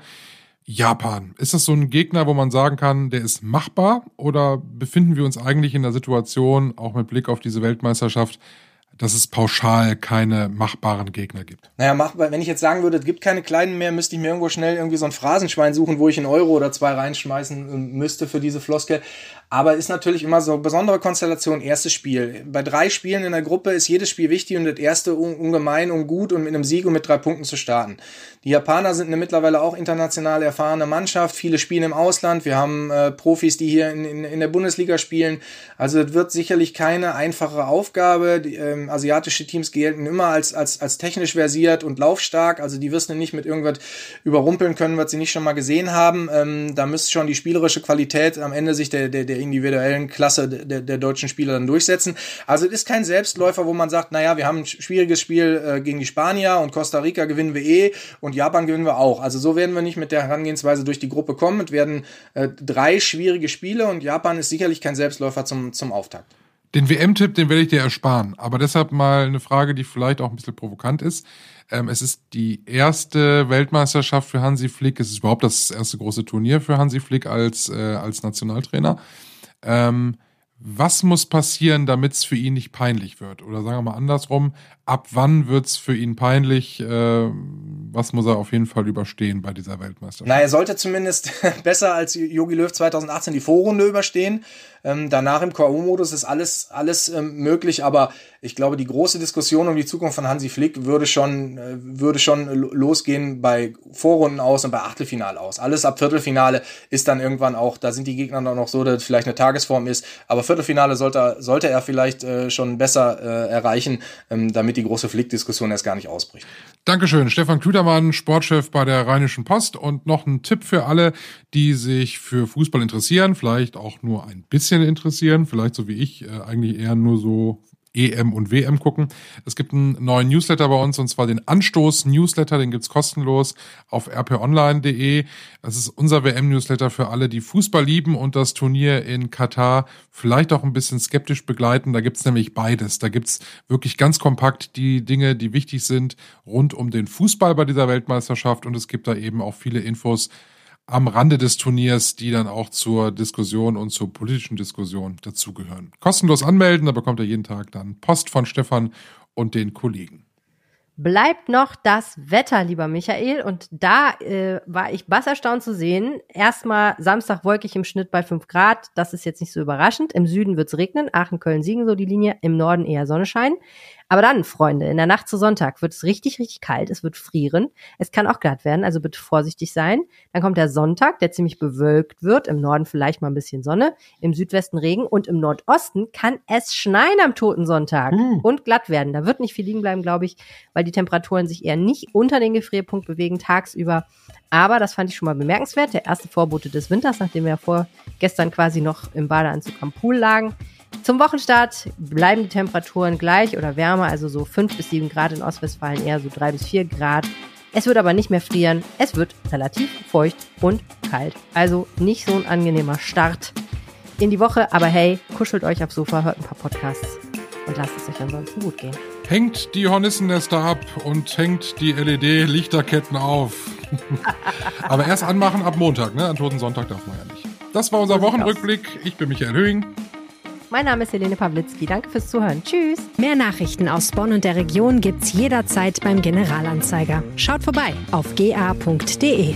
Japan, 0.64 1.36
ist 1.38 1.54
das 1.54 1.66
so 1.66 1.74
ein 1.74 1.90
Gegner, 1.90 2.28
wo 2.28 2.34
man 2.34 2.50
sagen 2.50 2.78
kann, 2.78 3.10
der 3.10 3.20
ist 3.20 3.44
machbar? 3.44 4.06
Oder 4.16 4.58
befinden 4.58 5.18
wir 5.18 5.26
uns 5.26 5.38
eigentlich 5.38 5.76
in 5.76 5.82
der 5.82 5.92
Situation, 5.92 6.78
auch 6.78 6.94
mit 6.94 7.08
Blick 7.08 7.28
auf 7.28 7.42
diese 7.42 7.62
Weltmeisterschaft, 7.62 8.40
dass 9.02 9.16
es 9.16 9.26
pauschal 9.26 9.96
keine 9.96 10.48
machbaren 10.48 11.12
Gegner 11.12 11.44
gibt. 11.44 11.72
Naja, 11.78 11.96
machbar, 11.96 12.30
wenn 12.30 12.40
ich 12.40 12.48
jetzt 12.48 12.60
sagen 12.60 12.84
würde, 12.84 12.98
es 12.98 13.04
gibt 13.04 13.20
keine 13.20 13.42
kleinen 13.42 13.80
mehr, 13.80 13.92
müsste 13.92 14.16
ich 14.16 14.22
mir 14.22 14.28
irgendwo 14.28 14.48
schnell 14.50 14.76
irgendwie 14.76 14.98
so 14.98 15.06
ein 15.06 15.12
Phrasenschwein 15.12 15.74
suchen, 15.74 15.98
wo 15.98 16.08
ich 16.08 16.18
einen 16.18 16.28
Euro 16.28 16.52
oder 16.52 16.72
zwei 16.72 16.92
reinschmeißen 16.94 17.68
äh, 17.68 17.78
müsste 17.78 18.28
für 18.28 18.40
diese 18.40 18.62
Floskel. 18.62 19.02
Aber 19.54 19.76
ist 19.76 19.90
natürlich 19.90 20.24
immer 20.24 20.40
so 20.40 20.60
besondere 20.60 20.98
Konstellation, 20.98 21.60
erstes 21.60 21.92
Spiel. 21.92 22.46
Bei 22.46 22.64
drei 22.64 22.90
Spielen 22.90 23.26
in 23.26 23.34
der 23.34 23.42
Gruppe 23.42 23.72
ist 23.72 23.90
jedes 23.90 24.10
Spiel 24.10 24.30
wichtig 24.30 24.56
und 24.56 24.64
das 24.64 24.80
erste 24.80 25.14
ungemein 25.14 25.92
und 25.92 26.08
gut 26.08 26.32
und 26.32 26.46
mit 26.46 26.56
einem 26.56 26.64
Sieg 26.64 26.86
und 26.86 26.94
mit 26.94 27.06
drei 27.06 27.18
Punkten 27.18 27.44
zu 27.44 27.58
starten. 27.58 27.98
Die 28.46 28.50
Japaner 28.52 28.94
sind 28.94 29.08
eine 29.08 29.18
mittlerweile 29.18 29.62
auch 29.62 29.76
international 29.76 30.42
erfahrene 30.42 30.86
Mannschaft. 30.86 31.36
Viele 31.36 31.58
spielen 31.58 31.84
im 31.84 31.92
Ausland. 31.92 32.46
Wir 32.46 32.56
haben 32.56 32.92
äh, 32.92 33.12
Profis, 33.12 33.58
die 33.58 33.68
hier 33.68 33.92
in, 33.92 34.06
in, 34.06 34.24
in 34.24 34.40
der 34.40 34.48
Bundesliga 34.48 34.98
spielen. 34.98 35.42
Also 35.78 36.00
es 36.00 36.14
wird 36.14 36.32
sicherlich 36.32 36.74
keine 36.74 37.16
einfache 37.16 37.68
Aufgabe. 37.68 38.40
Die, 38.40 38.56
ähm, 38.56 38.90
asiatische 38.90 39.46
Teams 39.46 39.74
gelten 39.74 40.06
immer 40.06 40.28
als, 40.28 40.54
als, 40.54 40.80
als 40.80 40.98
technisch 40.98 41.34
versiert 41.34 41.84
und 41.84 42.00
laufstark. 42.00 42.62
Also 42.62 42.78
die 42.78 42.94
wirst 42.94 43.10
du 43.10 43.16
nicht 43.16 43.34
mit 43.34 43.46
irgendwas 43.46 43.80
überrumpeln 44.24 44.76
können, 44.76 44.96
was 44.96 45.12
sie 45.12 45.18
nicht 45.18 45.32
schon 45.32 45.44
mal 45.44 45.52
gesehen 45.52 45.92
haben. 45.92 46.30
Ähm, 46.32 46.74
da 46.74 46.86
müsste 46.86 47.12
schon 47.12 47.28
die 47.28 47.36
spielerische 47.36 47.82
Qualität 47.82 48.38
am 48.38 48.54
Ende 48.54 48.74
sich 48.74 48.90
der, 48.90 49.10
der, 49.10 49.26
der 49.26 49.41
individuellen 49.42 50.08
Klasse 50.08 50.48
der, 50.48 50.82
der 50.82 50.98
deutschen 50.98 51.30
Spieler 51.30 51.54
dann 51.54 51.68
durchsetzen. 51.68 52.16
Also 52.48 52.66
es 52.66 52.72
ist 52.72 52.88
kein 52.88 53.04
Selbstläufer, 53.04 53.66
wo 53.66 53.74
man 53.74 53.90
sagt, 53.90 54.12
naja, 54.12 54.38
wir 54.38 54.48
haben 54.48 54.60
ein 54.60 54.66
schwieriges 54.66 55.20
Spiel 55.20 55.62
äh, 55.66 55.82
gegen 55.82 56.00
die 56.00 56.06
Spanier 56.06 56.60
und 56.60 56.72
Costa 56.72 57.00
Rica 57.00 57.26
gewinnen 57.26 57.54
wir 57.54 57.64
eh 57.64 57.94
und 58.20 58.36
Japan 58.36 58.68
gewinnen 58.68 58.86
wir 58.86 58.98
auch. 58.98 59.22
Also 59.22 59.40
so 59.40 59.56
werden 59.56 59.76
wir 59.76 59.82
nicht 59.82 59.98
mit 59.98 60.12
der 60.12 60.24
Herangehensweise 60.24 60.84
durch 60.84 61.00
die 61.00 61.10
Gruppe 61.10 61.36
kommen. 61.36 61.62
Es 61.62 61.72
werden 61.72 62.06
äh, 62.34 62.50
drei 62.60 63.00
schwierige 63.00 63.50
Spiele 63.50 63.88
und 63.88 64.04
Japan 64.04 64.38
ist 64.38 64.50
sicherlich 64.50 64.82
kein 64.82 64.96
Selbstläufer 64.96 65.46
zum, 65.46 65.74
zum 65.74 65.92
Auftakt. 65.92 66.36
Den 66.74 66.90
WM-Tipp, 66.90 67.36
den 67.36 67.50
werde 67.50 67.64
ich 67.64 67.68
dir 67.68 67.82
ersparen. 67.82 68.34
Aber 68.38 68.58
deshalb 68.58 68.94
mal 68.94 69.26
eine 69.26 69.42
Frage, 69.42 69.76
die 69.76 69.84
vielleicht 69.84 70.22
auch 70.22 70.30
ein 70.30 70.38
bisschen 70.38 70.56
provokant 70.56 71.02
ist. 71.02 71.26
Ähm, 71.70 71.90
es 71.90 72.02
ist 72.02 72.22
die 72.34 72.62
erste 72.66 73.50
Weltmeisterschaft 73.50 74.30
für 74.30 74.42
Hansi 74.42 74.70
Flick. 74.70 75.00
Es 75.00 75.10
ist 75.10 75.20
überhaupt 75.20 75.44
das 75.44 75.72
erste 75.72 75.98
große 75.98 76.24
Turnier 76.24 76.62
für 76.62 76.78
Hansi 76.78 77.02
Flick 77.02 77.26
als, 77.26 77.68
äh, 77.68 77.76
als 77.76 78.24
Nationaltrainer. 78.24 78.98
Ähm, 79.64 80.18
was 80.64 81.02
muss 81.02 81.26
passieren, 81.26 81.88
damit 81.88 82.14
es 82.14 82.24
für 82.24 82.36
ihn 82.36 82.54
nicht 82.54 82.72
peinlich 82.72 83.20
wird? 83.20 83.42
Oder 83.42 83.64
sagen 83.64 83.78
wir 83.78 83.82
mal 83.82 83.98
andersrum, 83.98 84.54
ab 84.86 85.08
wann 85.10 85.48
wird 85.48 85.66
es 85.66 85.78
für 85.78 85.96
ihn 85.96 86.16
peinlich? 86.16 86.80
Äh, 86.80 87.32
was 87.92 88.14
muss 88.14 88.28
er 88.28 88.36
auf 88.36 88.52
jeden 88.52 88.68
Fall 88.68 88.88
überstehen 88.88 89.42
bei 89.42 89.54
dieser 89.54 89.80
Weltmeisterschaft? 89.80 90.28
Na, 90.28 90.40
er 90.40 90.50
sollte 90.50 90.76
zumindest 90.76 91.32
besser 91.64 91.96
als 91.96 92.14
Jogi 92.14 92.54
Löw 92.54 92.72
2018 92.72 93.34
die 93.34 93.40
Vorrunde 93.40 93.88
überstehen. 93.88 94.46
Ähm, 94.84 95.10
danach 95.10 95.42
im 95.42 95.54
K.O.-Modus 95.54 96.14
ist 96.14 96.24
alles, 96.24 96.70
alles 96.72 97.10
ähm, 97.10 97.36
möglich, 97.38 97.84
aber 97.84 98.12
ich 98.42 98.56
glaube, 98.56 98.78
die 98.78 98.86
große 98.86 99.20
Diskussion 99.20 99.68
um 99.68 99.76
die 99.76 99.86
Zukunft 99.86 100.16
von 100.16 100.28
Hansi 100.28 100.50
Flick 100.50 100.86
würde 100.86 101.06
schon, 101.06 101.58
äh, 101.58 101.78
würde 101.80 102.18
schon 102.18 102.48
losgehen 102.48 103.42
bei 103.42 103.74
Vorrunden 103.92 104.40
aus 104.40 104.66
und 104.66 104.72
bei 104.72 104.80
Achtelfinale 104.80 105.40
aus. 105.40 105.60
Alles 105.60 105.86
ab 105.86 106.00
Viertelfinale 106.00 106.64
ist 106.90 107.08
dann 107.08 107.20
irgendwann 107.20 107.56
auch, 107.56 107.78
da 107.78 107.92
sind 107.92 108.08
die 108.08 108.16
Gegner 108.16 108.42
dann 108.42 108.56
noch 108.56 108.68
so, 108.68 108.84
dass 108.84 109.04
vielleicht 109.04 109.28
eine 109.28 109.36
Tagesform 109.36 109.88
ist, 109.88 110.06
aber 110.28 110.44
Viertelfinale 110.44 110.96
sollte, 110.96 111.38
sollte 111.40 111.70
er 111.70 111.82
vielleicht 111.82 112.24
äh, 112.24 112.50
schon 112.50 112.78
besser 112.78 113.20
äh, 113.22 113.52
erreichen, 113.52 114.02
ähm, 114.30 114.52
damit 114.52 114.78
die 114.78 114.84
große 114.84 115.10
Flick-Diskussion 115.10 115.72
erst 115.72 115.84
gar 115.84 115.96
nicht 115.96 116.08
ausbricht. 116.08 116.48
Dankeschön, 116.84 117.30
Stefan 117.30 117.60
Klüdermann, 117.60 118.12
Sportchef 118.12 118.72
bei 118.72 118.86
der 118.86 119.06
Rheinischen 119.06 119.44
Post. 119.44 119.76
Und 119.76 120.08
noch 120.08 120.26
ein 120.26 120.42
Tipp 120.42 120.64
für 120.64 120.86
alle, 120.86 121.14
die 121.54 121.76
sich 121.76 122.18
für 122.18 122.48
Fußball 122.48 122.82
interessieren, 122.82 123.36
vielleicht 123.36 123.78
auch 123.78 124.02
nur 124.02 124.26
ein 124.26 124.44
bisschen 124.50 124.82
interessieren, 124.82 125.46
vielleicht 125.46 125.76
so 125.76 125.88
wie 125.88 125.94
ich, 125.94 126.24
äh, 126.24 126.42
eigentlich 126.44 126.80
eher 126.80 126.96
nur 126.96 127.20
so 127.20 127.62
EM 127.94 128.34
und 128.34 128.52
WM 128.52 128.80
gucken. 128.80 129.10
Es 129.46 129.56
gibt 129.56 129.74
einen 129.74 130.04
neuen 130.04 130.30
Newsletter 130.30 130.68
bei 130.70 130.82
uns 130.82 130.98
und 131.00 131.08
zwar 131.08 131.28
den 131.28 131.46
Anstoß-Newsletter, 131.48 132.58
den 132.58 132.72
gibt's 132.72 132.90
kostenlos 132.90 133.56
auf 133.90 134.08
rponline.de. 134.08 135.26
Das 135.62 135.78
ist 135.78 135.90
unser 135.90 136.24
WM-Newsletter 136.24 136.90
für 136.90 137.10
alle, 137.10 137.28
die 137.30 137.42
Fußball 137.42 137.84
lieben 137.84 138.16
und 138.16 138.36
das 138.36 138.54
Turnier 138.54 139.06
in 139.06 139.30
Katar 139.30 139.86
vielleicht 140.10 140.54
auch 140.54 140.64
ein 140.64 140.74
bisschen 140.74 141.00
skeptisch 141.00 141.46
begleiten. 141.46 141.94
Da 141.94 142.02
gibt's 142.02 142.26
nämlich 142.26 142.54
beides. 142.54 143.00
Da 143.00 143.10
gibt's 143.10 143.40
wirklich 143.68 143.98
ganz 143.98 144.20
kompakt 144.20 144.76
die 144.76 145.04
Dinge, 145.04 145.36
die 145.36 145.54
wichtig 145.54 145.84
sind 145.84 146.16
rund 146.46 146.74
um 146.74 146.92
den 146.92 147.08
Fußball 147.08 147.56
bei 147.56 147.66
dieser 147.66 147.88
Weltmeisterschaft 147.88 148.66
und 148.66 148.76
es 148.76 148.88
gibt 148.88 149.08
da 149.08 149.16
eben 149.16 149.42
auch 149.42 149.56
viele 149.56 149.80
Infos 149.80 150.30
am 150.88 151.08
Rande 151.08 151.38
des 151.38 151.58
Turniers, 151.58 152.16
die 152.16 152.32
dann 152.32 152.48
auch 152.48 152.70
zur 152.70 153.12
Diskussion 153.12 153.78
und 153.78 153.92
zur 153.92 154.12
politischen 154.12 154.58
Diskussion 154.58 155.18
dazugehören. 155.22 155.92
Kostenlos 156.00 156.44
anmelden, 156.44 156.86
da 156.86 156.92
bekommt 156.92 157.20
ihr 157.20 157.26
jeden 157.26 157.44
Tag 157.44 157.72
dann 157.72 158.00
Post 158.00 158.30
von 158.30 158.46
Stefan 158.46 158.94
und 159.34 159.56
den 159.56 159.74
Kollegen. 159.74 160.26
Bleibt 160.98 161.50
noch 161.50 161.76
das 161.76 162.16
Wetter, 162.18 162.64
lieber 162.64 162.88
Michael. 162.88 163.42
Und 163.42 163.68
da 163.72 164.12
äh, 164.20 164.60
war 164.68 164.94
ich 164.94 165.08
bass 165.08 165.26
erstaunt 165.26 165.64
zu 165.64 165.74
sehen. 165.74 166.20
Erstmal 166.28 166.96
Samstag 167.00 167.44
wolkig 167.44 167.76
im 167.76 167.84
Schnitt 167.84 168.12
bei 168.12 168.22
5 168.22 168.48
Grad. 168.48 168.90
Das 168.94 169.14
ist 169.14 169.26
jetzt 169.26 169.42
nicht 169.42 169.52
so 169.52 169.62
überraschend. 169.62 170.14
Im 170.14 170.28
Süden 170.28 170.58
wird's 170.58 170.78
regnen. 170.78 171.10
Aachen, 171.12 171.40
Köln, 171.40 171.64
Siegen 171.64 171.88
so 171.88 171.96
die 171.96 172.06
Linie. 172.06 172.38
Im 172.42 172.56
Norden 172.56 172.86
eher 172.86 173.08
Sonnenschein. 173.08 173.54
Aber 174.12 174.22
dann, 174.22 174.44
Freunde, 174.44 174.88
in 174.88 174.98
der 174.98 175.06
Nacht 175.06 175.30
zu 175.30 175.38
Sonntag 175.38 175.82
wird 175.82 175.94
es 175.94 176.04
richtig, 176.04 176.38
richtig 176.38 176.60
kalt. 176.60 176.90
Es 176.90 177.02
wird 177.02 177.16
frieren. 177.16 177.70
Es 177.98 178.12
kann 178.12 178.28
auch 178.28 178.42
glatt 178.42 178.66
werden, 178.66 178.84
also 178.84 179.00
bitte 179.00 179.18
vorsichtig 179.18 179.72
sein. 179.72 180.02
Dann 180.34 180.42
kommt 180.42 180.58
der 180.58 180.68
Sonntag, 180.68 181.20
der 181.20 181.32
ziemlich 181.32 181.60
bewölkt 181.60 182.22
wird. 182.22 182.50
Im 182.50 182.60
Norden 182.60 182.84
vielleicht 182.84 183.22
mal 183.22 183.30
ein 183.30 183.34
bisschen 183.34 183.64
Sonne, 183.64 183.96
im 184.20 184.34
Südwesten 184.34 184.78
Regen 184.78 185.04
und 185.04 185.28
im 185.28 185.40
Nordosten 185.40 186.12
kann 186.12 186.40
es 186.46 186.76
schneien 186.76 187.22
am 187.24 187.36
toten 187.36 187.66
Sonntag 187.66 188.12
Uh. 188.12 188.42
und 188.44 188.66
glatt 188.66 188.90
werden. 188.90 189.14
Da 189.14 189.26
wird 189.26 189.40
nicht 189.40 189.54
viel 189.54 189.64
liegen 189.64 189.80
bleiben, 189.80 190.02
glaube 190.02 190.26
ich, 190.26 190.36
weil 190.74 190.84
die 190.84 190.92
Temperaturen 190.92 191.48
sich 191.48 191.64
eher 191.64 191.78
nicht 191.78 192.10
unter 192.12 192.42
den 192.42 192.54
Gefrierpunkt 192.54 193.08
bewegen 193.08 193.40
tagsüber. 193.40 194.08
Aber 194.50 194.80
das 194.80 194.94
fand 194.94 195.10
ich 195.10 195.16
schon 195.16 195.28
mal 195.28 195.36
bemerkenswert. 195.36 195.94
Der 195.94 196.06
erste 196.06 196.28
Vorbote 196.28 196.70
des 196.70 196.90
Winters, 196.90 197.20
nachdem 197.20 197.46
wir 197.46 197.56
vorgestern 197.56 198.52
quasi 198.52 198.82
noch 198.82 199.16
im 199.16 199.30
Badeanzug 199.30 199.76
am 199.80 199.94
Pool 199.94 200.18
lagen. 200.18 200.54
Zum 201.04 201.20
Wochenstart 201.20 201.90
bleiben 201.98 202.44
die 202.44 202.50
Temperaturen 202.50 203.18
gleich 203.18 203.58
oder 203.58 203.76
wärmer, 203.76 204.06
also 204.06 204.28
so 204.28 204.46
5 204.46 204.78
bis 204.78 204.90
7 204.92 205.10
Grad 205.10 205.32
in 205.32 205.42
Ostwestfalen, 205.42 206.06
eher 206.06 206.20
so 206.20 206.30
3 206.34 206.52
bis 206.52 206.66
4 206.68 206.86
Grad. 206.86 207.26
Es 207.74 207.86
wird 207.88 207.98
aber 207.98 208.14
nicht 208.14 208.30
mehr 208.30 208.42
frieren, 208.42 208.84
es 208.98 209.16
wird 209.16 209.34
relativ 209.52 209.90
feucht 210.10 210.38
und 210.60 210.84
kalt. 211.10 211.36
Also 211.54 211.88
nicht 211.98 212.26
so 212.26 212.36
ein 212.36 212.46
angenehmer 212.46 213.00
Start 213.00 213.54
in 214.20 214.30
die 214.30 214.40
Woche, 214.40 214.72
aber 214.74 214.88
hey, 214.88 215.20
kuschelt 215.38 215.64
euch 215.64 215.84
aufs 215.84 215.96
Sofa, 215.96 216.24
hört 216.24 216.38
ein 216.38 216.44
paar 216.44 216.58
Podcasts 216.58 217.18
und 217.66 217.78
lasst 217.78 217.94
es 217.98 218.10
euch 218.10 218.22
ansonsten 218.22 218.62
gut 218.62 218.78
gehen. 218.78 218.96
Hängt 219.28 219.74
die 219.74 219.88
Hornissennester 219.88 220.60
ab 220.60 220.80
und 221.06 221.38
hängt 221.38 221.80
die 221.80 221.94
LED-Lichterketten 221.94 223.16
auf. 223.16 223.54
Aber 224.84 225.06
erst 225.06 225.24
anmachen 225.24 225.64
ab 225.64 225.78
Montag, 225.78 226.16
ne? 226.16 226.26
An 226.28 226.36
Toten 226.36 226.60
Sonntag 226.60 226.90
darf 226.90 227.08
man 227.08 227.18
ja 227.18 227.34
nicht. 227.34 227.48
Das 227.74 227.92
war 227.94 228.02
unser 228.02 228.22
Wochenrückblick. 228.22 229.00
Ich 229.06 229.16
bin 229.16 229.30
Michael 229.30 229.54
Höhing. 229.54 229.86
Mein 230.72 230.86
Name 230.86 231.04
ist 231.04 231.12
Helene 231.12 231.36
Pawlitzki. 231.36 231.86
Danke 231.86 232.10
fürs 232.10 232.30
Zuhören. 232.30 232.64
Tschüss. 232.64 233.00
Mehr 233.18 233.36
Nachrichten 233.36 233.90
aus 233.90 234.10
Bonn 234.12 234.32
und 234.32 234.46
der 234.46 234.56
Region 234.56 235.02
gibt's 235.02 235.34
jederzeit 235.34 236.00
beim 236.02 236.22
Generalanzeiger. 236.22 237.24
Schaut 237.36 237.62
vorbei 237.62 237.94
auf 238.12 238.36
ga.de. 238.36 239.54